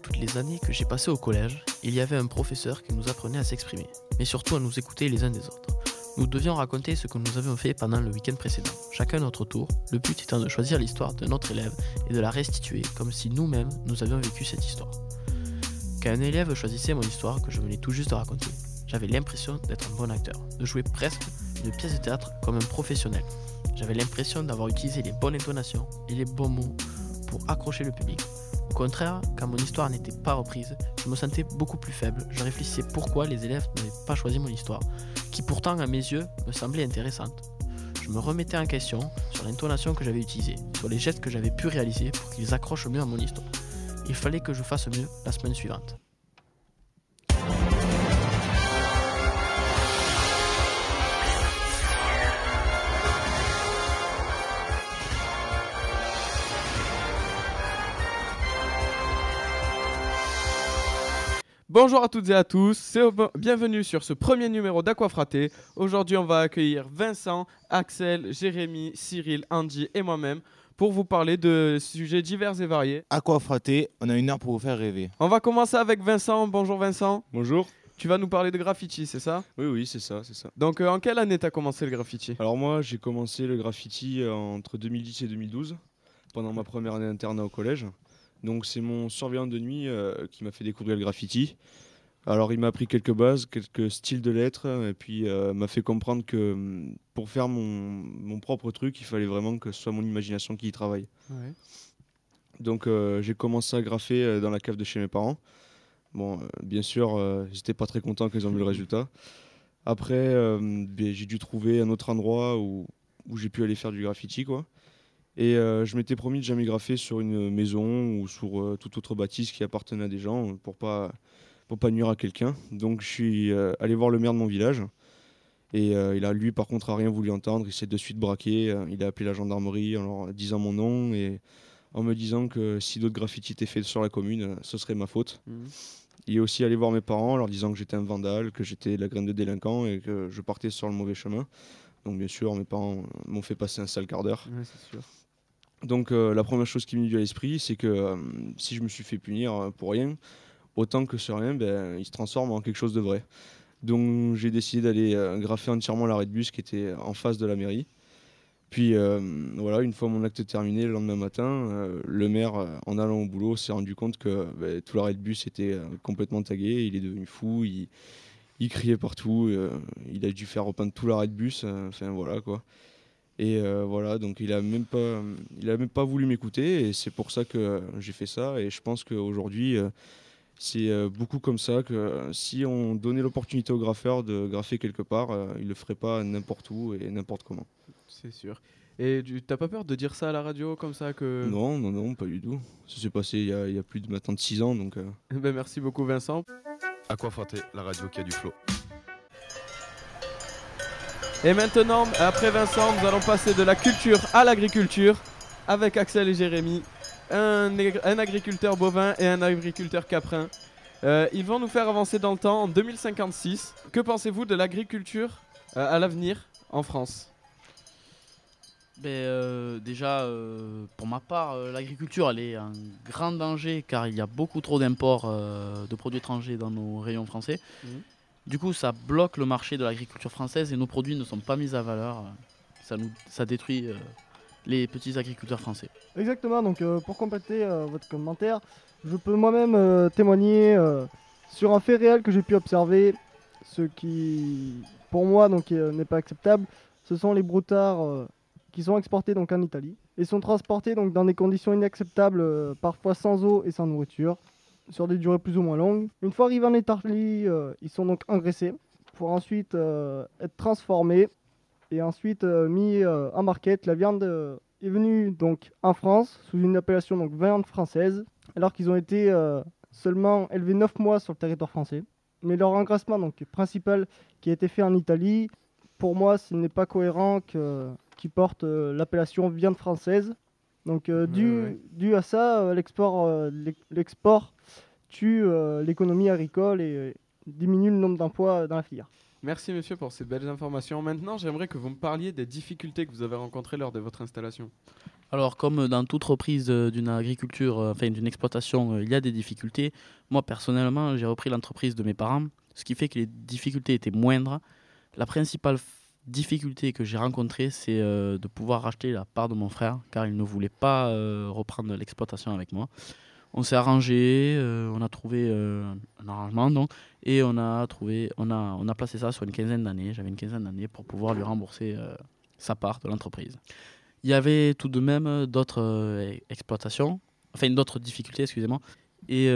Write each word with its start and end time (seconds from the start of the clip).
Toutes 0.00 0.18
les 0.18 0.38
années 0.38 0.60
que 0.60 0.72
j'ai 0.72 0.84
passées 0.84 1.10
au 1.10 1.16
collège, 1.16 1.64
il 1.82 1.92
y 1.92 2.00
avait 2.00 2.16
un 2.16 2.26
professeur 2.26 2.84
qui 2.84 2.94
nous 2.94 3.08
apprenait 3.08 3.38
à 3.38 3.44
s'exprimer, 3.44 3.88
mais 4.18 4.24
surtout 4.24 4.54
à 4.54 4.60
nous 4.60 4.78
écouter 4.78 5.08
les 5.08 5.24
uns 5.24 5.30
des 5.30 5.44
autres. 5.46 5.76
Nous 6.16 6.28
devions 6.28 6.54
raconter 6.54 6.94
ce 6.94 7.08
que 7.08 7.18
nous 7.18 7.36
avions 7.36 7.56
fait 7.56 7.74
pendant 7.74 8.00
le 8.00 8.10
week-end 8.10 8.36
précédent, 8.36 8.70
chacun 8.92 9.18
notre 9.18 9.44
tour, 9.44 9.66
le 9.90 9.98
but 9.98 10.22
étant 10.22 10.38
de 10.38 10.48
choisir 10.48 10.78
l'histoire 10.78 11.14
de 11.14 11.26
notre 11.26 11.50
élève 11.50 11.72
et 12.08 12.12
de 12.12 12.20
la 12.20 12.30
restituer 12.30 12.82
comme 12.94 13.10
si 13.10 13.28
nous-mêmes 13.28 13.70
nous 13.86 14.04
avions 14.04 14.20
vécu 14.20 14.44
cette 14.44 14.64
histoire. 14.64 14.90
Quand 16.00 16.10
un 16.10 16.20
élève 16.20 16.54
choisissait 16.54 16.94
mon 16.94 17.02
histoire 17.02 17.42
que 17.42 17.50
je 17.50 17.60
venais 17.60 17.76
tout 17.76 17.90
juste 17.90 18.10
de 18.10 18.14
raconter, 18.14 18.50
j'avais 18.86 19.08
l'impression 19.08 19.58
d'être 19.66 19.90
un 19.90 19.96
bon 19.96 20.10
acteur, 20.10 20.40
de 20.60 20.64
jouer 20.64 20.84
presque 20.84 21.22
une 21.64 21.72
pièce 21.72 21.94
de 21.94 21.98
théâtre 21.98 22.30
comme 22.44 22.56
un 22.56 22.66
professionnel. 22.70 23.24
J'avais 23.74 23.94
l'impression 23.94 24.44
d'avoir 24.44 24.68
utilisé 24.68 25.02
les 25.02 25.12
bonnes 25.12 25.34
intonations 25.34 25.88
et 26.08 26.14
les 26.14 26.24
bons 26.24 26.50
mots 26.50 26.76
pour 27.26 27.40
accrocher 27.50 27.82
le 27.82 27.90
public. 27.90 28.20
Au 28.72 28.74
contraire, 28.74 29.20
quand 29.38 29.48
mon 29.48 29.58
histoire 29.58 29.90
n'était 29.90 30.16
pas 30.16 30.32
reprise, 30.32 30.78
je 31.04 31.10
me 31.10 31.14
sentais 31.14 31.44
beaucoup 31.58 31.76
plus 31.76 31.92
faible. 31.92 32.26
Je 32.30 32.42
réfléchissais 32.42 32.82
pourquoi 32.94 33.26
les 33.26 33.44
élèves 33.44 33.68
n'avaient 33.76 33.92
pas 34.06 34.14
choisi 34.14 34.38
mon 34.38 34.48
histoire, 34.48 34.80
qui 35.30 35.42
pourtant 35.42 35.78
à 35.78 35.86
mes 35.86 35.98
yeux 35.98 36.24
me 36.46 36.52
semblait 36.52 36.82
intéressante. 36.82 37.52
Je 38.02 38.08
me 38.08 38.18
remettais 38.18 38.56
en 38.56 38.64
question 38.64 39.10
sur 39.30 39.44
l'intonation 39.44 39.92
que 39.92 40.04
j'avais 40.04 40.20
utilisée, 40.20 40.56
sur 40.78 40.88
les 40.88 40.98
gestes 40.98 41.20
que 41.20 41.28
j'avais 41.28 41.50
pu 41.50 41.66
réaliser 41.66 42.12
pour 42.12 42.30
qu'ils 42.30 42.54
accrochent 42.54 42.86
mieux 42.86 43.02
à 43.02 43.04
mon 43.04 43.18
histoire. 43.18 43.46
Il 44.08 44.14
fallait 44.14 44.40
que 44.40 44.54
je 44.54 44.62
fasse 44.62 44.88
mieux 44.88 45.06
la 45.26 45.32
semaine 45.32 45.54
suivante. 45.54 45.98
Bonjour 61.74 62.02
à 62.04 62.08
toutes 62.08 62.28
et 62.28 62.34
à 62.34 62.44
tous, 62.44 62.76
c'est 62.76 63.00
au- 63.00 63.14
bienvenue 63.34 63.82
sur 63.82 64.04
ce 64.04 64.12
premier 64.12 64.50
numéro 64.50 64.82
d'Aquafraté. 64.82 65.50
Aujourd'hui, 65.74 66.18
on 66.18 66.24
va 66.26 66.40
accueillir 66.40 66.86
Vincent, 66.92 67.46
Axel, 67.70 68.30
Jérémy, 68.34 68.90
Cyril, 68.94 69.46
Andy 69.48 69.88
et 69.94 70.02
moi-même 70.02 70.42
pour 70.76 70.92
vous 70.92 71.04
parler 71.04 71.38
de 71.38 71.78
sujets 71.80 72.20
divers 72.20 72.60
et 72.60 72.66
variés. 72.66 73.04
Frater 73.40 73.88
On 74.02 74.10
a 74.10 74.18
une 74.18 74.28
heure 74.28 74.38
pour 74.38 74.52
vous 74.52 74.58
faire 74.58 74.76
rêver. 74.76 75.08
On 75.18 75.28
va 75.28 75.40
commencer 75.40 75.78
avec 75.78 76.02
Vincent. 76.02 76.46
Bonjour 76.46 76.76
Vincent. 76.76 77.24
Bonjour. 77.32 77.66
Tu 77.96 78.06
vas 78.06 78.18
nous 78.18 78.28
parler 78.28 78.50
de 78.50 78.58
graffiti, 78.58 79.06
c'est 79.06 79.20
ça? 79.20 79.42
Oui, 79.56 79.64
oui, 79.64 79.86
c'est 79.86 80.00
ça, 80.00 80.20
c'est 80.24 80.34
ça. 80.34 80.50
Donc, 80.58 80.78
euh, 80.82 80.88
en 80.88 81.00
quelle 81.00 81.18
année 81.18 81.38
t'as 81.38 81.50
commencé 81.50 81.86
le 81.86 81.92
graffiti? 81.92 82.36
Alors 82.38 82.56
moi, 82.58 82.82
j'ai 82.82 82.98
commencé 82.98 83.46
le 83.46 83.56
graffiti 83.56 84.20
euh, 84.20 84.30
entre 84.34 84.76
2010 84.76 85.22
et 85.22 85.26
2012, 85.26 85.76
pendant 86.34 86.52
ma 86.52 86.64
première 86.64 86.94
année 86.96 87.06
d'internat 87.06 87.44
au 87.44 87.48
collège. 87.48 87.86
Donc 88.42 88.66
c'est 88.66 88.80
mon 88.80 89.08
surveillant 89.08 89.46
de 89.46 89.58
nuit 89.58 89.88
euh, 89.88 90.26
qui 90.30 90.44
m'a 90.44 90.50
fait 90.50 90.64
découvrir 90.64 90.96
le 90.96 91.02
graffiti. 91.02 91.56
Alors 92.26 92.52
il 92.52 92.60
m'a 92.60 92.68
appris 92.68 92.86
quelques 92.86 93.12
bases, 93.12 93.46
quelques 93.46 93.90
styles 93.90 94.20
de 94.20 94.30
lettres, 94.30 94.66
et 94.88 94.94
puis 94.94 95.28
euh, 95.28 95.52
m'a 95.54 95.66
fait 95.66 95.82
comprendre 95.82 96.24
que 96.24 96.52
hum, 96.52 96.96
pour 97.14 97.28
faire 97.28 97.48
mon, 97.48 97.62
mon 97.62 98.40
propre 98.40 98.70
truc, 98.70 99.00
il 99.00 99.04
fallait 99.04 99.26
vraiment 99.26 99.58
que 99.58 99.72
ce 99.72 99.82
soit 99.82 99.92
mon 99.92 100.02
imagination 100.02 100.56
qui 100.56 100.68
y 100.68 100.72
travaille. 100.72 101.06
Ouais. 101.30 101.52
Donc 102.60 102.86
euh, 102.86 103.22
j'ai 103.22 103.34
commencé 103.34 103.76
à 103.76 103.82
graffer 103.82 104.40
dans 104.40 104.50
la 104.50 104.60
cave 104.60 104.76
de 104.76 104.84
chez 104.84 105.00
mes 105.00 105.08
parents. 105.08 105.38
Bon, 106.14 106.38
bien 106.62 106.82
sûr, 106.82 107.18
j'étais 107.52 107.72
pas 107.72 107.86
très 107.86 108.02
content 108.02 108.28
qu'ils 108.28 108.46
ont 108.46 108.50
vu 108.50 108.58
le 108.58 108.64
résultat. 108.64 109.08
Après, 109.86 110.34
ben, 110.34 111.14
j'ai 111.14 111.24
dû 111.24 111.38
trouver 111.38 111.80
un 111.80 111.88
autre 111.88 112.10
endroit 112.10 112.58
où, 112.58 112.86
où 113.26 113.38
j'ai 113.38 113.48
pu 113.48 113.64
aller 113.64 113.74
faire 113.74 113.92
du 113.92 114.02
graffiti, 114.02 114.44
quoi. 114.44 114.66
Et 115.36 115.56
euh, 115.56 115.84
je 115.84 115.96
m'étais 115.96 116.16
promis 116.16 116.40
de 116.40 116.44
jamais 116.44 116.64
graffer 116.64 116.96
sur 116.96 117.20
une 117.20 117.50
maison 117.50 118.18
ou 118.18 118.28
sur 118.28 118.60
euh, 118.60 118.76
toute 118.76 118.98
autre 118.98 119.14
bâtisse 119.14 119.50
qui 119.50 119.64
appartenait 119.64 120.04
à 120.04 120.08
des 120.08 120.18
gens 120.18 120.50
euh, 120.50 120.54
pour 120.62 120.76
pas 120.76 121.12
pour 121.68 121.78
pas 121.78 121.90
nuire 121.90 122.10
à 122.10 122.16
quelqu'un. 122.16 122.54
Donc 122.70 123.00
je 123.00 123.08
suis 123.08 123.50
euh, 123.50 123.72
allé 123.80 123.94
voir 123.94 124.10
le 124.10 124.18
maire 124.18 124.34
de 124.34 124.38
mon 124.38 124.46
village. 124.46 124.82
Et 125.74 125.92
il 125.92 126.24
a 126.26 126.34
lui 126.34 126.52
par 126.52 126.66
contre 126.66 126.90
a 126.90 126.96
rien 126.96 127.08
voulu 127.08 127.30
entendre. 127.30 127.64
Il 127.66 127.72
s'est 127.72 127.86
de 127.86 127.96
suite 127.96 128.18
braqué. 128.18 128.76
Il 128.90 129.02
a 129.02 129.06
appelé 129.06 129.24
la 129.24 129.32
gendarmerie 129.32 129.96
en 129.96 130.02
leur 130.02 130.34
disant 130.34 130.58
mon 130.58 130.74
nom 130.74 131.14
et 131.14 131.40
en 131.94 132.02
me 132.02 132.14
disant 132.14 132.46
que 132.46 132.78
si 132.78 132.98
d'autres 132.98 133.14
graffitis 133.14 133.52
étaient 133.52 133.64
faits 133.64 133.84
sur 133.84 134.02
la 134.02 134.10
commune, 134.10 134.56
ce 134.60 134.76
serait 134.76 134.94
ma 134.94 135.06
faute. 135.06 135.40
Mhm. 135.46 135.64
Il 136.26 136.36
est 136.36 136.40
aussi 136.40 136.62
allé 136.62 136.76
voir 136.76 136.90
mes 136.90 137.00
parents 137.00 137.32
en 137.32 137.36
leur 137.38 137.48
disant 137.48 137.72
que 137.72 137.78
j'étais 137.78 137.96
un 137.96 138.04
vandale, 138.04 138.52
que 138.52 138.62
j'étais 138.62 138.98
la 138.98 139.08
graine 139.08 139.24
de 139.24 139.32
délinquant 139.32 139.86
et 139.86 140.00
que 140.00 140.28
je 140.30 140.42
partais 140.42 140.68
sur 140.68 140.88
le 140.88 140.94
mauvais 140.94 141.14
chemin. 141.14 141.48
Donc 142.04 142.18
bien 142.18 142.28
sûr, 142.28 142.54
mes 142.54 142.64
parents 142.64 143.04
m'ont 143.26 143.42
fait 143.42 143.54
passer 143.54 143.80
un 143.80 143.86
sale 143.86 144.06
quart 144.06 144.22
d'heure. 144.22 144.46
Ouais, 144.52 144.64
c'est 144.64 144.90
sûr. 144.90 145.02
Donc 145.82 146.12
euh, 146.12 146.34
la 146.34 146.44
première 146.44 146.66
chose 146.66 146.84
qui 146.84 146.96
m'est 146.96 147.02
venue 147.02 147.16
à 147.16 147.18
l'esprit, 147.18 147.58
c'est 147.58 147.76
que 147.76 147.86
euh, 147.86 148.16
si 148.56 148.74
je 148.74 148.82
me 148.82 148.88
suis 148.88 149.02
fait 149.02 149.18
punir 149.18 149.52
euh, 149.52 149.70
pour 149.70 149.90
rien, 149.90 150.16
autant 150.76 151.06
que 151.06 151.16
ce 151.16 151.32
rien, 151.32 151.54
ben, 151.54 151.98
il 151.98 152.04
se 152.04 152.10
transforme 152.10 152.52
en 152.52 152.60
quelque 152.60 152.76
chose 152.76 152.94
de 152.94 153.00
vrai. 153.00 153.24
Donc 153.82 154.36
j'ai 154.36 154.50
décidé 154.52 154.82
d'aller 154.82 155.40
graffer 155.40 155.72
entièrement 155.72 156.06
l'arrêt 156.06 156.26
de 156.26 156.30
bus 156.30 156.52
qui 156.52 156.60
était 156.60 156.94
en 156.94 157.14
face 157.14 157.36
de 157.36 157.46
la 157.46 157.56
mairie. 157.56 157.86
Puis 158.70 158.94
voilà, 159.56 159.82
une 159.82 159.92
fois 159.92 160.08
mon 160.08 160.22
acte 160.22 160.46
terminé, 160.46 160.84
le 160.84 160.92
lendemain 160.92 161.16
matin, 161.16 161.90
le 162.04 162.28
maire, 162.28 162.52
en 162.86 162.96
allant 162.96 163.18
au 163.18 163.26
boulot, 163.26 163.56
s'est 163.56 163.72
rendu 163.72 163.96
compte 163.96 164.18
que 164.18 164.46
ben, 164.56 164.80
tout 164.82 164.96
l'arrêt 164.96 165.14
de 165.14 165.18
bus 165.18 165.48
était 165.48 165.76
complètement 166.04 166.44
tagué. 166.44 166.86
Il 166.86 166.94
est 166.94 167.00
devenu 167.00 167.26
fou, 167.26 167.64
il, 167.64 167.88
il 168.60 168.68
criait 168.68 168.96
partout, 168.96 169.50
il 170.08 170.24
a 170.24 170.30
dû 170.30 170.46
faire 170.46 170.64
repeindre 170.64 170.92
tout 170.92 171.08
l'arrêt 171.08 171.26
de 171.26 171.32
bus. 171.32 171.64
Enfin 171.64 172.12
voilà 172.12 172.40
quoi. 172.40 172.62
Et 173.42 173.56
euh, 173.56 173.84
voilà, 173.84 174.18
donc 174.18 174.38
il 174.38 174.52
a 174.52 174.62
même 174.62 174.84
pas, 174.84 175.20
il 175.60 175.68
a 175.68 175.76
même 175.76 175.88
pas 175.88 176.04
voulu 176.04 176.26
m'écouter 176.26 176.88
et 176.88 176.92
c'est 176.92 177.10
pour 177.10 177.32
ça 177.32 177.44
que 177.44 177.82
j'ai 177.98 178.12
fait 178.12 178.26
ça. 178.26 178.60
Et 178.60 178.70
je 178.70 178.80
pense 178.80 179.02
qu'aujourd'hui, 179.02 179.78
euh, 179.78 179.88
c'est 180.60 180.88
euh, 180.88 181.08
beaucoup 181.08 181.40
comme 181.40 181.58
ça 181.58 181.82
que 181.82 182.30
si 182.32 182.64
on 182.64 182.94
donnait 182.94 183.20
l'opportunité 183.20 183.72
au 183.72 183.78
graffeur 183.78 184.22
de 184.22 184.46
graffer 184.46 184.78
quelque 184.78 185.02
part, 185.02 185.30
il 185.58 185.66
le 185.66 185.74
ferait 185.74 185.96
pas 185.96 186.22
n'importe 186.22 186.70
où 186.70 186.94
et 186.94 187.10
n'importe 187.10 187.42
comment. 187.42 187.66
C'est 188.06 188.30
sûr. 188.30 188.62
Et 189.00 189.22
tu 189.24 189.42
t'as 189.42 189.56
pas 189.56 189.66
peur 189.66 189.84
de 189.84 189.96
dire 189.96 190.14
ça 190.14 190.28
à 190.28 190.32
la 190.32 190.42
radio 190.42 190.76
comme 190.76 190.94
ça 190.94 191.12
que... 191.12 191.44
Non, 191.50 191.78
non, 191.78 191.90
non, 191.90 192.14
pas 192.14 192.26
du 192.26 192.40
tout. 192.40 192.60
Ça 192.86 193.00
s'est 193.00 193.10
passé 193.10 193.38
il 193.38 193.46
y, 193.46 193.52
a, 193.52 193.66
il 193.66 193.74
y 193.74 193.78
a 193.78 193.82
plus 193.82 193.98
de 194.00 194.08
maintenant 194.08 194.34
de 194.34 194.38
6 194.38 194.62
ans, 194.62 194.76
donc 194.76 194.98
euh, 194.98 195.10
Ben, 195.34 195.52
merci 195.52 195.80
beaucoup 195.80 196.04
Vincent. 196.04 196.44
Aquafraté, 197.08 197.58
la 197.74 197.82
radio 197.82 198.06
qui 198.06 198.20
a 198.20 198.22
du 198.22 198.30
flow? 198.30 198.52
Et 201.44 201.54
maintenant, 201.54 202.04
après 202.20 202.50
Vincent, 202.50 202.92
nous 203.00 203.06
allons 203.06 203.20
passer 203.20 203.52
de 203.54 203.62
la 203.62 203.74
culture 203.74 204.18
à 204.32 204.44
l'agriculture 204.44 205.16
avec 205.66 205.96
Axel 205.96 206.28
et 206.28 206.34
Jérémy, 206.34 206.82
un, 207.30 207.76
ag- 207.78 208.00
un 208.04 208.18
agriculteur 208.18 208.76
bovin 208.76 209.14
et 209.18 209.26
un 209.26 209.42
agriculteur 209.42 210.06
caprin. 210.06 210.48
Euh, 211.04 211.26
ils 211.32 211.44
vont 211.44 211.58
nous 211.58 211.66
faire 211.68 211.88
avancer 211.88 212.20
dans 212.20 212.32
le 212.32 212.38
temps 212.38 212.62
en 212.62 212.68
2056. 212.68 213.74
Que 213.90 213.98
pensez-vous 214.00 214.44
de 214.44 214.54
l'agriculture 214.54 215.42
euh, 215.76 215.92
à 215.92 215.98
l'avenir 215.98 216.46
en 216.70 216.84
France? 216.84 217.28
Ben, 218.98 219.08
euh, 219.08 219.78
déjà, 219.80 220.24
pour 220.96 221.08
ma 221.08 221.18
part, 221.18 221.56
l'agriculture, 221.56 222.30
elle 222.30 222.38
est 222.38 222.56
en 222.56 222.70
grand 223.04 223.32
danger 223.32 223.84
car 223.86 224.06
il 224.06 224.14
y 224.14 224.20
a 224.20 224.26
beaucoup 224.26 224.60
trop 224.60 224.78
d'imports 224.78 225.26
de 225.90 225.94
produits 225.96 226.18
étrangers 226.18 226.56
dans 226.56 226.70
nos 226.70 227.00
rayons 227.00 227.26
français. 227.26 227.58
Mhm. 227.82 228.02
Du 228.46 228.58
coup, 228.58 228.72
ça 228.72 228.92
bloque 228.92 229.36
le 229.36 229.46
marché 229.46 229.78
de 229.78 229.84
l'agriculture 229.84 230.30
française 230.30 230.72
et 230.72 230.76
nos 230.76 230.86
produits 230.86 231.14
ne 231.16 231.24
sont 231.24 231.38
pas 231.38 231.56
mis 231.56 231.74
à 231.74 231.82
valeur. 231.82 232.24
Ça, 233.28 233.46
détruit 233.46 233.86
euh, 233.86 233.94
les 234.66 234.86
petits 234.86 235.16
agriculteurs 235.16 235.60
français. 235.60 235.88
Exactement, 236.16 236.62
donc 236.62 236.82
euh, 236.82 237.00
pour 237.00 237.16
compléter 237.16 237.64
euh, 237.64 237.86
votre 237.86 238.06
commentaire, 238.08 238.60
je 239.04 239.16
peux 239.16 239.34
moi-même 239.34 240.10
témoigner 240.10 240.78
sur 241.48 241.74
un 241.74 241.80
fait 241.80 241.96
réel 241.96 242.22
que 242.22 242.30
j'ai 242.30 242.42
pu 242.42 242.54
observer. 242.54 243.14
Ce 243.64 243.82
qui, 243.82 244.74
pour 245.10 245.24
moi, 245.24 245.48
n'est 245.48 246.04
pas 246.04 246.18
acceptable, 246.18 246.66
ce 247.04 247.16
sont 247.16 247.32
les 247.32 247.42
broutards 247.42 248.28
qui 248.70 248.84
sont 248.84 248.96
exportés 248.98 249.34
donc 249.34 249.50
en 249.50 249.60
Italie 249.60 249.96
et 250.18 250.24
sont 250.24 250.38
transportés 250.38 250.94
donc 250.94 251.12
dans 251.12 251.24
des 251.24 251.34
conditions 251.34 251.72
inacceptables, 251.72 252.76
parfois 252.76 253.14
sans 253.14 253.44
eau 253.44 253.64
et 253.64 253.72
sans 253.72 253.88
nourriture, 253.88 254.36
sur 254.90 255.06
des 255.08 255.18
durées 255.18 255.38
plus 255.38 255.56
ou 255.56 255.62
moins 255.62 255.76
longues. 255.76 256.08
Une 256.22 256.32
fois 256.32 256.46
arrivés 256.46 256.66
en 256.66 256.74
Italie, 256.74 257.46
euh, 257.46 257.72
ils 257.82 257.88
sont 257.88 258.04
donc 258.06 258.22
engraissés 258.28 258.74
pour 259.14 259.30
ensuite 259.30 259.74
euh, 259.74 260.24
être 260.40 260.56
transformés 260.56 261.28
et 261.90 262.02
ensuite 262.02 262.44
euh, 262.44 262.68
mis 262.68 263.04
en 263.04 263.42
market. 263.42 263.86
La 263.86 263.94
viande 263.94 264.22
est 264.82 264.88
venue 264.88 265.30
donc 265.30 265.70
en 265.82 265.94
France 265.94 266.40
sous 266.50 266.58
une 266.58 266.76
appellation 266.76 267.16
donc 267.16 267.32
viande 267.32 267.66
française, 267.66 268.24
alors 268.56 268.72
qu'ils 268.72 268.90
ont 268.90 268.96
été 268.96 269.32
seulement 269.90 270.48
élevés 270.50 270.74
9 270.74 270.98
mois 270.98 271.20
sur 271.20 271.32
le 271.32 271.38
territoire 271.38 271.70
français. 271.70 272.02
Mais 272.42 272.56
leur 272.56 272.70
engraissement 272.70 273.18
donc 273.18 273.44
principal 273.52 274.06
qui 274.40 274.50
a 274.50 274.52
été 274.54 274.66
fait 274.68 274.82
en 274.82 274.94
Italie, 274.96 275.48
pour 275.98 276.16
moi, 276.16 276.38
ce 276.38 276.54
n'est 276.54 276.68
pas 276.68 276.86
cohérent 276.86 277.40
que- 277.40 277.90
qu'ils 278.16 278.30
portent 278.30 278.64
euh, 278.64 278.92
l'appellation 278.92 279.48
viande 279.48 279.76
française. 279.76 280.34
Donc 280.84 281.08
euh, 281.08 281.28
dû, 281.28 281.62
ouais. 281.62 281.78
dû 281.92 282.14
à 282.16 282.22
ça, 282.22 282.60
euh, 282.62 282.74
l'export 282.74 283.30
l'ex- 283.52 283.84
l'export 283.92 284.52
tue 285.12 285.44
euh, 285.44 285.82
l'économie 285.82 286.28
agricole 286.28 286.80
et 286.80 286.96
euh, 286.96 287.12
diminue 287.46 287.90
le 287.90 287.96
nombre 287.96 288.18
d'emplois 288.18 288.66
dans 288.66 288.76
la 288.76 288.82
filière. 288.82 289.08
Merci 289.44 289.72
monsieur 289.72 289.96
pour 289.96 290.12
ces 290.12 290.24
belles 290.24 290.48
informations. 290.48 291.02
Maintenant, 291.02 291.36
j'aimerais 291.36 291.68
que 291.68 291.78
vous 291.78 291.90
me 291.90 291.96
parliez 291.96 292.32
des 292.32 292.46
difficultés 292.46 293.06
que 293.06 293.12
vous 293.12 293.22
avez 293.22 293.36
rencontrées 293.36 293.76
lors 293.76 293.92
de 293.92 294.00
votre 294.00 294.22
installation. 294.22 294.70
Alors, 295.32 295.56
comme 295.56 295.88
dans 295.88 296.04
toute 296.04 296.24
reprise 296.24 296.70
euh, 296.70 296.90
d'une 296.90 297.08
agriculture, 297.08 297.78
euh, 297.78 297.92
enfin 297.92 298.10
d'une 298.10 298.26
exploitation, 298.26 298.92
euh, 298.92 299.02
il 299.02 299.10
y 299.10 299.14
a 299.14 299.20
des 299.20 299.32
difficultés. 299.32 299.92
Moi, 300.30 300.42
personnellement, 300.42 301.16
j'ai 301.16 301.26
repris 301.26 301.50
l'entreprise 301.50 301.94
de 301.94 302.02
mes 302.02 302.14
parents, 302.14 302.46
ce 302.74 302.84
qui 302.84 302.94
fait 302.94 303.08
que 303.08 303.18
les 303.18 303.26
difficultés 303.26 303.94
étaient 303.94 304.10
moindres. 304.10 304.60
La 305.16 305.26
principale 305.26 305.78
difficulté 306.26 306.92
que 306.92 307.04
j'ai 307.04 307.16
rencontrée, 307.18 307.70
c'est 307.70 308.00
euh, 308.00 308.38
de 308.38 308.48
pouvoir 308.48 308.82
racheter 308.82 309.12
la 309.12 309.24
part 309.24 309.48
de 309.48 309.54
mon 309.54 309.68
frère, 309.68 309.98
car 310.10 310.26
il 310.26 310.36
ne 310.36 310.42
voulait 310.42 310.68
pas 310.68 311.08
euh, 311.08 311.48
reprendre 311.50 311.94
l'exploitation 311.94 312.54
avec 312.54 312.72
moi. 312.72 312.88
On 313.54 313.62
s'est 313.62 313.76
arrangé, 313.76 314.54
euh, 314.56 314.90
on 314.94 315.02
a 315.02 315.08
trouvé 315.08 315.46
euh, 315.50 315.92
un 316.24 316.28
arrangement, 316.28 316.70
donc, 316.70 316.90
et 317.22 317.42
on 317.42 317.58
a 317.58 317.86
trouvé, 317.86 318.30
on 318.38 318.50
a, 318.50 318.54
on 318.54 318.88
a 318.88 318.94
placé 318.94 319.18
ça 319.18 319.30
sur 319.30 319.42
une 319.42 319.52
quinzaine 319.52 319.84
d'années. 319.84 320.14
J'avais 320.14 320.30
une 320.30 320.36
quinzaine 320.36 320.64
d'années 320.64 320.88
pour 320.88 321.04
pouvoir 321.04 321.34
lui 321.34 321.42
rembourser 321.42 321.94
euh, 321.96 322.14
sa 322.56 322.74
part 322.74 322.98
de 323.00 323.08
l'entreprise. 323.08 323.58
Il 324.24 324.30
y 324.30 324.34
avait 324.34 324.74
tout 324.74 324.88
de 324.88 325.00
même 325.00 325.46
d'autres 325.46 325.82
euh, 325.82 326.34
exploitations, 326.48 327.20
enfin 327.54 327.68
d'autres 327.68 327.98
difficultés, 327.98 328.44
excusez-moi. 328.44 328.80
Et 329.28 329.48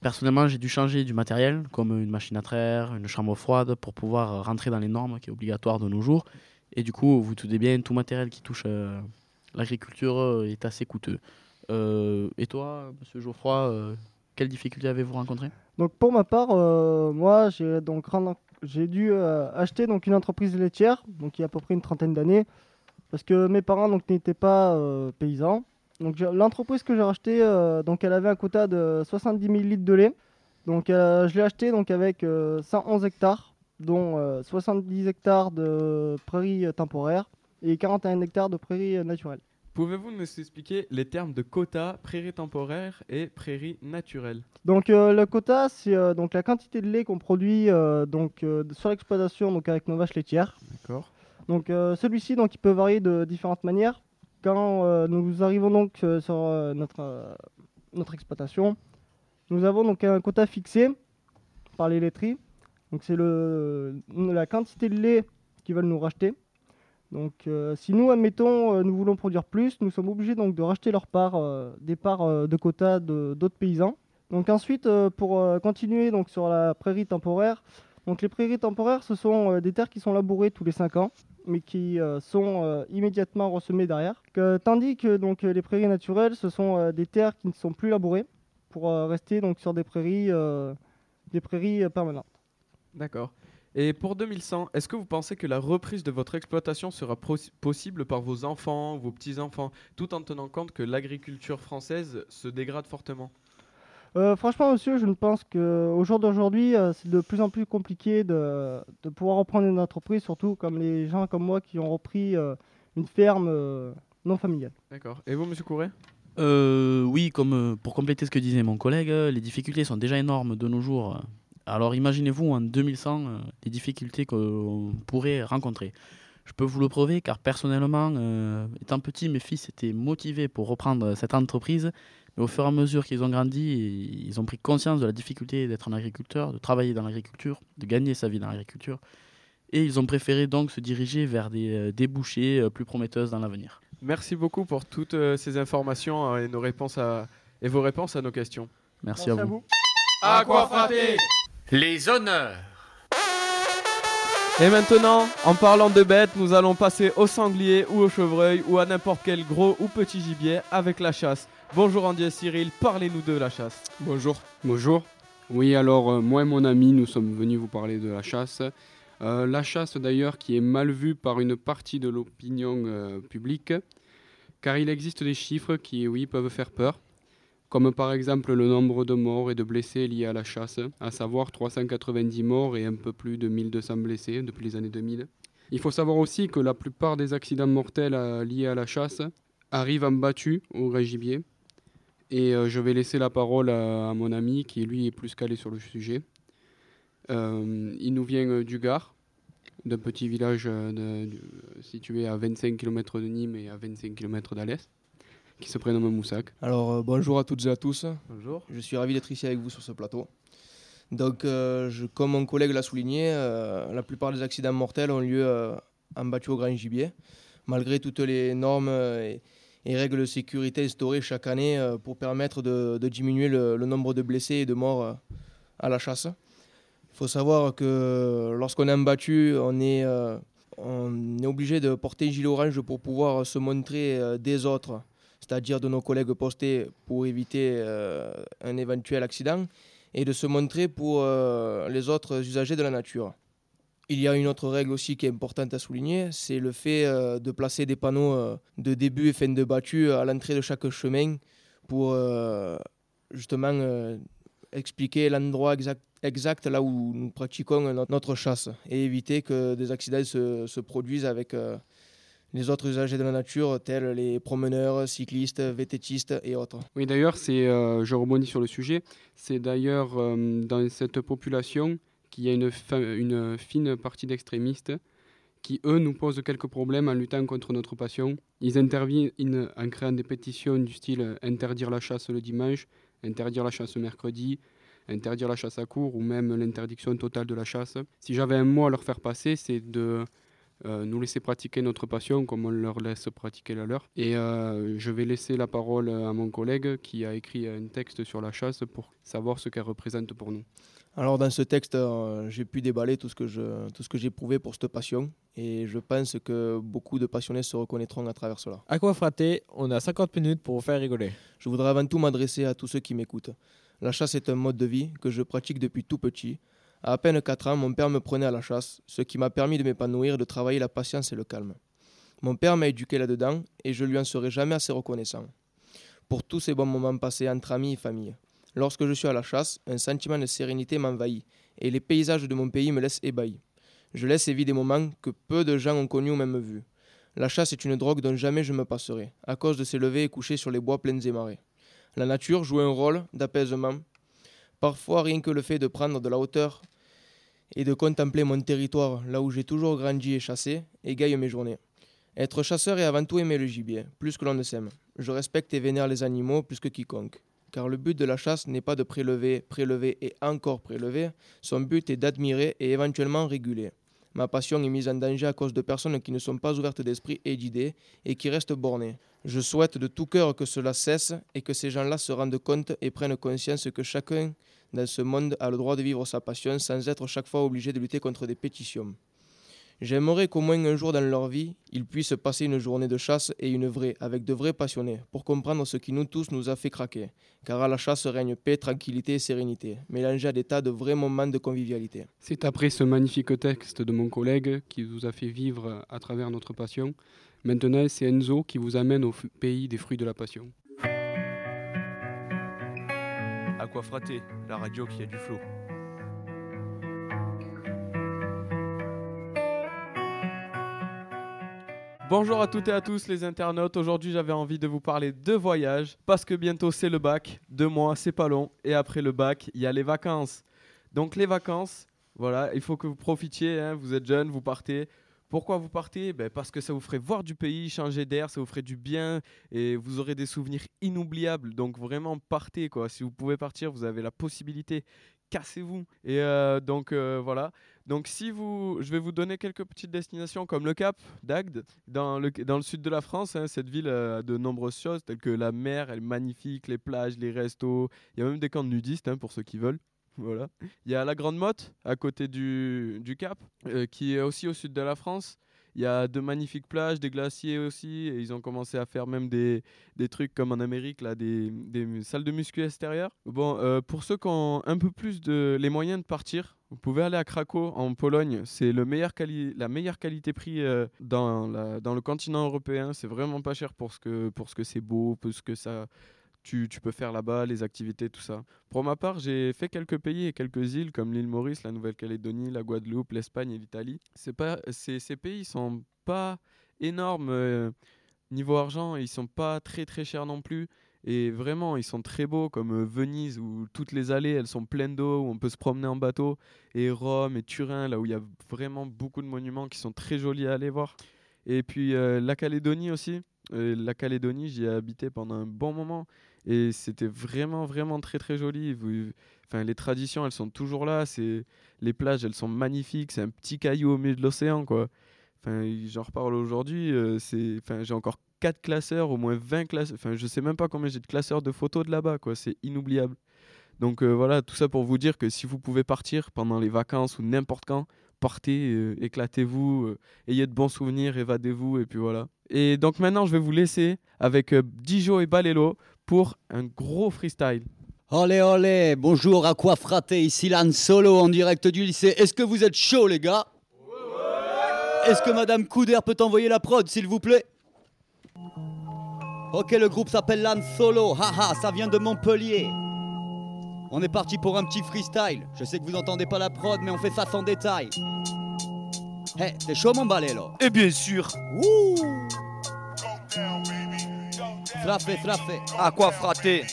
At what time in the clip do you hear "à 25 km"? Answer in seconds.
202.26-203.20, 203.68-204.54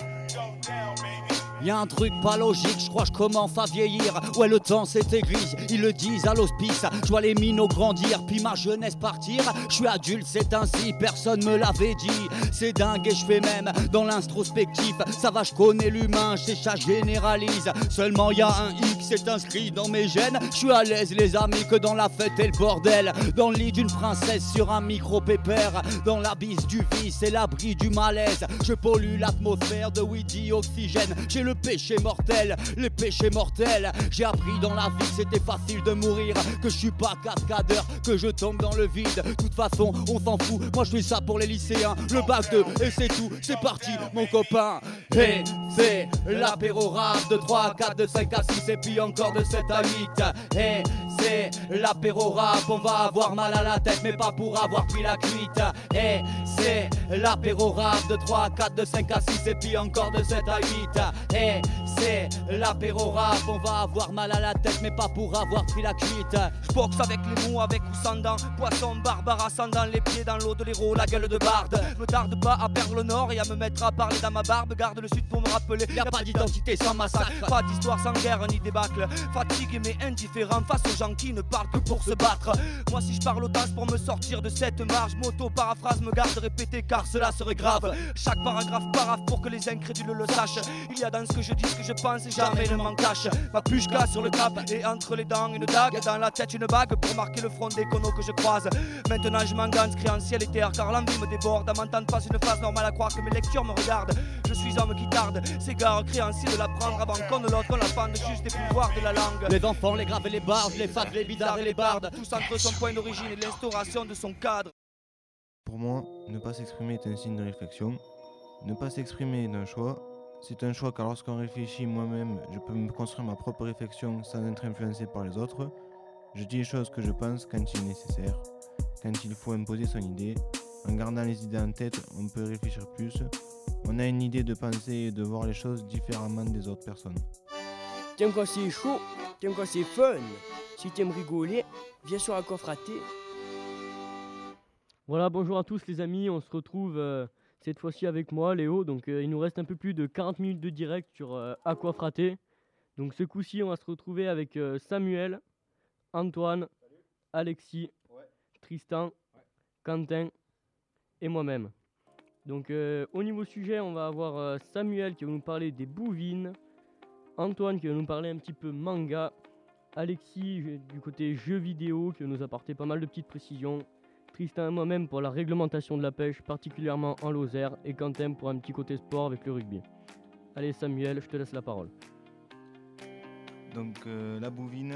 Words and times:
Y 1.64 1.70
a 1.70 1.78
un 1.78 1.88
truc 1.88 2.12
pas 2.22 2.36
logique, 2.36 2.78
je 2.78 2.90
crois 2.90 3.06
je 3.06 3.12
commence 3.12 3.58
à 3.58 3.64
vieillir. 3.66 4.20
Ouais, 4.36 4.50
le 4.50 4.60
temps 4.60 4.84
s'est 4.84 5.06
aigri, 5.14 5.38
ils 5.70 5.80
le 5.80 5.94
disent 5.94 6.28
à 6.28 6.34
l'hospice. 6.34 6.86
Je 7.04 7.08
vois 7.08 7.22
les 7.22 7.34
minots 7.36 7.70
grandir, 7.70 8.26
puis 8.26 8.42
ma 8.42 8.54
jeunesse 8.54 8.96
partir. 8.96 9.42
Je 9.70 9.76
suis 9.76 9.88
adulte, 9.88 10.28
c'est 10.28 10.54
ainsi, 10.54 10.94
personne 11.00 11.42
me 11.46 11.56
l'avait 11.56 11.96
dit. 11.96 12.28
C'est 12.52 12.74
dingue 12.74 13.08
et 13.08 13.16
je 13.16 13.26
fais 13.26 13.40
même 13.40 13.72
dans 13.94 14.04
l'introspectif. 14.04 14.96
Ça 15.18 15.32
va, 15.32 15.44
je 15.44 15.54
connais 15.54 15.90
l'humain, 15.90 16.36
je 16.36 16.54
ça 16.54 16.76
généralise. 16.76 17.72
Seulement 17.90 18.32
y 18.32 18.42
a 18.42 18.50
un 18.50 18.72
X, 18.72 19.08
c'est 19.10 19.30
inscrit 19.30 19.72
dans 19.72 19.88
mes 19.88 20.10
gènes. 20.10 20.40
Je 20.52 20.58
suis 20.58 20.72
à 20.72 20.84
l'aise, 20.84 21.14
les 21.14 21.34
amis, 21.36 21.66
que 21.70 21.78
dans 21.78 21.94
la 21.94 22.10
fête 22.10 22.38
et 22.40 22.48
le 22.48 22.58
bordel. 22.58 23.14
Dans 23.38 23.52
le 23.52 23.58
lit 23.58 23.72
d'une 23.72 23.88
princesse 23.88 24.44
sur 24.54 24.70
un 24.70 24.82
micro 24.82 25.22
pépère. 25.22 25.82
Dans 26.06 26.20
l'abysse 26.20 26.68
du 26.68 26.82
vice 26.92 27.24
et 27.24 27.32
l'abri 27.32 27.76
du 27.76 27.90
malaise. 27.90 28.46
Je 28.66 28.74
pollue 28.74 29.18
l'atmosphère 29.18 29.92
de 29.92 30.02
weed 30.02 30.52
oxygène. 30.52 31.16
J'ai 31.30 31.42
le 31.42 31.53
péché 31.56 31.96
mortel, 32.04 32.56
les 32.78 32.90
péchés 32.90 33.30
mortels. 33.30 33.92
J'ai 34.12 34.26
appris 34.26 34.60
dans 34.62 34.74
la 34.74 34.90
vie 34.90 35.06
que 35.06 35.24
c'était 35.24 35.40
facile 35.40 35.82
de 35.84 35.92
mourir, 35.94 36.36
que 36.62 36.70
je 36.70 36.78
suis 36.78 36.92
pas 36.92 37.14
cascadeur, 37.24 37.86
que 38.06 38.18
je 38.18 38.28
tombe 38.28 38.62
dans 38.62 38.76
le 38.76 38.88
vide. 38.88 39.24
De 39.26 39.34
toute 39.34 39.54
façon, 39.54 39.94
on 40.10 40.20
s'en 40.20 40.38
fout. 40.38 40.62
Moi, 40.76 40.84
je 40.84 40.92
fais 40.92 41.02
ça 41.02 41.22
pour 41.22 41.40
les 41.40 41.48
lycéens. 41.48 41.96
Le 42.12 42.26
bac 42.26 42.50
2 42.52 42.64
et 42.82 42.92
c'est 42.92 43.08
tout. 43.08 43.32
C'est 43.42 43.60
parti, 43.60 43.92
mon 44.14 44.26
copain. 44.28 44.80
Et 45.16 45.44
c'est 45.76 46.08
l'apéro 46.26 46.90
rap 46.90 47.18
de 47.30 47.38
3 47.38 47.62
à 47.62 47.74
4, 47.74 47.96
de 47.96 48.08
5 48.08 48.34
à 48.34 48.44
6 48.54 48.70
et 48.70 48.78
puis 48.78 49.00
encore 49.00 49.34
de 49.34 49.44
7 49.44 49.64
à 49.70 49.82
8. 49.84 50.58
Et 50.58 50.84
c'est 51.20 51.52
l'apéro 51.70 52.32
rap. 52.32 52.60
On 52.70 52.80
va 52.80 53.08
avoir 53.08 53.36
mal 53.36 53.54
à 53.54 53.64
la 53.64 53.80
tête, 53.80 54.02
mais 54.04 54.14
pas 54.14 54.32
pour 54.32 54.62
avoir 54.62 54.86
pris 54.88 55.04
la 55.04 55.18
cuite. 55.18 55.62
Et 55.96 56.22
c'est 56.58 56.90
l'apéro 57.10 57.72
rap 57.72 58.08
de 58.10 58.16
3 58.16 58.46
à 58.46 58.50
4, 58.50 58.76
de 58.76 58.86
5 58.86 59.12
à 59.12 59.22
6 59.22 59.48
et 59.48 59.56
puis 59.56 59.78
encore 59.78 60.12
de 60.12 60.24
7 60.24 60.44
à 60.48 60.58
8. 60.58 61.36
Et 61.36 61.43
c'est 61.98 62.30
l'apéro 62.50 63.12
rap. 63.12 63.38
On 63.48 63.58
va 63.60 63.82
avoir 63.82 64.12
mal 64.12 64.32
à 64.32 64.40
la 64.40 64.54
tête, 64.54 64.80
mais 64.82 64.92
pas 64.92 65.08
pour 65.10 65.36
avoir 65.36 65.66
pris 65.66 65.82
la 65.82 65.94
cuite. 65.94 66.38
Je 66.68 66.74
boxe 66.74 67.00
avec 67.00 67.20
les 67.26 67.50
mots, 67.50 67.62
avec 67.62 67.82
ou 67.82 68.04
sans 68.04 68.16
dents. 68.16 68.36
Poisson 68.58 68.96
barbare 69.04 69.46
ascendant 69.46 69.86
les 69.86 70.02
pieds 70.02 70.24
dans 70.24 70.38
l'eau 70.38 70.56
de 70.56 70.64
l'héros, 70.64 70.96
la 70.96 71.06
gueule 71.06 71.28
de 71.28 71.38
barde. 71.38 71.82
Me 72.00 72.06
tarde 72.06 72.40
pas 72.42 72.58
à 72.62 72.70
perdre 72.70 72.96
le 72.96 73.04
nord 73.04 73.32
et 73.32 73.40
à 73.40 73.46
me 73.46 73.56
mettre 73.56 73.84
à 73.84 73.92
parler 73.92 74.20
dans 74.22 74.32
ma 74.32 74.44
barbe. 74.44 74.74
Garde 74.76 75.00
le 75.00 75.08
sud 75.08 75.28
pour 75.30 75.42
me 75.42 75.50
rappeler. 75.50 75.86
Y 75.90 76.00
a 76.00 76.06
pas 76.06 76.24
d'identité 76.24 76.76
sans 76.76 76.94
massacre. 76.94 77.32
Pas 77.48 77.62
d'histoire 77.64 78.00
sans 78.00 78.14
guerre 78.14 78.46
ni 78.50 78.60
débâcle. 78.60 79.08
Fatigué 79.34 79.80
mais 79.84 79.98
indifférent 80.06 80.62
face 80.68 80.82
aux 80.86 80.98
gens 80.98 81.14
qui 81.16 81.34
ne 81.34 81.42
parlent 81.42 81.70
que 81.74 81.80
pour 81.80 82.04
se 82.04 82.12
battre. 82.12 82.52
Moi, 82.92 83.02
si 83.02 83.16
je 83.16 83.22
parle 83.22 83.44
audace 83.44 83.72
pour 83.72 83.90
me 83.92 83.98
sortir 83.98 84.42
de 84.42 84.50
cette 84.50 84.82
marge, 84.92 85.16
moto 85.16 85.50
paraphrase 85.50 86.02
me 86.02 86.12
garde 86.12 86.38
répéter 86.38 86.84
car 86.84 87.06
cela 87.06 87.32
serait 87.32 87.56
grave. 87.56 87.94
Chaque 88.16 88.42
paragraphe 88.44 88.92
paraphe 88.92 89.26
pour 89.28 89.42
que 89.42 89.50
les 89.50 89.70
incrédules 89.70 90.12
le 90.14 90.28
sachent. 90.28 90.62
Il 90.92 91.00
y 91.00 91.04
a 91.04 91.10
dans 91.10 91.26
que 91.36 91.42
je 91.42 91.54
dis 91.54 91.68
ce 91.68 91.76
que 91.76 91.84
je 91.84 91.94
pense 91.94 92.26
et 92.26 92.32
jamais 92.32 92.68
ne 92.68 92.76
m'en 92.76 92.96
cache. 92.96 93.28
Ma 93.54 93.62
pluchka 93.62 94.06
sur 94.08 94.22
le 94.22 94.30
cap 94.30 94.54
et 94.70 94.86
entre 94.86 95.16
les 95.16 95.26
dents 95.26 95.54
une 95.54 95.66
dague. 95.66 96.00
Dans 96.04 96.18
la 96.18 96.32
tête 96.32 96.54
une 96.54 96.66
bague 96.66 96.96
pour 96.96 97.16
marquer 97.16 97.42
le 97.42 97.50
front 97.50 97.70
des 97.70 97.86
connos 97.86 98.14
que 98.14 98.22
je 98.22 98.32
croise. 98.32 98.68
Maintenant 99.10 99.46
je 99.46 99.56
m'engage, 99.56 99.96
créanciel 99.96 100.44
et 100.44 100.48
terre 100.48 100.72
car 100.72 100.92
l'envie 100.92 101.18
me 101.20 101.28
déborde. 101.28 101.70
À 101.70 101.74
m'entendre 101.74 102.08
pas 102.08 102.20
une 102.20 102.40
phase 102.40 102.62
normale 102.62 102.86
à 102.86 102.92
croire 102.92 103.14
que 103.14 103.22
mes 103.22 103.32
lectures 103.32 103.64
me 103.64 103.72
regardent. 103.72 104.14
Je 104.48 104.54
suis 104.54 104.78
homme 104.80 104.96
qui 104.96 105.08
tarde, 105.10 105.42
s'égare, 105.60 106.04
créancier 106.06 106.52
de 106.52 106.58
l'apprendre 106.58 107.02
avant 107.02 107.16
qu'on 107.30 107.40
ne 107.40 107.50
l'autre, 107.50 107.68
qu'on 107.68 107.78
la 107.78 107.86
pende 107.86 108.16
juste 108.16 108.44
des 108.44 108.50
pouvoirs 108.50 108.92
de 108.96 109.02
la 109.02 109.14
langue. 109.14 109.48
Les 109.50 109.64
enfants, 109.66 109.96
les 109.96 110.06
graves 110.06 110.28
et 110.28 110.30
les 110.30 110.40
bardes, 110.40 110.74
les 110.78 110.88
facs, 110.88 111.14
les 111.14 111.24
bizarres 111.24 111.58
et 111.58 111.64
les 111.64 111.74
bardes. 111.74 112.10
Tous 112.14 112.34
entre 112.34 112.60
son 112.60 112.72
point 112.74 112.94
d'origine 112.94 113.32
et 113.32 113.36
l'instauration 113.36 114.06
de 114.06 114.14
son 114.14 114.34
cadre. 114.34 114.72
Pour 115.66 115.80
moi, 115.80 116.04
ne 116.30 116.38
pas 116.38 116.54
s'exprimer 116.54 116.96
est 116.96 117.08
un 117.08 117.16
signe 117.16 117.36
de 117.36 117.44
réflexion. 117.44 117.98
Ne 118.66 118.74
pas 118.74 118.90
s'exprimer 118.90 119.46
est 119.46 119.56
un 119.56 119.66
choix. 119.66 120.13
C'est 120.46 120.62
un 120.64 120.74
choix 120.74 120.92
car 120.92 121.08
lorsqu'on 121.08 121.38
réfléchit 121.38 121.86
moi-même, 121.86 122.38
je 122.52 122.60
peux 122.60 122.74
me 122.74 122.92
construire 122.92 123.26
ma 123.26 123.34
propre 123.34 123.64
réflexion 123.64 124.26
sans 124.26 124.46
être 124.46 124.66
influencé 124.66 125.06
par 125.06 125.24
les 125.24 125.38
autres. 125.38 125.72
Je 126.36 126.44
dis 126.44 126.58
les 126.58 126.64
choses 126.66 126.90
que 126.90 127.02
je 127.02 127.14
pense 127.14 127.46
quand 127.46 127.64
il 127.74 127.80
est 127.80 127.86
nécessaire, 127.86 128.38
quand 129.02 129.24
il 129.24 129.34
faut 129.36 129.54
imposer 129.54 129.86
son 129.86 130.00
idée. 130.00 130.36
En 130.86 130.96
gardant 130.96 131.24
les 131.24 131.46
idées 131.46 131.60
en 131.60 131.72
tête, 131.72 131.98
on 132.20 132.28
peut 132.28 132.44
réfléchir 132.44 132.86
plus. 132.92 133.24
On 133.86 133.98
a 134.00 134.06
une 134.06 134.22
idée 134.22 134.44
de 134.44 134.54
penser 134.54 134.94
et 134.94 135.12
de 135.12 135.24
voir 135.24 135.46
les 135.46 135.54
choses 135.54 135.86
différemment 135.86 136.44
des 136.44 136.68
autres 136.68 136.84
personnes. 136.84 137.16
T'aimes 138.18 138.34
quand 138.34 138.46
c'est 138.46 138.70
chaud, 138.70 139.00
t'aimes 139.40 139.54
quand 139.56 139.66
c'est 139.66 139.84
fun. 139.84 140.20
Si 140.78 140.92
t'aimes 140.92 141.12
rigoler, 141.12 141.64
viens 142.04 142.20
sur 142.20 142.36
Aquafraté. 142.36 142.92
Voilà, 145.08 145.30
bonjour 145.30 145.58
à 145.58 145.64
tous 145.64 145.88
les 145.88 146.02
amis, 146.02 146.30
on 146.30 146.42
se 146.42 146.50
retrouve 146.50 146.98
euh, 146.98 147.28
cette 147.64 147.80
fois-ci 147.80 148.06
avec 148.06 148.32
moi, 148.32 148.56
Léo. 148.56 148.84
Donc 148.84 149.08
euh, 149.08 149.24
il 149.24 149.30
nous 149.30 149.40
reste 149.40 149.58
un 149.58 149.64
peu 149.64 149.76
plus 149.76 149.94
de 149.94 150.06
40 150.06 150.40
minutes 150.40 150.60
de 150.60 150.70
direct 150.70 151.10
sur 151.14 151.34
euh, 151.34 151.54
Aquafraté. 151.66 152.38
Donc 152.98 153.14
ce 153.14 153.24
coup-ci, 153.24 153.64
on 153.64 153.70
va 153.70 153.76
se 153.76 153.86
retrouver 153.86 154.28
avec 154.28 154.58
euh, 154.58 154.78
Samuel, 154.78 155.40
Antoine, 156.12 156.68
Alexis, 157.32 157.90
Tristan, 158.62 159.12
Quentin 159.84 160.30
et 161.22 161.28
moi-même. 161.28 161.72
Donc 162.46 162.70
euh, 162.70 163.08
au 163.14 163.24
niveau 163.24 163.46
sujet, 163.46 163.80
on 163.80 163.94
va 163.94 164.08
avoir 164.08 164.60
Samuel 164.74 165.16
qui 165.16 165.24
va 165.24 165.32
nous 165.32 165.42
parler 165.42 165.72
des 165.72 165.86
bouvines, 165.86 166.54
Antoine 167.38 167.80
qui 167.80 167.88
va 167.88 167.94
nous 167.94 168.06
parler 168.06 168.30
un 168.30 168.38
petit 168.38 168.54
peu 168.54 168.72
manga, 168.72 169.32
Alexis 169.96 170.80
du 170.92 171.00
côté 171.00 171.36
jeux 171.36 171.58
vidéo 171.58 172.12
qui 172.12 172.24
va 172.24 172.30
nous 172.30 172.44
apporter 172.44 172.76
pas 172.76 172.86
mal 172.86 173.00
de 173.00 173.06
petites 173.06 173.28
précisions, 173.28 173.80
Tristan 174.34 174.70
et 174.70 174.72
moi-même 174.72 175.08
pour 175.08 175.22
la 175.22 175.30
réglementation 175.30 175.96
de 175.96 176.02
la 176.02 176.12
pêche, 176.12 176.42
particulièrement 176.42 177.16
en 177.22 177.30
Lozère, 177.30 177.78
et 177.86 177.94
Quentin 177.94 178.34
pour 178.34 178.50
un 178.50 178.58
petit 178.58 178.72
côté 178.72 178.98
sport 178.98 179.28
avec 179.28 179.46
le 179.46 179.52
rugby. 179.52 179.80
Allez 180.56 180.74
Samuel, 180.74 181.22
je 181.22 181.28
te 181.28 181.38
laisse 181.38 181.54
la 181.54 181.62
parole. 181.62 181.92
Donc 183.76 184.08
euh, 184.08 184.40
la 184.40 184.50
bouvine, 184.50 184.96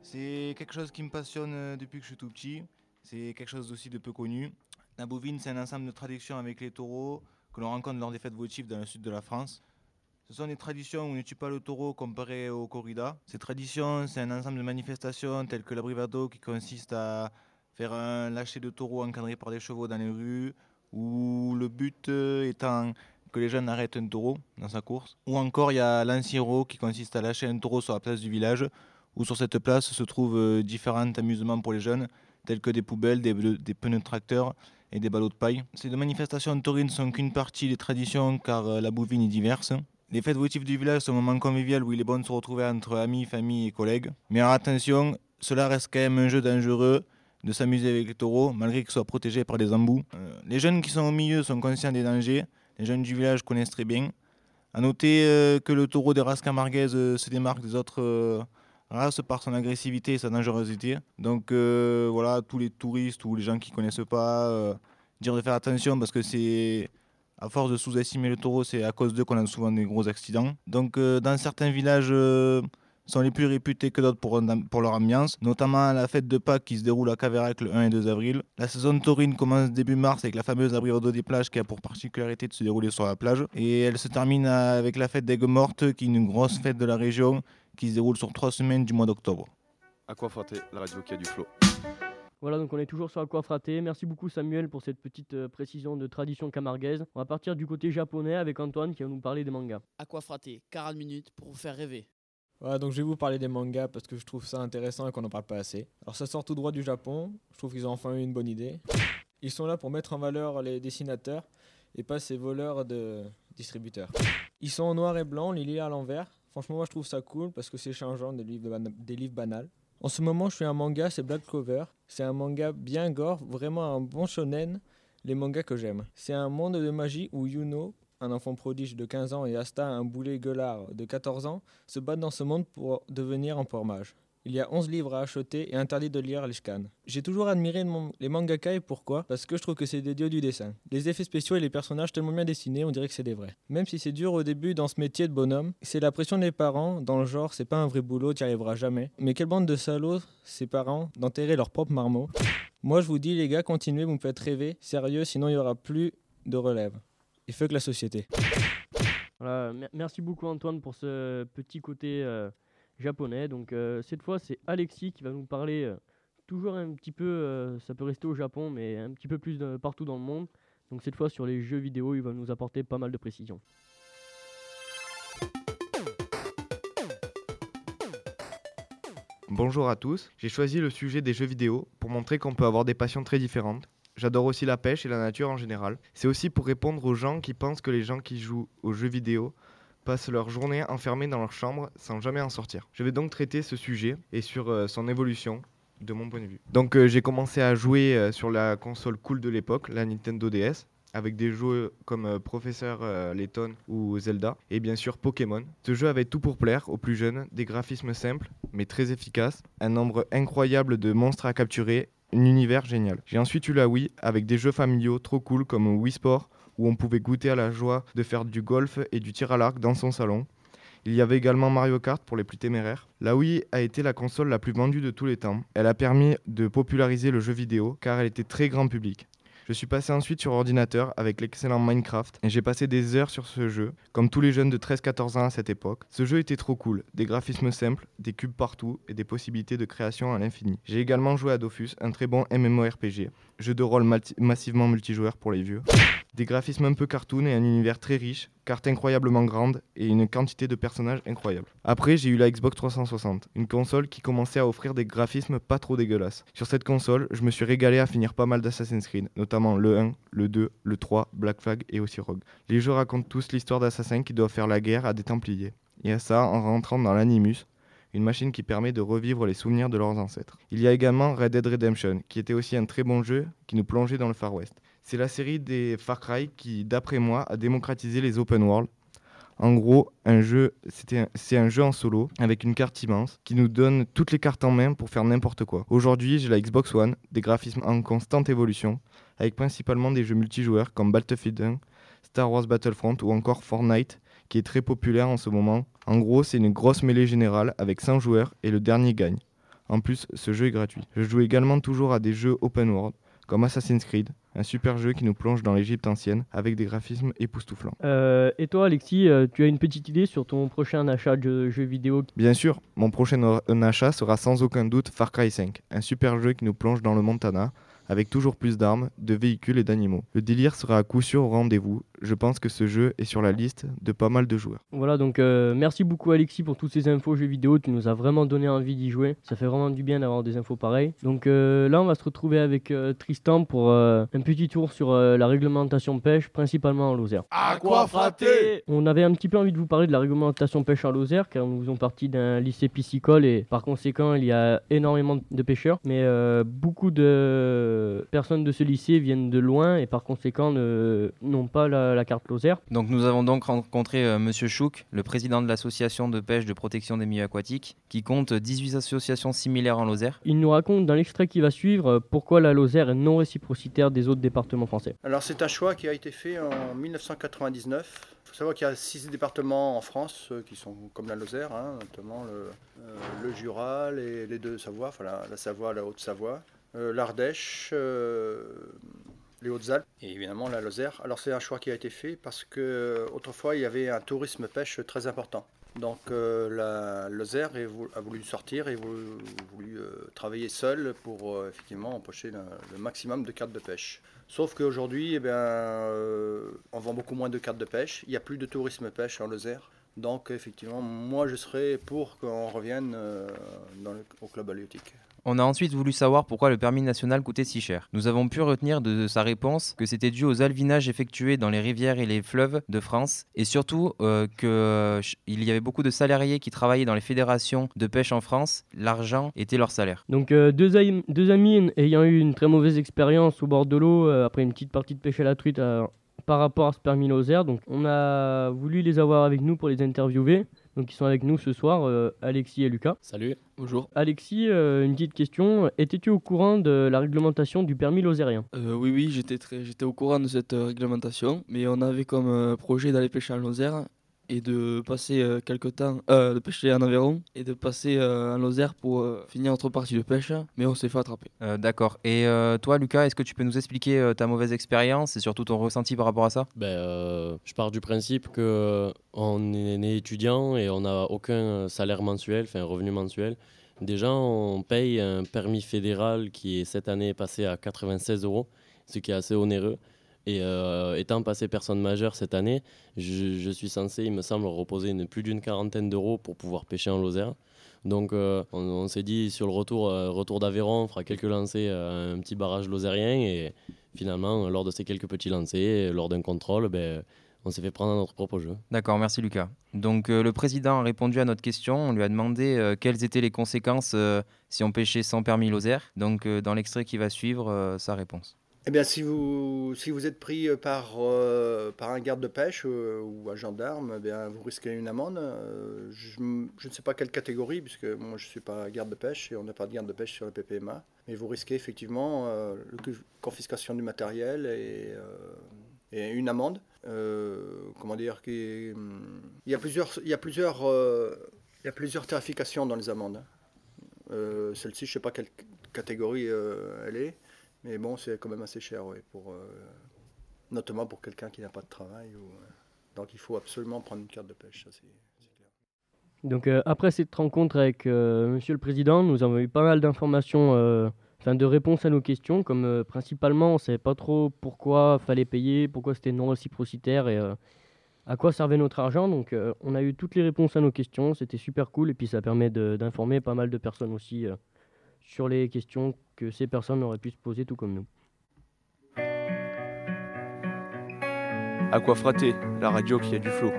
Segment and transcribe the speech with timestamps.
[0.00, 2.62] c'est quelque chose qui me passionne euh, depuis que je suis tout petit.
[3.02, 4.50] C'est quelque chose aussi de peu connu.
[4.96, 8.18] La bouvine, c'est un ensemble de traditions avec les taureaux que l'on rencontre lors des
[8.18, 9.62] fêtes votives dans le sud de la France.
[10.28, 13.18] Ce sont des traditions où on ne tue pas le taureau comparé au corrida.
[13.26, 17.30] Ces traditions, c'est un ensemble de manifestations telles que la brivado qui consiste à
[17.74, 20.54] faire un lâcher de taureau encadré par des chevaux dans les rues,
[20.92, 22.92] où le but euh, étant
[23.32, 25.16] que les jeunes arrêtent un taureau dans sa course.
[25.26, 28.20] Ou encore, il y a l'anciro qui consiste à lâcher un taureau sur la place
[28.20, 28.68] du village,
[29.16, 32.08] où sur cette place se trouvent euh, différents amusements pour les jeunes,
[32.46, 34.54] tels que des poubelles, des, pneus de tracteur
[34.92, 35.62] et des ballots de paille.
[35.74, 39.28] Ces deux manifestations taurines ne sont qu'une partie des traditions car euh, la bouvine est
[39.28, 39.72] diverse.
[40.10, 42.32] Les fêtes votives du village sont un moment convivial où il est bon de se
[42.32, 44.10] retrouver entre amis, famille et collègues.
[44.28, 47.04] Mais attention, cela reste quand même un jeu dangereux
[47.44, 50.02] de s'amuser avec les taureaux, malgré qu'ils soient protégés par des embouts.
[50.14, 52.44] Euh, les jeunes qui sont au milieu sont conscients des dangers.
[52.78, 54.10] Les jeunes du village connaissent très bien.
[54.74, 58.46] A noter euh, que le taureau des races camarguaises euh, se démarque des autres
[58.90, 60.98] races par son agressivité et sa dangerosité.
[61.18, 64.74] Donc voilà, tous les touristes ou les gens qui connaissent pas,
[65.20, 66.88] dire de faire attention parce que c'est
[67.38, 70.08] à force de sous-estimer le taureau, c'est à cause d'eux qu'on a souvent des gros
[70.08, 70.54] accidents.
[70.66, 72.12] Donc dans certains villages
[73.10, 76.64] sont les plus réputés que d'autres pour, pour leur ambiance, notamment la fête de Pâques
[76.64, 78.42] qui se déroule à Caverac le 1 et 2 avril.
[78.58, 81.80] La saison taurine commence début mars avec la fameuse abrivado des plages qui a pour
[81.80, 83.44] particularité de se dérouler sur la plage.
[83.54, 86.84] Et elle se termine avec la fête d'Aigues Mortes qui est une grosse fête de
[86.84, 87.42] la région
[87.76, 89.46] qui se déroule sur trois semaines du mois d'octobre.
[90.06, 91.46] Aquafraté, la radio qui a du flow?
[92.40, 93.80] Voilà, donc on est toujours sur Aquafraté.
[93.82, 97.04] Merci beaucoup Samuel pour cette petite euh, précision de tradition camarguaise.
[97.14, 99.80] On va partir du côté japonais avec Antoine qui va nous parler des mangas.
[99.98, 102.08] Aquafraté, 40 minutes pour vous faire rêver.
[102.60, 105.12] Voilà, donc je vais vous parler des mangas parce que je trouve ça intéressant et
[105.12, 105.88] qu'on n'en parle pas assez.
[106.02, 108.48] Alors ça sort tout droit du Japon, je trouve qu'ils ont enfin eu une bonne
[108.48, 108.80] idée.
[109.40, 111.48] Ils sont là pour mettre en valeur les dessinateurs
[111.94, 113.24] et pas ces voleurs de
[113.56, 114.10] distributeurs.
[114.60, 116.30] Ils sont en noir et blanc, les à l'envers.
[116.50, 119.68] Franchement, moi je trouve ça cool parce que c'est changeant des livres, des livres banals.
[120.02, 121.84] En ce moment, je fais un manga, c'est Black Clover.
[122.06, 124.80] C'est un manga bien gore, vraiment un bon shonen,
[125.24, 126.04] les mangas que j'aime.
[126.14, 129.86] C'est un monde de magie où Yuno, un enfant prodige de 15 ans, et Asta,
[129.86, 134.14] un boulet gueulard de 14 ans, se battent dans ce monde pour devenir empereur mage.
[134.46, 136.84] Il y a 11 livres à acheter et interdit de lire les scans.
[137.04, 137.84] J'ai toujours admiré
[138.20, 139.24] les mangaka et pourquoi?
[139.24, 140.74] Parce que je trouve que c'est des dieux du dessin.
[140.90, 143.54] Les effets spéciaux et les personnages tellement bien dessinés, on dirait que c'est des vrais.
[143.68, 146.52] Même si c'est dur au début dans ce métier de bonhomme, c'est la pression des
[146.52, 149.10] parents, dans le genre c'est pas un vrai boulot, t'y arriveras jamais.
[149.18, 152.30] Mais quelle bande de salauds, ces parents, d'enterrer leur propre marmot.
[152.82, 155.56] Moi je vous dis les gars, continuez, vous me faites rêver, sérieux, sinon il y
[155.56, 156.12] aura plus
[156.46, 156.98] de relève.
[157.50, 158.28] Et fuck la société.
[159.40, 162.48] Voilà, merci beaucoup Antoine pour ce petit côté euh,
[163.00, 163.48] japonais.
[163.48, 165.96] Donc euh, cette fois c'est Alexis qui va nous parler euh,
[166.46, 169.58] toujours un petit peu, euh, ça peut rester au Japon, mais un petit peu plus
[169.58, 170.46] de- partout dans le monde.
[170.92, 173.60] Donc cette fois sur les jeux vidéo, il va nous apporter pas mal de précisions.
[179.48, 182.84] Bonjour à tous, j'ai choisi le sujet des jeux vidéo pour montrer qu'on peut avoir
[182.84, 183.88] des passions très différentes.
[184.20, 185.96] J'adore aussi la pêche et la nature en général.
[186.12, 189.08] C'est aussi pour répondre aux gens qui pensent que les gens qui jouent aux jeux
[189.08, 189.54] vidéo
[190.04, 192.86] passent leur journée enfermés dans leur chambre sans jamais en sortir.
[192.92, 195.62] Je vais donc traiter ce sujet et sur euh, son évolution
[196.02, 196.60] de mon point de vue.
[196.70, 200.50] Donc euh, j'ai commencé à jouer euh, sur la console cool de l'époque, la Nintendo
[200.50, 203.00] DS, avec des jeux comme Professeur
[203.34, 205.64] Layton ou Zelda, et bien sûr Pokémon.
[205.82, 209.62] Ce jeu avait tout pour plaire aux plus jeunes, des graphismes simples mais très efficaces,
[209.80, 213.18] un nombre incroyable de monstres à capturer, un univers génial.
[213.26, 216.88] J'ai ensuite eu la Wii avec des jeux familiaux trop cool comme Wii Sport, où
[216.88, 219.78] on pouvait goûter à la joie de faire du golf et du tir à l'arc
[219.78, 220.46] dans son salon.
[221.06, 223.08] Il y avait également Mario Kart pour les plus téméraires.
[223.22, 225.62] La Wii a été la console la plus vendue de tous les temps.
[225.74, 229.26] Elle a permis de populariser le jeu vidéo car elle était très grand public.
[229.70, 233.46] Je suis passé ensuite sur ordinateur avec l'excellent Minecraft et j'ai passé des heures sur
[233.46, 236.02] ce jeu, comme tous les jeunes de 13-14 ans à cette époque.
[236.10, 239.84] Ce jeu était trop cool, des graphismes simples, des cubes partout et des possibilités de
[239.84, 240.80] création à l'infini.
[240.82, 244.04] J'ai également joué à Dofus, un très bon MMORPG, jeu de rôle
[244.38, 245.82] massivement multijoueur pour les vieux.
[246.34, 250.28] Des graphismes un peu cartoon et un univers très riche, cartes incroyablement grandes et une
[250.28, 251.66] quantité de personnages incroyables.
[251.82, 255.80] Après, j'ai eu la Xbox 360, une console qui commençait à offrir des graphismes pas
[255.80, 256.44] trop dégueulasses.
[256.54, 259.98] Sur cette console, je me suis régalé à finir pas mal d'Assassin's Creed, notamment le
[259.98, 262.42] 1, le 2, le 3, Black Flag et aussi Rogue.
[262.68, 265.74] Les jeux racontent tous l'histoire d'assassins qui doivent faire la guerre à des Templiers.
[266.04, 267.66] Et à ça en rentrant dans l'Animus,
[268.12, 270.58] une machine qui permet de revivre les souvenirs de leurs ancêtres.
[270.70, 273.76] Il y a également Red Dead Redemption, qui était aussi un très bon jeu qui
[273.76, 274.74] nous plongeait dans le Far West.
[275.02, 278.88] C'est la série des Far Cry qui, d'après moi, a démocratisé les open world.
[279.58, 283.68] En gros, un jeu, c'est un jeu en solo avec une carte immense qui nous
[283.68, 285.84] donne toutes les cartes en main pour faire n'importe quoi.
[285.90, 289.00] Aujourd'hui, j'ai la Xbox One, des graphismes en constante évolution,
[289.38, 291.78] avec principalement des jeux multijoueurs comme Battlefield 1,
[292.22, 294.18] Star Wars Battlefront ou encore Fortnite,
[294.50, 295.86] qui est très populaire en ce moment.
[296.06, 299.38] En gros, c'est une grosse mêlée générale avec 100 joueurs et le dernier gagne.
[299.88, 301.02] En plus, ce jeu est gratuit.
[301.16, 303.14] Je joue également toujours à des jeux open world,
[303.46, 307.32] comme Assassin's Creed, un super jeu qui nous plonge dans l'Égypte ancienne avec des graphismes
[307.38, 307.94] époustouflants.
[308.04, 311.68] Euh, et toi Alexis, euh, tu as une petite idée sur ton prochain achat de
[311.70, 316.00] jeux vidéo Bien sûr, mon prochain achat sera sans aucun doute Far Cry 5, un
[316.00, 317.72] super jeu qui nous plonge dans le Montana,
[318.10, 320.24] avec toujours plus d'armes, de véhicules et d'animaux.
[320.34, 322.02] Le délire sera à coup sûr au rendez-vous.
[322.20, 324.80] Je pense que ce jeu est sur la liste de pas mal de joueurs.
[324.90, 327.78] Voilà, donc euh, merci beaucoup Alexis pour toutes ces infos jeux vidéo.
[327.78, 329.36] Tu nous as vraiment donné envie d'y jouer.
[329.42, 331.14] Ça fait vraiment du bien d'avoir des infos pareilles.
[331.22, 334.92] Donc euh, là, on va se retrouver avec euh, Tristan pour euh, un petit tour
[334.92, 337.44] sur euh, la réglementation pêche, principalement en Lozère.
[337.52, 338.82] À quoi frater?
[338.88, 341.48] On avait un petit peu envie de vous parler de la réglementation pêche en Lozère,
[341.48, 345.62] car nous faisons partie d'un lycée piscicole et par conséquent, il y a énormément de
[345.62, 346.00] pêcheurs.
[346.04, 347.22] Mais euh, beaucoup de
[348.30, 352.48] personnes de ce lycée viennent de loin et par conséquent n'ont pas la, la carte
[352.48, 352.78] Lozère.
[352.90, 356.72] Donc nous avons donc rencontré euh, Monsieur Chouk, le président de l'association de pêche de
[356.72, 360.40] protection des milieux aquatiques, qui compte 18 associations similaires en Lozère.
[360.44, 364.10] Il nous raconte dans l'extrait qui va suivre euh, pourquoi la Lozère est non réciprocitaire
[364.10, 365.16] des autres départements français.
[365.24, 368.36] Alors c'est un choix qui a été fait en 1999.
[368.44, 371.36] Il faut savoir qu'il y a six départements en France euh, qui sont comme la
[371.36, 372.70] Lozère, hein, notamment le,
[373.04, 377.90] euh, le Jura, les, les deux Savoie, enfin la, la Savoie, la Haute-Savoie, euh, l'Ardèche,
[377.92, 378.64] euh,
[379.62, 381.20] les Hautes-Alpes et évidemment la Lozère.
[381.24, 384.08] Alors c'est un choix qui a été fait parce que euh, autrefois il y avait
[384.08, 385.66] un tourisme pêche très important.
[385.96, 387.70] Donc euh, la Lozère
[388.14, 389.24] a voulu sortir et voulu,
[389.72, 394.22] voulu, euh, travailler seule pour euh, effectivement empocher le, maximum de cartes de pêche.
[394.48, 398.24] Sauf qu'aujourd'hui, eh bien, euh, on vend beaucoup moins de cartes de pêche.
[398.26, 399.90] Il n'y a plus de tourisme pêche en Lozère.
[400.16, 403.48] Donc effectivement, moi je serais pour qu'on revienne euh,
[404.40, 405.14] au club halieutique.
[405.44, 408.08] On a ensuite voulu savoir pourquoi le permis national coûtait si cher.
[408.12, 411.80] Nous avons pu retenir de sa réponse que c'était dû aux alvinages effectués dans les
[411.80, 416.58] rivières et les fleuves de France et surtout euh, qu'il y avait beaucoup de salariés
[416.58, 418.84] qui travaillaient dans les fédérations de pêche en France.
[418.94, 420.24] L'argent était leur salaire.
[420.28, 424.44] Donc euh, deux, amis ayant eu une très mauvaise expérience au bord de l'eau euh,
[424.46, 425.80] après une petite partie de pêche à la truite
[426.46, 429.88] par rapport à ce permis Lozère, donc on a voulu les avoir avec nous pour
[429.88, 430.66] les interviewer.
[430.96, 433.16] Donc ils sont avec nous ce soir, euh, Alexis et Lucas.
[433.20, 433.56] Salut.
[433.76, 434.10] Bonjour.
[434.14, 435.90] Alexis, euh, une petite question.
[435.98, 438.64] Étais-tu au courant de la réglementation du permis lozérien?
[438.74, 442.24] Euh, oui, oui, j'étais très, j'étais au courant de cette euh, réglementation, mais on avait
[442.24, 444.04] comme projet d'aller pêcher en Lozère
[444.50, 448.54] et de passer euh, quelque temps, euh, de pêcher en Aveyron et de passer euh,
[448.54, 451.50] en Lozère pour euh, finir notre partie de pêche, mais on s'est fait attraper.
[451.62, 452.18] Euh, D'accord.
[452.24, 455.40] Et euh, toi, Lucas, est-ce que tu peux nous expliquer euh, ta mauvaise expérience et
[455.40, 456.66] surtout ton ressenti par rapport à ça?
[456.74, 461.88] Ben, euh, je pars du principe que on est né étudiant et on n'a aucun
[461.88, 463.56] salaire mensuel, enfin revenu mensuel.
[464.00, 468.66] Déjà, on paye un permis fédéral qui est cette année passé à 96 euros,
[469.06, 469.98] ce qui est assez onéreux.
[470.46, 472.82] Et euh, étant passé personne majeure cette année,
[473.16, 477.10] je, suis censé, il me semble, reposer une, plus d'une quarantaine d'euros pour pouvoir pêcher
[477.10, 477.54] en Lozère.
[478.06, 481.94] Donc euh, on, s'est dit sur le retour, euh, retour d'Aveyron, on fera quelques lancers
[481.94, 483.74] un petit barrage lozérien et
[484.16, 487.22] finalement, lors de ces quelques petits lancers, lors d'un contrôle, ben,
[487.66, 488.74] on s'est fait prendre à notre propre jeu.
[488.90, 489.68] D'accord, merci Lucas.
[489.92, 491.96] Donc le président a répondu à notre question.
[491.96, 494.16] On lui a demandé quelles étaient les conséquences
[494.70, 496.10] si on pêchait sans permis Lozère.
[496.16, 498.56] Donc dans l'extrait qui va suivre, sa réponse.
[498.86, 502.48] Eh bien, si vous, si vous êtes pris euh, par, euh, par un garde de
[502.48, 505.38] pêche euh, ou un gendarme, eh bien, vous risquez une amende.
[506.10, 509.52] Je, ne sais pas quelle catégorie, puisque moi je ne suis pas garde de pêche
[509.52, 511.04] et on n'a pas de garde de pêche sur le PPMA.
[511.28, 513.12] Mais vous risquez effectivement la
[513.42, 515.14] confiscation du matériel et,
[516.12, 516.80] une amende.
[517.02, 518.92] Comment dire qui,
[519.66, 523.10] Il y a plusieurs, il y a plusieurs, il y a plusieurs tarifications dans les
[523.10, 523.44] amendes.
[524.30, 525.48] Euh, Celle-ci, je ne sais pas quelle
[525.92, 527.36] catégorie elle est.
[527.84, 529.66] Mais bon, c'est quand même assez cher, oui, pour, euh,
[530.70, 532.28] notamment pour quelqu'un qui n'a pas de travail.
[532.34, 532.38] euh,
[533.16, 534.84] donc il faut absolument prendre une carte de pêche.
[534.84, 539.82] Ça, c'est- Donc euh, après cette rencontre avec Monsieur le Président, nous avons eu pas
[539.82, 540.72] mal d'informations,
[541.40, 545.88] enfin de réponses à nos questions, comme principalement on savait pas trop pourquoi fallait payer,
[545.88, 547.38] pourquoi c'était non réciprocitaire et
[548.26, 549.28] à quoi servait notre argent.
[549.28, 552.26] Donc on a eu toutes les réponses à nos questions, c'était super cool et puis
[552.26, 554.46] ça permet d'informer pas mal de personnes aussi
[555.20, 558.06] sur les questions que ces personnes auraient pu se poser tout comme nous.
[561.92, 563.70] Aquafraté, la radio qui a du flow?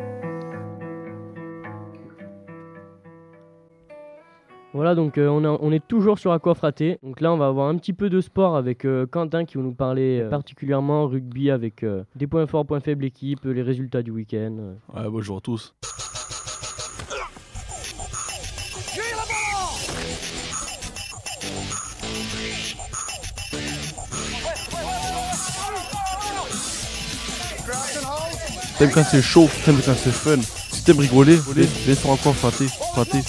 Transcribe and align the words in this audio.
Voilà, 4.74 4.96
donc 4.96 5.18
euh, 5.18 5.28
on, 5.28 5.44
a- 5.44 5.58
on 5.62 5.72
est 5.74 5.86
toujours 5.86 6.18
sur 6.18 6.32
Aquafraté. 6.32 6.98
Donc 7.04 7.20
là, 7.20 7.34
on 7.34 7.38
va 7.38 7.48
avoir 7.48 7.68
un 7.68 7.76
petit 7.78 7.92
peu 7.94 8.10
de 8.10 8.22
sport 8.22 8.56
avec 8.56 8.86
euh, 8.86 9.06
Quentin 9.06 9.44
qui 9.44 9.58
va 9.58 9.64
nous 9.64 9.74
parler 9.74 10.22
euh, 10.22 10.30
particulièrement 10.30 11.08
rugby 11.08 11.52
avec 11.52 11.84
euh, 11.84 12.04
des 12.16 12.26
points 12.28 12.48
forts, 12.48 12.66
points 12.66 12.80
faibles 12.80 13.04
équipe, 13.04 13.44
les 13.44 13.62
résultats 13.62 14.02
du 14.02 14.12
week-end. 14.12 14.56
euh. 14.60 14.74
Ouais, 15.04 15.10
bonjour 15.10 15.38
à 15.38 15.42
tous. 15.42 15.76
T'aimes 28.82 28.90
quand 28.90 29.04
c'est 29.04 29.22
chaud, 29.22 29.48
t'aimes 29.64 29.80
quand 29.86 29.94
c'est 29.94 30.10
fun. 30.10 30.42
Si 30.42 30.84
t'aimes 30.84 30.98
rigoler, 30.98 31.38
sur 31.38 32.10
encore 32.10 32.34
frater, 32.34 32.66
frater. 32.66 33.20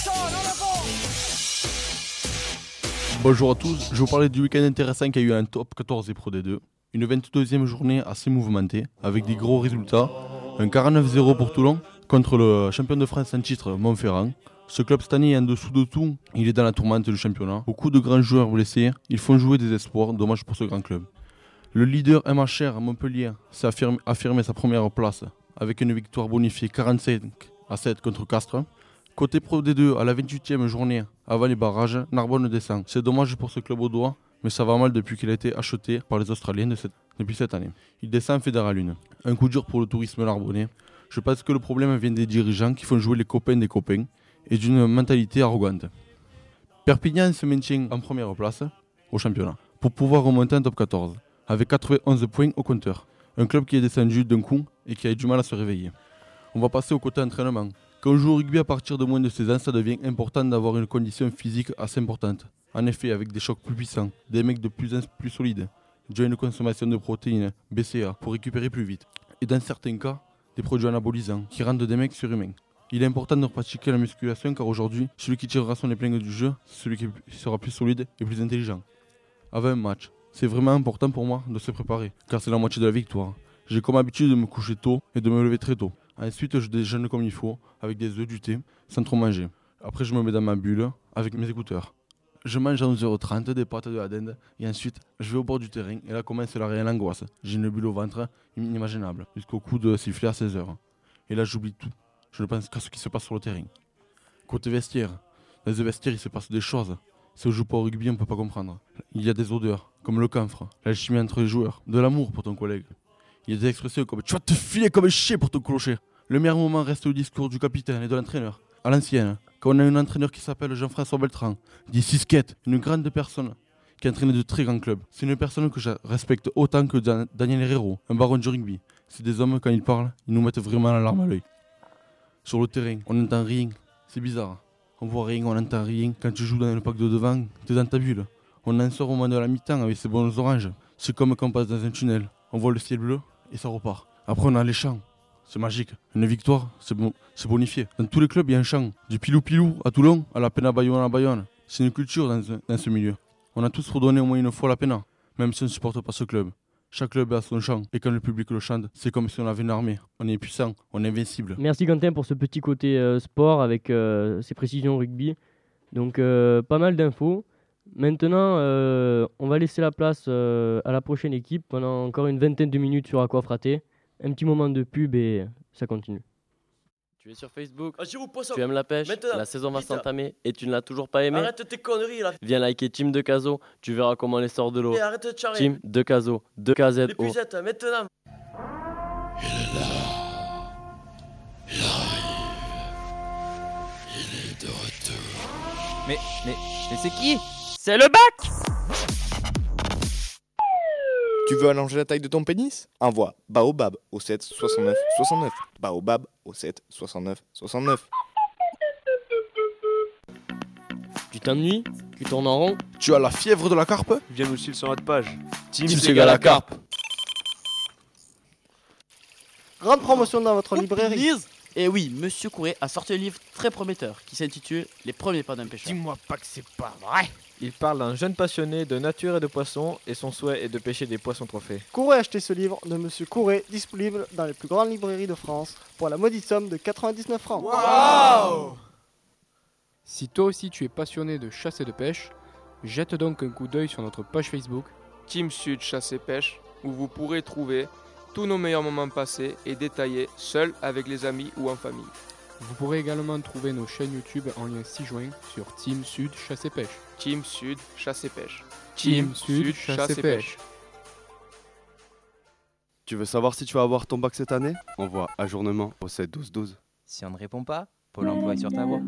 Bonjour 3.21 3.51
à 3.51 3.53
tous, 3.53 3.91
je 3.93 3.99
vous 3.99 4.07
parler 4.07 4.29
du 4.29 4.41
week-end 4.41 4.63
intéressant 4.63 5.11
qui 5.11 5.19
a 5.19 5.21
eu 5.21 5.31
un 5.31 5.45
top 5.45 5.75
14 5.75 6.07
des 6.07 6.15
Pro 6.15 6.31
D2. 6.31 6.57
Une 6.93 7.05
22e 7.05 7.65
journée 7.65 8.01
assez 8.03 8.31
mouvementée, 8.31 8.87
avec 9.03 9.27
des 9.27 9.35
gros 9.35 9.59
résultats. 9.59 10.09
Un 10.57 10.65
49-0 10.65 11.37
pour 11.37 11.53
Toulon 11.53 11.79
contre 12.07 12.35
le 12.35 12.71
champion 12.71 12.95
de 12.95 13.05
France 13.05 13.35
en 13.35 13.41
titre 13.41 13.73
Montferrand. 13.73 14.31
Ce 14.67 14.81
club 14.81 15.03
cette 15.03 15.13
année 15.13 15.33
est 15.33 15.37
en 15.37 15.43
dessous 15.43 15.69
de 15.69 15.83
tout, 15.83 16.17
il 16.33 16.47
est 16.47 16.53
dans 16.53 16.63
la 16.63 16.71
tourmente 16.71 17.07
du 17.07 17.15
championnat. 17.15 17.61
Beaucoup 17.67 17.91
de 17.91 17.99
grands 17.99 18.23
joueurs 18.23 18.49
blessés, 18.49 18.89
ils 19.07 19.19
font 19.19 19.37
jouer 19.37 19.59
des 19.59 19.71
espoirs, 19.71 20.13
dommage 20.13 20.45
pour 20.45 20.55
ce 20.55 20.63
grand 20.63 20.81
club. 20.81 21.03
Le 21.75 21.85
leader 21.85 22.23
MHR 22.27 22.79
Montpellier 22.81 23.31
s'est 23.51 23.67
affirmé 24.05 24.41
sa 24.41 24.53
première 24.53 24.89
place 24.89 25.23
avec 25.63 25.79
une 25.81 25.93
victoire 25.93 26.27
bonifiée 26.27 26.67
45 26.67 27.21
à 27.69 27.77
7 27.77 28.01
contre 28.01 28.27
Castres. 28.27 28.63
Côté 29.15 29.39
Pro 29.39 29.61
D2, 29.61 29.97
à 29.97 30.03
la 30.03 30.13
28e 30.13 30.67
journée, 30.67 31.03
avant 31.25 31.45
les 31.45 31.55
barrages, 31.55 31.99
Narbonne 32.11 32.49
descend. 32.49 32.83
C'est 32.87 33.01
dommage 33.01 33.35
pour 33.37 33.49
ce 33.49 33.61
club 33.61 33.79
au 33.79 33.87
doigt, 33.87 34.17
mais 34.43 34.49
ça 34.49 34.65
va 34.65 34.77
mal 34.77 34.91
depuis 34.91 35.15
qu'il 35.15 35.29
a 35.29 35.33
été 35.33 35.55
acheté 35.55 36.01
par 36.09 36.19
les 36.19 36.29
Australiens 36.29 36.67
depuis 37.17 37.35
cette 37.35 37.53
année. 37.53 37.69
Il 38.01 38.09
descend 38.09 38.39
en 38.39 38.43
Fédéral 38.43 38.77
1. 38.77 38.95
Un 39.23 39.35
coup 39.35 39.47
dur 39.47 39.65
pour 39.65 39.79
le 39.79 39.85
tourisme 39.85 40.25
narbonnais. 40.25 40.67
Je 41.09 41.19
pense 41.21 41.41
que 41.43 41.53
le 41.53 41.59
problème 41.59 41.95
vient 41.95 42.11
des 42.11 42.25
dirigeants 42.25 42.73
qui 42.73 42.85
font 42.85 42.99
jouer 42.99 43.17
les 43.17 43.23
copains 43.23 43.55
des 43.55 43.67
copains 43.69 44.03
et 44.49 44.57
d'une 44.57 44.85
mentalité 44.85 45.41
arrogante. 45.41 45.85
Perpignan 46.85 47.31
se 47.31 47.45
maintient 47.45 47.87
en 47.89 47.99
première 48.01 48.33
place 48.35 48.63
au 49.11 49.17
championnat 49.17 49.55
pour 49.79 49.91
pouvoir 49.91 50.23
remonter 50.23 50.57
en 50.57 50.61
top 50.61 50.75
14 50.75 51.15
avec 51.47 51.69
91 51.69 52.27
points 52.27 52.49
au 52.57 52.63
compteur. 52.63 53.07
Un 53.35 53.47
club 53.47 53.65
qui 53.65 53.77
est 53.77 53.81
descendu 53.81 54.23
d'un 54.23 54.41
coup 54.41 54.63
et 54.85 54.95
qui 54.95 55.07
a 55.07 55.11
eu 55.11 55.15
du 55.15 55.25
mal 55.25 55.39
à 55.39 55.43
se 55.43 55.55
réveiller. 55.55 55.91
On 56.53 56.59
va 56.59 56.69
passer 56.69 56.93
au 56.93 56.99
côté 56.99 57.19
entraînement. 57.19 57.67
Quand 57.99 58.11
on 58.11 58.17
joue 58.17 58.29
au 58.29 58.35
rugby 58.35 58.59
à 58.59 58.63
partir 58.63 58.97
de 58.97 59.05
moins 59.05 59.19
de 59.19 59.29
16 59.29 59.49
ans, 59.49 59.57
ça 59.57 59.71
devient 59.71 59.97
important 60.03 60.45
d'avoir 60.45 60.77
une 60.77 60.85
condition 60.85 61.31
physique 61.31 61.71
assez 61.77 61.99
importante. 61.99 62.45
En 62.75 62.85
effet, 62.85 63.11
avec 63.11 63.31
des 63.31 63.39
chocs 63.39 63.59
plus 63.59 63.73
puissants, 63.73 64.11
des 64.29 64.43
mecs 64.43 64.59
de 64.59 64.67
plus 64.67 64.93
en 64.93 64.99
plus 65.17 65.31
solides, 65.31 65.67
déjà 66.09 66.25
une 66.25 66.35
consommation 66.35 66.85
de 66.85 66.97
protéines, 66.97 67.51
BCA, 67.71 68.13
pour 68.13 68.33
récupérer 68.33 68.69
plus 68.69 68.83
vite. 68.83 69.07
Et 69.41 69.47
dans 69.47 69.59
certains 69.59 69.97
cas, 69.97 70.21
des 70.55 70.61
produits 70.61 70.87
anabolisants 70.87 71.45
qui 71.49 71.63
rendent 71.63 71.81
des 71.81 71.95
mecs 71.95 72.13
surhumains. 72.13 72.51
Il 72.91 73.01
est 73.01 73.07
important 73.07 73.35
de 73.35 73.47
pratiquer 73.47 73.91
la 73.91 73.97
musculation 73.97 74.53
car 74.53 74.67
aujourd'hui, 74.67 75.07
celui 75.17 75.37
qui 75.37 75.47
tirera 75.47 75.73
son 75.73 75.89
épingle 75.89 76.19
du 76.19 76.31
jeu, 76.31 76.53
c'est 76.65 76.83
celui 76.83 76.97
qui 76.97 77.07
sera 77.31 77.57
plus 77.57 77.71
solide 77.71 78.05
et 78.19 78.25
plus 78.25 78.41
intelligent. 78.41 78.83
Avant 79.51 79.69
un 79.69 79.75
match, 79.75 80.11
c'est 80.33 80.47
vraiment 80.47 80.71
important 80.71 81.11
pour 81.11 81.25
moi 81.25 81.43
de 81.47 81.59
se 81.59 81.71
préparer 81.71 82.11
car 82.27 82.41
c'est 82.41 82.51
la 82.51 82.57
moitié 82.57 82.81
de 82.81 82.87
la 82.87 82.91
victoire. 82.91 83.33
J'ai 83.67 83.81
comme 83.81 83.95
habitude 83.95 84.29
de 84.29 84.35
me 84.35 84.47
coucher 84.47 84.75
tôt 84.75 84.99
et 85.15 85.21
de 85.21 85.29
me 85.29 85.43
lever 85.43 85.59
très 85.59 85.75
tôt. 85.75 85.93
Ensuite, 86.17 86.59
je 86.59 86.67
déjeune 86.67 87.07
comme 87.07 87.23
il 87.23 87.31
faut, 87.31 87.57
avec 87.81 87.97
des 87.97 88.19
œufs, 88.19 88.27
du 88.27 88.41
thé, 88.41 88.59
sans 88.87 89.03
trop 89.03 89.15
manger. 89.15 89.47
Après, 89.81 90.03
je 90.03 90.13
me 90.13 90.21
mets 90.21 90.31
dans 90.31 90.41
ma 90.41 90.55
bulle 90.55 90.91
avec 91.15 91.35
mes 91.35 91.49
écouteurs. 91.49 91.93
Je 92.45 92.59
mange 92.59 92.81
à 92.81 92.85
11h30 92.85 93.53
des 93.53 93.63
pâtes 93.63 93.87
de 93.87 93.95
la 93.95 94.09
dinde 94.09 94.37
et 94.59 94.67
ensuite 94.67 94.99
je 95.21 95.31
vais 95.31 95.37
au 95.37 95.45
bord 95.45 95.59
du 95.59 95.69
terrain 95.69 95.99
et 96.05 96.11
là 96.11 96.23
commence 96.23 96.55
la 96.55 96.67
réelle 96.67 96.89
angoisse. 96.89 97.23
J'ai 97.41 97.55
une 97.55 97.69
bulle 97.69 97.85
au 97.85 97.93
ventre 97.93 98.27
inimaginable 98.57 99.27
jusqu'au 99.33 99.61
coup 99.61 99.79
de 99.79 99.95
sifflet 99.95 100.27
à 100.27 100.31
16h. 100.31 100.75
Et 101.29 101.35
là 101.35 101.45
j'oublie 101.45 101.71
tout. 101.71 101.89
je 102.33 102.41
ne 102.41 102.47
pense 102.47 102.67
qu'à 102.67 102.81
ce 102.81 102.89
qui 102.89 102.99
se 102.99 103.07
passe 103.07 103.23
sur 103.23 103.35
le 103.35 103.39
terrain. 103.39 103.63
Côté 104.45 104.69
vestiaire, 104.69 105.21
dans 105.65 105.71
les 105.71 105.83
vestiaires, 105.83 106.13
il 106.13 106.19
se 106.19 106.27
passe 106.27 106.51
des 106.51 106.59
choses. 106.59 106.97
Si 107.33 107.47
on 107.47 107.51
joue 107.51 107.63
pas 107.63 107.77
au 107.77 107.83
rugby, 107.83 108.09
on 108.09 108.17
peut 108.17 108.25
pas 108.25 108.35
comprendre. 108.35 108.81
Il 109.13 109.23
y 109.23 109.29
a 109.29 109.33
des 109.33 109.53
odeurs, 109.53 109.92
comme 110.03 110.19
le 110.19 110.27
camphre, 110.27 110.67
l'alchimie 110.85 111.19
entre 111.19 111.39
les 111.41 111.47
joueurs, 111.47 111.81
de 111.87 111.99
l'amour 111.99 112.31
pour 112.31 112.43
ton 112.43 112.55
collègue. 112.55 112.85
Il 113.47 113.53
y 113.53 113.57
a 113.57 113.59
des 113.59 113.67
expressions 113.67 114.05
comme 114.05 114.21
tu 114.21 114.33
vas 114.33 114.39
te 114.39 114.53
filer 114.53 114.89
comme 114.89 115.05
un 115.05 115.09
chien 115.09 115.37
pour 115.37 115.49
ton 115.49 115.59
clocher. 115.59 115.97
Le 116.27 116.39
meilleur 116.39 116.57
moment 116.57 116.83
reste 116.83 117.05
le 117.05 117.13
discours 117.13 117.49
du 117.49 117.59
capitaine 117.59 118.03
et 118.03 118.07
de 118.07 118.15
l'entraîneur. 118.15 118.59
À 118.83 118.89
l'ancienne, 118.89 119.37
quand 119.59 119.75
on 119.75 119.79
a 119.79 119.83
un 119.83 119.95
entraîneur 119.95 120.31
qui 120.31 120.39
s'appelle 120.39 120.73
Jean-François 120.73 121.17
Beltran, 121.17 121.55
dit 121.89 122.01
Sisquette, 122.01 122.55
une 122.65 122.77
grande 122.79 123.09
personne 123.09 123.53
qui 123.99 124.07
a 124.07 124.11
entraîné 124.11 124.33
de 124.33 124.41
très 124.41 124.63
grands 124.65 124.79
clubs. 124.79 124.99
C'est 125.09 125.25
une 125.25 125.35
personne 125.37 125.69
que 125.69 125.79
je 125.79 125.91
respecte 126.03 126.49
autant 126.55 126.85
que 126.87 126.97
Dan- 126.97 127.27
Daniel 127.33 127.61
Herrero, 127.61 127.99
un 128.09 128.15
baron 128.15 128.37
du 128.37 128.49
rugby. 128.49 128.79
C'est 129.07 129.23
des 129.23 129.39
hommes, 129.39 129.59
quand 129.59 129.69
ils 129.69 129.83
parlent, 129.83 130.11
ils 130.27 130.33
nous 130.33 130.41
mettent 130.41 130.59
vraiment 130.59 130.91
la 130.91 130.99
larme 130.99 131.21
à 131.21 131.25
l'œil. 131.25 131.43
Sur 132.43 132.59
le 132.59 132.67
terrain, 132.67 132.99
on 133.05 133.13
n'entend 133.13 133.43
rien. 133.43 133.69
C'est 134.07 134.19
bizarre. 134.19 134.61
On 134.99 135.07
voit 135.07 135.25
rien, 135.25 135.45
on 135.45 135.53
n'entend 135.53 135.83
rien. 135.83 136.13
Quand 136.21 136.31
tu 136.33 136.43
joues 136.43 136.57
dans 136.57 136.73
le 136.73 136.81
pack 136.81 136.95
de 136.97 137.07
devant, 137.07 137.45
t'es 137.65 137.73
dans 137.73 137.85
ta 137.85 137.97
bulle. 137.99 138.25
On 138.65 138.79
en 138.79 138.89
sort 138.89 139.09
au 139.09 139.13
moment 139.15 139.27
de 139.29 139.37
la 139.37 139.47
mi-temps 139.47 139.81
avec 139.81 139.97
ses 139.97 140.07
bonnes 140.07 140.31
oranges. 140.37 140.69
C'est 140.97 141.13
comme 141.15 141.35
quand 141.35 141.47
on 141.47 141.51
passe 141.51 141.67
dans 141.67 141.83
un 141.83 141.89
tunnel. 141.91 142.29
On 142.51 142.57
voit 142.57 142.71
le 142.71 142.79
ciel 142.79 142.99
bleu 142.99 143.19
et 143.51 143.57
ça 143.57 143.67
repart. 143.69 144.07
Après, 144.27 144.45
on 144.47 144.55
a 144.55 144.63
les 144.63 144.73
champs. 144.73 144.99
C'est 145.45 145.59
magique. 145.59 145.89
Une 146.15 146.25
victoire, 146.25 146.69
c'est 146.79 146.95
bon, 146.95 147.11
c'est 147.35 147.49
bonifié. 147.49 147.87
Dans 147.99 148.05
tous 148.05 148.21
les 148.21 148.27
clubs, 148.29 148.49
il 148.49 148.53
y 148.53 148.55
a 148.55 148.59
un 148.59 148.63
champ. 148.63 148.91
Du 149.09 149.19
pilou-pilou 149.19 149.75
à 149.83 149.91
Toulon 149.91 150.23
à 150.33 150.39
la 150.39 150.49
peine 150.49 150.65
à 150.65 150.71
Bayonne 150.71 151.03
à 151.03 151.09
Bayonne. 151.09 151.45
C'est 151.67 151.83
une 151.83 151.91
culture 151.91 152.27
dans, 152.29 152.77
ce- 152.77 152.89
milieu. 152.89 153.15
On 153.55 153.63
a 153.63 153.69
tous 153.69 153.89
redonné 153.89 154.21
au 154.21 154.25
moins 154.25 154.37
une 154.39 154.51
fois 154.51 154.69
la 154.69 154.77
peine, 154.77 154.97
même 155.37 155.51
si 155.51 155.63
on 155.63 155.65
ne 155.65 155.69
supporte 155.71 155.99
pas 156.01 156.11
ce 156.13 156.23
club. 156.23 156.49
Chaque 156.89 157.09
club 157.09 157.33
a 157.33 157.41
son 157.41 157.59
chant, 157.59 157.81
et 157.91 157.99
quand 157.99 158.11
le 158.11 158.19
public 158.19 158.51
le 158.51 158.59
chante, 158.59 158.85
c'est 158.93 159.11
comme 159.11 159.27
si 159.27 159.41
on 159.41 159.47
avait 159.47 159.63
une 159.63 159.71
armée. 159.71 159.99
On 160.19 160.27
est 160.27 160.37
puissant, 160.37 160.73
on 160.93 161.03
est 161.03 161.07
invincible. 161.09 161.55
Merci 161.57 161.85
Quentin 161.87 162.13
pour 162.13 162.25
ce 162.25 162.35
petit 162.35 162.61
côté 162.61 162.97
euh, 162.97 163.19
sport 163.19 163.61
avec 163.63 163.89
euh, 163.89 164.41
ces 164.43 164.53
précisions 164.53 164.97
rugby. 164.97 165.35
Donc 165.91 166.19
euh, 166.19 166.61
pas 166.61 166.77
mal 166.77 166.95
d'infos. 166.95 167.43
Maintenant, 167.95 168.57
euh, 168.57 169.27
on 169.39 169.47
va 169.47 169.59
laisser 169.59 169.81
la 169.81 169.91
place 169.91 170.25
euh, 170.27 170.81
à 170.83 170.91
la 170.91 171.01
prochaine 171.01 171.33
équipe 171.33 171.63
pendant 171.67 172.05
encore 172.05 172.27
une 172.27 172.39
vingtaine 172.39 172.69
de 172.69 172.77
minutes 172.77 173.07
sur 173.07 173.21
Aquafraté. 173.21 173.83
Un 174.23 174.31
petit 174.31 174.45
moment 174.45 174.69
de 174.69 174.83
pub 174.83 175.15
et 175.15 175.45
ça 175.73 175.85
continue. 175.85 176.21
Tu 177.19 177.31
es 177.31 177.35
sur 177.35 177.51
Facebook, 177.51 177.95
Ah, 177.99 178.03
tu 178.05 178.61
aimes 178.61 178.71
la 178.73 178.83
pêche, 178.83 179.07
Maintenant, 179.07 179.37
la 179.37 179.45
saison 179.45 179.71
va 179.71 179.81
s'entamer 179.81 180.35
et 180.43 180.51
tu 180.51 180.67
ne 180.67 180.71
l'as 180.71 180.81
toujours 180.81 181.07
pas 181.07 181.23
aimé 181.23 181.39
Arrête 181.39 181.67
tes 181.69 181.77
conneries 181.77 182.19
là. 182.19 182.33
Viens 182.41 182.59
liker 182.59 182.89
Team 182.89 183.13
de 183.13 183.21
Caso, 183.21 183.61
tu 183.79 183.93
verras 183.93 184.17
comment 184.17 184.39
les 184.39 184.49
sort 184.49 184.73
de 184.73 184.81
l'eau. 184.81 184.97
Arrête 184.97 185.33
de 185.33 185.37
charrer. 185.37 185.57
Team 185.57 185.79
de 185.83 186.01
Caso, 186.01 186.43
de 186.57 186.73
KZO. 186.73 187.07
L'épuisette, 187.07 187.55
maintenant. 187.55 188.07
Mais, 196.07 196.17
mais, 196.45 196.55
mais 196.91 196.97
c'est 196.97 197.09
qui? 197.11 197.37
C'est 197.85 197.97
le 197.97 198.07
bac 198.07 198.49
Tu 201.49 201.55
veux 201.55 201.67
allonger 201.67 201.97
la 201.97 202.05
taille 202.05 202.21
de 202.21 202.29
ton 202.29 202.45
pénis? 202.45 202.87
Envoie 203.01 203.35
Baobab 203.49 203.97
au 204.09 204.21
7 204.21 204.41
69 204.41 204.95
69. 205.17 205.51
Baobab 205.81 206.25
au 206.45 206.53
7 206.53 206.81
69 206.87 207.43
69. 207.51 208.09
Tu 211.33 211.41
t'ennuies? 211.41 211.83
Tu 212.15 212.23
tournes 212.23 212.47
en 212.47 212.57
rond? 212.57 212.77
Tu 213.01 213.13
as 213.13 213.19
la 213.19 213.29
fièvre 213.29 213.69
de 213.69 213.75
la 213.75 213.85
carpe? 213.85 214.13
Viens 214.29 214.47
nous 214.47 214.55
suivre 214.55 214.77
sur 214.77 214.87
notre 214.87 215.03
page. 215.03 215.37
Team 215.69 215.87
Team 215.87 215.99
Sega 215.99 216.25
la 216.25 216.37
carpe. 216.37 216.73
Grande 219.81 219.99
promotion 219.99 220.39
dans 220.39 220.55
votre 220.55 220.77
librairie. 220.77 221.17
Lise 221.17 221.49
Et 221.75 221.89
oui, 221.89 222.09
Monsieur 222.15 222.49
Courret 222.49 222.77
a 222.79 222.87
sorti 222.87 223.11
un 223.11 223.17
livre 223.17 223.39
très 223.53 223.71
prometteur 223.71 224.21
qui 224.25 224.37
s'intitule 224.37 224.87
Les 225.03 225.11
premiers 225.11 225.43
pas 225.43 225.57
d'un 225.57 225.67
pêcheur. 225.67 225.91
Dis-moi 225.91 226.17
pas 226.29 226.37
que 226.37 226.45
c'est 226.45 226.63
pas 226.77 226.95
vrai. 227.01 227.29
Il 227.61 227.71
parle 227.71 227.99
d'un 227.99 228.15
jeune 228.15 228.35
passionné 228.35 228.85
de 228.85 228.99
nature 228.99 229.37
et 229.37 229.39
de 229.39 229.47
poissons 229.47 229.99
et 230.07 230.13
son 230.13 230.31
souhait 230.31 230.63
est 230.63 230.69
de 230.69 230.79
pêcher 230.79 231.05
des 231.05 231.17
poissons 231.17 231.45
trophées. 231.45 231.81
Courez 231.91 232.17
acheter 232.17 232.39
ce 232.39 232.53
livre 232.53 232.79
de 232.85 232.97
Monsieur 232.97 233.25
Courret, 233.25 233.63
disponible 233.69 234.27
dans 234.33 234.45
les 234.45 234.53
plus 234.53 234.67
grandes 234.67 234.89
librairies 234.89 235.27
de 235.27 235.35
France 235.35 235.77
pour 235.97 236.09
la 236.09 236.17
maudite 236.17 236.45
somme 236.45 236.69
de 236.69 236.77
99 236.77 237.41
francs. 237.41 237.63
Si 240.03 240.27
toi 240.27 240.45
aussi 240.45 240.69
tu 240.69 240.83
es 240.83 240.89
passionné 240.89 241.39
de 241.39 241.49
chasse 241.49 241.79
et 241.79 241.85
de 241.85 241.91
pêche, 241.91 242.31
jette 242.83 243.15
donc 243.15 243.43
un 243.43 243.49
coup 243.49 243.67
d'œil 243.67 243.87
sur 243.87 244.01
notre 244.01 244.23
page 244.23 244.49
Facebook. 244.49 244.85
Team 245.27 245.49
Sud 245.49 245.81
Chasse 245.81 246.11
et 246.11 246.19
Pêche, 246.19 246.59
où 246.83 246.91
vous 246.91 247.07
pourrez 247.07 247.41
trouver 247.41 247.87
tous 248.33 248.45
nos 248.45 248.57
meilleurs 248.57 248.83
moments 248.83 249.09
passés 249.09 249.55
et 249.65 249.75
détaillés 249.75 250.27
seuls 250.35 250.73
avec 250.81 251.07
les 251.07 251.25
amis 251.25 251.51
ou 251.55 251.69
en 251.69 251.75
famille. 251.75 252.03
Vous 252.67 252.75
pourrez 252.75 252.99
également 252.99 253.39
trouver 253.41 253.73
nos 253.73 253.85
chaînes 253.85 254.13
YouTube 254.13 254.47
en 254.57 254.65
lien 254.65 254.83
ci-joint 254.83 255.29
sur 255.53 255.73
Team 255.75 256.03
Sud 256.03 256.33
Chasse 256.33 256.65
et 256.65 256.69
Pêche. 256.69 256.97
Team 257.17 257.43
Sud 257.43 257.77
Chasse 257.97 258.23
et 258.23 258.29
Pêche. 258.29 258.63
Team 258.95 259.35
Sud 259.35 259.75
Chasse 259.75 260.09
et 260.11 260.21
Pêche. 260.21 260.57
Tu 263.05 263.15
veux 263.15 263.25
savoir 263.25 263.53
si 263.53 263.65
tu 263.65 263.73
vas 263.73 263.83
avoir 263.83 264.07
ton 264.07 264.17
bac 264.17 264.33
cette 264.33 264.51
année? 264.51 264.73
Envoie 264.97 265.27
ajournement 265.37 265.93
au 266.01 266.07
7 266.07 266.31
12 266.31 266.51
12. 266.51 266.79
Si 267.05 267.25
on 267.25 267.31
ne 267.31 267.37
répond 267.37 267.63
pas, 267.63 267.87
Pôle 268.13 268.29
emploi 268.29 268.53
est 268.53 268.57
sur 268.57 268.71
ta 268.71 268.85
voie. 268.85 269.01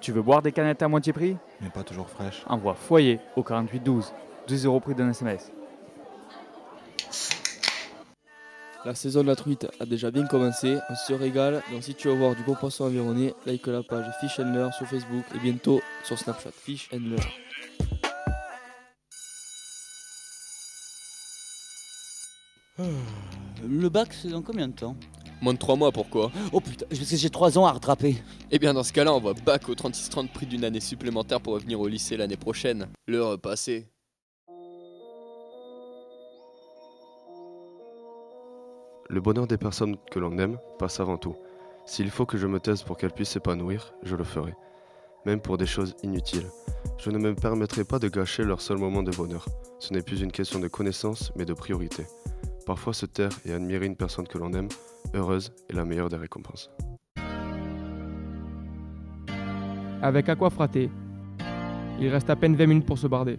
Tu 0.00 0.12
veux 0.12 0.22
boire 0.22 0.42
des 0.42 0.52
canettes 0.52 0.82
à 0.82 0.88
moitié 0.88 1.12
prix? 1.12 1.36
Mais 1.60 1.70
pas 1.70 1.82
toujours 1.82 2.08
fraîche. 2.08 2.44
Envoie 2.46 2.74
foyer 2.74 3.20
au 3.36 3.42
48 3.42 3.80
12. 4.48 4.62
2 4.62 4.66
euros 4.66 4.80
prix 4.80 4.94
d'un 4.94 5.10
SMS. 5.10 5.52
La 8.84 8.94
saison 8.94 9.22
de 9.22 9.26
la 9.26 9.36
truite 9.36 9.66
a 9.80 9.84
déjà 9.84 10.10
bien 10.10 10.26
commencé, 10.26 10.78
on 10.88 10.94
se 10.94 11.12
régale, 11.12 11.62
donc 11.70 11.82
si 11.82 11.94
tu 11.94 12.08
veux 12.08 12.14
voir 12.14 12.34
du 12.34 12.42
bon 12.44 12.54
poisson 12.54 12.84
environné, 12.84 13.34
like 13.44 13.66
la 13.66 13.82
page 13.82 14.06
Fish 14.20 14.38
and 14.38 14.52
Learn 14.52 14.72
sur 14.72 14.86
Facebook 14.86 15.24
et 15.34 15.38
bientôt 15.38 15.82
sur 16.04 16.18
Snapchat 16.18 16.52
Fish 16.52 16.88
and 16.94 17.00
Learn. 17.00 17.28
Le 23.68 23.88
bac, 23.88 24.14
c'est 24.14 24.28
dans 24.28 24.40
combien 24.40 24.68
de 24.68 24.74
temps? 24.74 24.96
Moins 25.42 25.52
de 25.52 25.58
3 25.58 25.76
mois, 25.76 25.92
pourquoi? 25.92 26.30
Oh 26.52 26.60
putain, 26.60 26.86
parce 26.88 26.98
que 27.00 27.16
j'ai 27.16 27.30
3 27.30 27.58
ans 27.58 27.66
à 27.66 27.72
rattraper. 27.72 28.16
Eh 28.50 28.58
bien, 28.58 28.72
dans 28.72 28.82
ce 28.84 28.92
cas-là, 28.92 29.12
on 29.12 29.20
voit 29.20 29.34
bac 29.34 29.68
au 29.68 29.74
36-30 29.74 30.28
prix 30.32 30.46
d'une 30.46 30.64
année 30.64 30.80
supplémentaire 30.80 31.40
pour 31.40 31.52
revenir 31.54 31.78
au 31.80 31.88
lycée 31.88 32.16
l'année 32.16 32.36
prochaine. 32.36 32.88
L'heure 33.06 33.38
passée. 33.38 33.88
Le 39.10 39.22
bonheur 39.22 39.46
des 39.46 39.56
personnes 39.56 39.96
que 40.10 40.18
l'on 40.18 40.36
aime 40.36 40.58
passe 40.78 41.00
avant 41.00 41.16
tout. 41.16 41.34
S'il 41.86 42.10
faut 42.10 42.26
que 42.26 42.36
je 42.36 42.46
me 42.46 42.60
taise 42.60 42.82
pour 42.82 42.98
qu'elles 42.98 43.12
puissent 43.12 43.30
s'épanouir, 43.30 43.94
je 44.02 44.14
le 44.14 44.24
ferai. 44.24 44.54
Même 45.24 45.40
pour 45.40 45.56
des 45.56 45.64
choses 45.64 45.96
inutiles. 46.02 46.46
Je 46.98 47.08
ne 47.08 47.16
me 47.16 47.34
permettrai 47.34 47.84
pas 47.84 47.98
de 47.98 48.08
gâcher 48.08 48.44
leur 48.44 48.60
seul 48.60 48.76
moment 48.76 49.02
de 49.02 49.10
bonheur. 49.10 49.46
Ce 49.78 49.94
n'est 49.94 50.02
plus 50.02 50.20
une 50.20 50.30
question 50.30 50.58
de 50.58 50.68
connaissance, 50.68 51.32
mais 51.36 51.46
de 51.46 51.54
priorité. 51.54 52.04
Parfois 52.66 52.92
se 52.92 53.06
taire 53.06 53.30
et 53.46 53.54
admirer 53.54 53.86
une 53.86 53.96
personne 53.96 54.28
que 54.28 54.36
l'on 54.36 54.52
aime, 54.52 54.68
heureuse, 55.14 55.52
est 55.70 55.74
la 55.74 55.86
meilleure 55.86 56.10
des 56.10 56.18
récompenses. 56.18 56.70
Avec 60.02 60.28
Aquafraté, 60.28 60.90
il 61.98 62.08
reste 62.08 62.28
à 62.28 62.36
peine 62.36 62.56
20 62.56 62.66
minutes 62.66 62.86
pour 62.86 62.98
se 62.98 63.06
barder. 63.06 63.38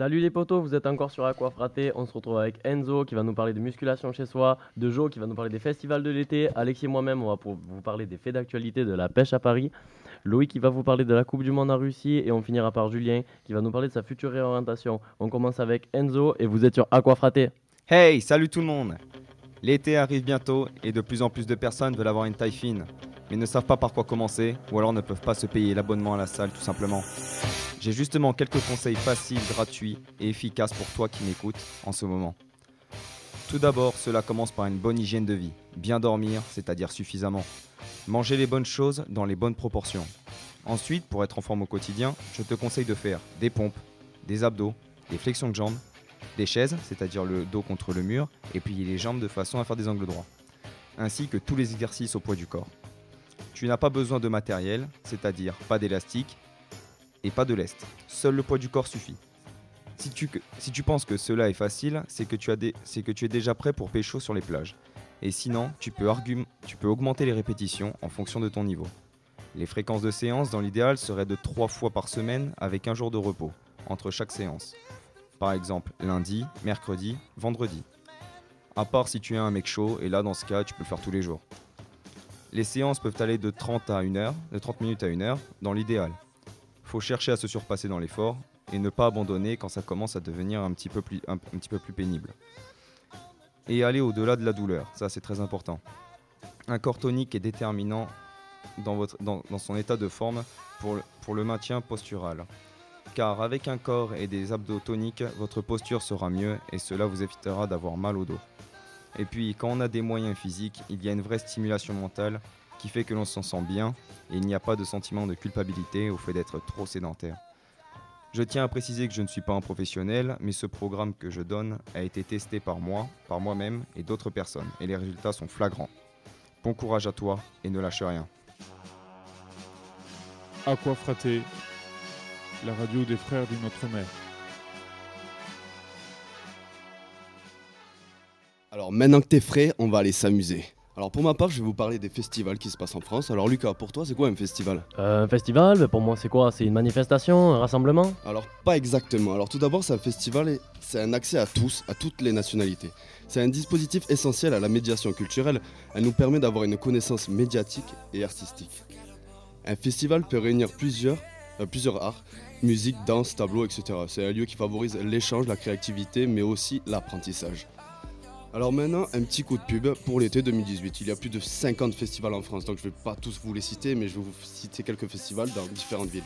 Salut 0.00 0.20
les 0.20 0.30
potos, 0.30 0.62
vous 0.62 0.74
êtes 0.74 0.86
encore 0.86 1.10
sur 1.10 1.26
Aquafraté. 1.26 1.92
On 1.94 2.06
se 2.06 2.14
retrouve 2.14 2.38
avec 2.38 2.58
Enzo 2.64 3.04
qui 3.04 3.14
va 3.14 3.22
nous 3.22 3.34
parler 3.34 3.52
de 3.52 3.60
musculation 3.60 4.12
chez 4.12 4.24
soi, 4.24 4.56
de 4.78 4.88
Joe 4.88 5.10
qui 5.10 5.18
va 5.18 5.26
nous 5.26 5.34
parler 5.34 5.50
des 5.50 5.58
festivals 5.58 6.02
de 6.02 6.08
l'été, 6.08 6.48
Alexis 6.54 6.86
et 6.86 6.88
moi-même, 6.88 7.22
on 7.22 7.26
va 7.26 7.36
vous 7.44 7.82
parler 7.82 8.06
des 8.06 8.16
faits 8.16 8.32
d'actualité 8.32 8.86
de 8.86 8.94
la 8.94 9.10
pêche 9.10 9.34
à 9.34 9.38
Paris. 9.38 9.70
Loïc 10.24 10.52
qui 10.52 10.58
va 10.58 10.70
vous 10.70 10.82
parler 10.82 11.04
de 11.04 11.12
la 11.12 11.24
Coupe 11.24 11.42
du 11.42 11.52
Monde 11.52 11.70
en 11.70 11.76
Russie 11.76 12.22
et 12.24 12.32
on 12.32 12.40
finira 12.40 12.72
par 12.72 12.88
Julien 12.88 13.20
qui 13.44 13.52
va 13.52 13.60
nous 13.60 13.70
parler 13.70 13.88
de 13.88 13.92
sa 13.92 14.02
future 14.02 14.32
réorientation. 14.32 15.02
On 15.18 15.28
commence 15.28 15.60
avec 15.60 15.86
Enzo 15.92 16.34
et 16.38 16.46
vous 16.46 16.64
êtes 16.64 16.72
sur 16.72 16.86
Aquafraté. 16.90 17.50
Hey, 17.86 18.22
salut 18.22 18.48
tout 18.48 18.60
le 18.60 18.66
monde 18.66 18.94
L'été 19.62 19.98
arrive 19.98 20.24
bientôt 20.24 20.66
et 20.82 20.92
de 20.92 21.02
plus 21.02 21.20
en 21.20 21.28
plus 21.28 21.46
de 21.46 21.54
personnes 21.54 21.94
veulent 21.94 22.08
avoir 22.08 22.24
une 22.24 22.34
taille 22.34 22.52
fine, 22.52 22.86
mais 23.30 23.36
ne 23.36 23.46
savent 23.46 23.64
pas 23.64 23.76
par 23.76 23.92
quoi 23.92 24.04
commencer 24.04 24.56
ou 24.72 24.78
alors 24.78 24.92
ne 24.92 25.00
peuvent 25.00 25.20
pas 25.20 25.34
se 25.34 25.46
payer 25.46 25.74
l'abonnement 25.74 26.14
à 26.14 26.16
la 26.16 26.26
salle 26.26 26.50
tout 26.50 26.60
simplement. 26.60 27.02
J'ai 27.80 27.92
justement 27.92 28.32
quelques 28.32 28.60
conseils 28.66 28.96
faciles, 28.96 29.40
gratuits 29.50 29.98
et 30.18 30.28
efficaces 30.28 30.72
pour 30.72 30.86
toi 30.88 31.08
qui 31.08 31.24
m'écoutes 31.24 31.56
en 31.86 31.92
ce 31.92 32.04
moment. 32.04 32.34
Tout 33.48 33.58
d'abord, 33.58 33.94
cela 33.94 34.22
commence 34.22 34.52
par 34.52 34.66
une 34.66 34.76
bonne 34.76 34.98
hygiène 34.98 35.26
de 35.26 35.34
vie. 35.34 35.52
Bien 35.76 35.98
dormir, 35.98 36.42
c'est-à-dire 36.50 36.92
suffisamment. 36.92 37.44
Manger 38.06 38.36
les 38.36 38.46
bonnes 38.46 38.66
choses 38.66 39.04
dans 39.08 39.24
les 39.24 39.34
bonnes 39.34 39.54
proportions. 39.54 40.06
Ensuite, 40.66 41.04
pour 41.06 41.24
être 41.24 41.38
en 41.38 41.42
forme 41.42 41.62
au 41.62 41.66
quotidien, 41.66 42.14
je 42.34 42.42
te 42.42 42.54
conseille 42.54 42.84
de 42.84 42.94
faire 42.94 43.18
des 43.40 43.50
pompes, 43.50 43.76
des 44.26 44.44
abdos, 44.44 44.74
des 45.10 45.18
flexions 45.18 45.48
de 45.48 45.54
jambes, 45.54 45.76
des 46.36 46.46
chaises, 46.46 46.76
c'est-à-dire 46.84 47.24
le 47.24 47.44
dos 47.44 47.62
contre 47.62 47.92
le 47.92 48.02
mur, 48.02 48.28
et 48.54 48.60
plier 48.60 48.84
les 48.84 48.98
jambes 48.98 49.20
de 49.20 49.28
façon 49.28 49.58
à 49.58 49.64
faire 49.64 49.76
des 49.76 49.88
angles 49.88 50.06
droits, 50.06 50.26
ainsi 50.98 51.26
que 51.26 51.38
tous 51.38 51.56
les 51.56 51.72
exercices 51.72 52.14
au 52.14 52.20
poids 52.20 52.36
du 52.36 52.46
corps. 52.46 52.68
Tu 53.54 53.66
n'as 53.66 53.76
pas 53.76 53.90
besoin 53.90 54.20
de 54.20 54.28
matériel, 54.28 54.88
c'est-à-dire 55.04 55.54
pas 55.68 55.78
d'élastique, 55.78 56.38
et 57.22 57.30
pas 57.30 57.44
de 57.44 57.54
lest. 57.54 57.86
Seul 58.08 58.34
le 58.34 58.42
poids 58.42 58.58
du 58.58 58.68
corps 58.68 58.86
suffit. 58.86 59.16
Si 59.98 60.10
tu, 60.10 60.82
penses 60.82 61.04
que 61.04 61.18
cela 61.18 61.50
est 61.50 61.54
facile, 61.54 62.04
c'est 62.08 62.24
que, 62.24 62.36
tu 62.36 63.24
es 63.24 63.28
déjà 63.28 63.54
prêt 63.54 63.74
pour 63.74 63.90
pécho 63.90 64.18
sur 64.18 64.32
les 64.32 64.40
plages. 64.40 64.74
Et 65.20 65.30
sinon, 65.30 65.70
tu 65.78 65.90
peux, 65.90 66.08
tu 66.66 66.76
peux 66.76 66.88
augmenter 66.88 67.26
les 67.26 67.34
répétitions 67.34 67.94
en 68.00 68.08
fonction 68.08 68.40
de 68.40 68.48
ton 68.48 68.64
niveau. 68.64 68.86
Les 69.54 69.66
fréquences 69.66 70.00
de 70.00 70.10
séance 70.10 70.50
dans 70.50 70.60
l'idéal 70.60 70.96
seraient 70.96 71.26
de 71.26 71.36
3 71.36 71.68
fois 71.68 71.90
par 71.90 72.08
semaine 72.08 72.54
avec 72.56 72.88
un 72.88 72.94
jour 72.94 73.10
de 73.10 73.18
repos 73.18 73.52
entre 73.86 74.10
chaque 74.10 74.32
séance. 74.32 74.74
Par 75.38 75.52
exemple, 75.52 75.92
lundi, 76.00 76.46
mercredi, 76.64 77.18
vendredi. 77.36 77.82
À 78.76 78.84
part 78.84 79.08
si 79.08 79.20
tu 79.20 79.34
es 79.34 79.38
un 79.38 79.50
mec 79.50 79.66
chaud, 79.66 79.98
et 80.00 80.08
là 80.08 80.22
dans 80.22 80.34
ce 80.34 80.46
cas, 80.46 80.64
tu 80.64 80.72
peux 80.74 80.84
le 80.84 80.88
faire 80.88 81.00
tous 81.00 81.10
les 81.10 81.22
jours. 81.22 81.42
Les 82.52 82.64
séances 82.64 82.98
peuvent 82.98 83.20
aller 83.20 83.38
de 83.38 83.50
30 83.50 83.90
à 83.90 83.98
1 83.98 84.16
heure, 84.16 84.34
de 84.52 84.58
30 84.58 84.80
minutes 84.80 85.02
à 85.04 85.06
1 85.06 85.20
heure, 85.20 85.38
dans 85.62 85.72
l'idéal. 85.72 86.10
Faut 86.82 87.00
chercher 87.00 87.30
à 87.30 87.36
se 87.36 87.46
surpasser 87.46 87.86
dans 87.86 88.00
l'effort 88.00 88.36
et 88.72 88.78
ne 88.80 88.90
pas 88.90 89.06
abandonner 89.06 89.56
quand 89.56 89.68
ça 89.68 89.82
commence 89.82 90.16
à 90.16 90.20
devenir 90.20 90.60
un 90.60 90.72
petit 90.72 90.88
peu 90.88 91.00
plus, 91.00 91.20
pénible. 91.94 92.30
Et 93.68 93.84
aller 93.84 94.00
au-delà 94.00 94.34
de 94.34 94.44
la 94.44 94.52
douleur, 94.52 94.90
ça 94.94 95.08
c'est 95.08 95.20
très 95.20 95.40
important. 95.40 95.78
Un 96.66 96.80
corps 96.80 96.98
tonique 96.98 97.36
est 97.36 97.40
déterminant 97.40 98.08
dans, 98.78 99.06
son 99.58 99.76
état 99.76 99.96
de 99.96 100.08
forme 100.08 100.42
pour 100.80 101.34
le 101.34 101.44
maintien 101.44 101.80
postural. 101.80 102.46
Car 103.14 103.42
avec 103.42 103.68
un 103.68 103.78
corps 103.78 104.14
et 104.14 104.26
des 104.26 104.52
abdos 104.52 104.80
toniques, 104.80 105.24
votre 105.38 105.60
posture 105.60 106.02
sera 106.02 106.30
mieux 106.30 106.58
et 106.72 106.78
cela 106.78 107.06
vous 107.06 107.22
évitera 107.22 107.66
d'avoir 107.66 107.96
mal 107.96 108.16
au 108.16 108.24
dos. 108.24 108.38
Et 109.18 109.24
puis, 109.24 109.54
quand 109.54 109.68
on 109.68 109.80
a 109.80 109.88
des 109.88 110.02
moyens 110.02 110.36
physiques, 110.36 110.82
il 110.88 111.02
y 111.04 111.08
a 111.08 111.12
une 111.12 111.20
vraie 111.20 111.38
stimulation 111.38 111.94
mentale 111.94 112.40
qui 112.78 112.88
fait 112.88 113.04
que 113.04 113.14
l'on 113.14 113.24
s'en 113.24 113.42
sent 113.42 113.62
bien 113.62 113.94
et 114.30 114.36
il 114.36 114.46
n'y 114.46 114.54
a 114.54 114.60
pas 114.60 114.76
de 114.76 114.84
sentiment 114.84 115.26
de 115.26 115.34
culpabilité 115.34 116.10
au 116.10 116.16
fait 116.16 116.32
d'être 116.32 116.64
trop 116.64 116.86
sédentaire. 116.86 117.36
Je 118.32 118.42
tiens 118.44 118.62
à 118.62 118.68
préciser 118.68 119.08
que 119.08 119.14
je 119.14 119.22
ne 119.22 119.26
suis 119.26 119.40
pas 119.40 119.54
un 119.54 119.60
professionnel, 119.60 120.36
mais 120.40 120.52
ce 120.52 120.66
programme 120.66 121.14
que 121.14 121.30
je 121.30 121.42
donne 121.42 121.78
a 121.94 122.02
été 122.02 122.22
testé 122.22 122.60
par 122.60 122.78
moi, 122.78 123.08
par 123.28 123.40
moi-même 123.40 123.84
et 123.96 124.04
d'autres 124.04 124.30
personnes, 124.30 124.70
et 124.80 124.86
les 124.86 124.96
résultats 124.96 125.32
sont 125.32 125.48
flagrants. 125.48 125.90
Bon 126.62 126.72
courage 126.72 127.06
à 127.06 127.12
toi 127.12 127.40
et 127.64 127.70
ne 127.70 127.80
lâche 127.80 128.02
rien. 128.02 128.28
Aqua 130.64 130.94
Fraté, 130.94 131.42
la 132.64 132.74
radio 132.74 133.04
des 133.04 133.16
frères 133.16 133.46
d'une 133.46 133.64
autre 133.66 133.88
Alors 138.72 138.92
maintenant 138.92 139.20
que 139.20 139.26
t'es 139.26 139.40
frais, 139.40 139.74
on 139.80 139.88
va 139.88 139.98
aller 139.98 140.12
s'amuser. 140.12 140.64
Alors 140.96 141.10
pour 141.10 141.24
ma 141.24 141.34
part, 141.34 141.48
je 141.48 141.56
vais 141.56 141.64
vous 141.64 141.74
parler 141.74 141.98
des 141.98 142.08
festivals 142.08 142.56
qui 142.56 142.70
se 142.70 142.76
passent 142.76 142.94
en 142.94 143.00
France. 143.00 143.28
Alors 143.32 143.48
Lucas, 143.48 143.74
pour 143.74 143.90
toi, 143.90 144.06
c'est 144.06 144.14
quoi 144.14 144.28
un 144.28 144.36
festival? 144.36 144.84
Euh, 145.00 145.24
un 145.24 145.26
festival, 145.26 145.76
ben, 145.76 145.88
pour 145.88 146.00
moi, 146.00 146.14
c'est 146.16 146.28
quoi? 146.28 146.52
C'est 146.52 146.64
une 146.64 146.72
manifestation, 146.72 147.52
un 147.52 147.58
rassemblement? 147.58 148.12
Alors 148.24 148.46
pas 148.64 148.76
exactement. 148.76 149.34
Alors 149.34 149.48
tout 149.48 149.58
d'abord, 149.58 149.82
c'est 149.82 149.94
un 149.94 149.98
festival 149.98 150.50
et 150.50 150.60
c'est 150.78 151.00
un 151.00 151.12
accès 151.14 151.38
à 151.38 151.46
tous, 151.46 151.82
à 151.88 151.94
toutes 151.94 152.20
les 152.20 152.30
nationalités. 152.30 152.90
C'est 153.26 153.40
un 153.40 153.48
dispositif 153.48 154.08
essentiel 154.08 154.54
à 154.54 154.60
la 154.60 154.68
médiation 154.68 155.12
culturelle. 155.12 155.60
Elle 155.96 156.04
nous 156.04 156.12
permet 156.12 156.38
d'avoir 156.38 156.62
une 156.62 156.76
connaissance 156.76 157.28
médiatique 157.28 157.92
et 158.14 158.22
artistique. 158.22 158.84
Un 159.66 159.74
festival 159.74 160.22
peut 160.22 160.38
réunir 160.38 160.70
plusieurs, 160.70 161.18
euh, 161.58 161.66
plusieurs 161.66 162.00
arts, 162.00 162.22
musique, 162.62 162.98
danse, 163.04 163.34
tableau, 163.34 163.64
etc. 163.64 163.82
C'est 164.06 164.24
un 164.24 164.30
lieu 164.30 164.44
qui 164.44 164.54
favorise 164.54 164.96
l'échange, 164.96 165.48
la 165.48 165.56
créativité, 165.56 166.28
mais 166.28 166.42
aussi 166.42 166.82
l'apprentissage. 166.86 167.66
Alors 168.52 168.72
maintenant, 168.72 169.06
un 169.12 169.22
petit 169.22 169.44
coup 169.44 169.58
de 169.58 169.62
pub 169.62 169.94
pour 170.04 170.18
l'été 170.18 170.42
2018. 170.42 171.02
Il 171.02 171.06
y 171.06 171.10
a 171.12 171.16
plus 171.16 171.30
de 171.30 171.38
50 171.38 171.94
festivals 171.94 172.34
en 172.34 172.42
France, 172.42 172.64
donc 172.64 172.78
je 172.78 172.86
ne 172.86 172.90
vais 172.90 172.96
pas 173.04 173.14
tous 173.14 173.40
vous 173.44 173.54
les 173.54 173.60
citer, 173.60 173.94
mais 173.94 174.08
je 174.08 174.14
vais 174.14 174.24
vous 174.24 174.34
citer 174.42 174.82
quelques 174.82 175.06
festivals 175.06 175.52
dans 175.52 175.66
différentes 175.66 176.08
villes. 176.08 176.24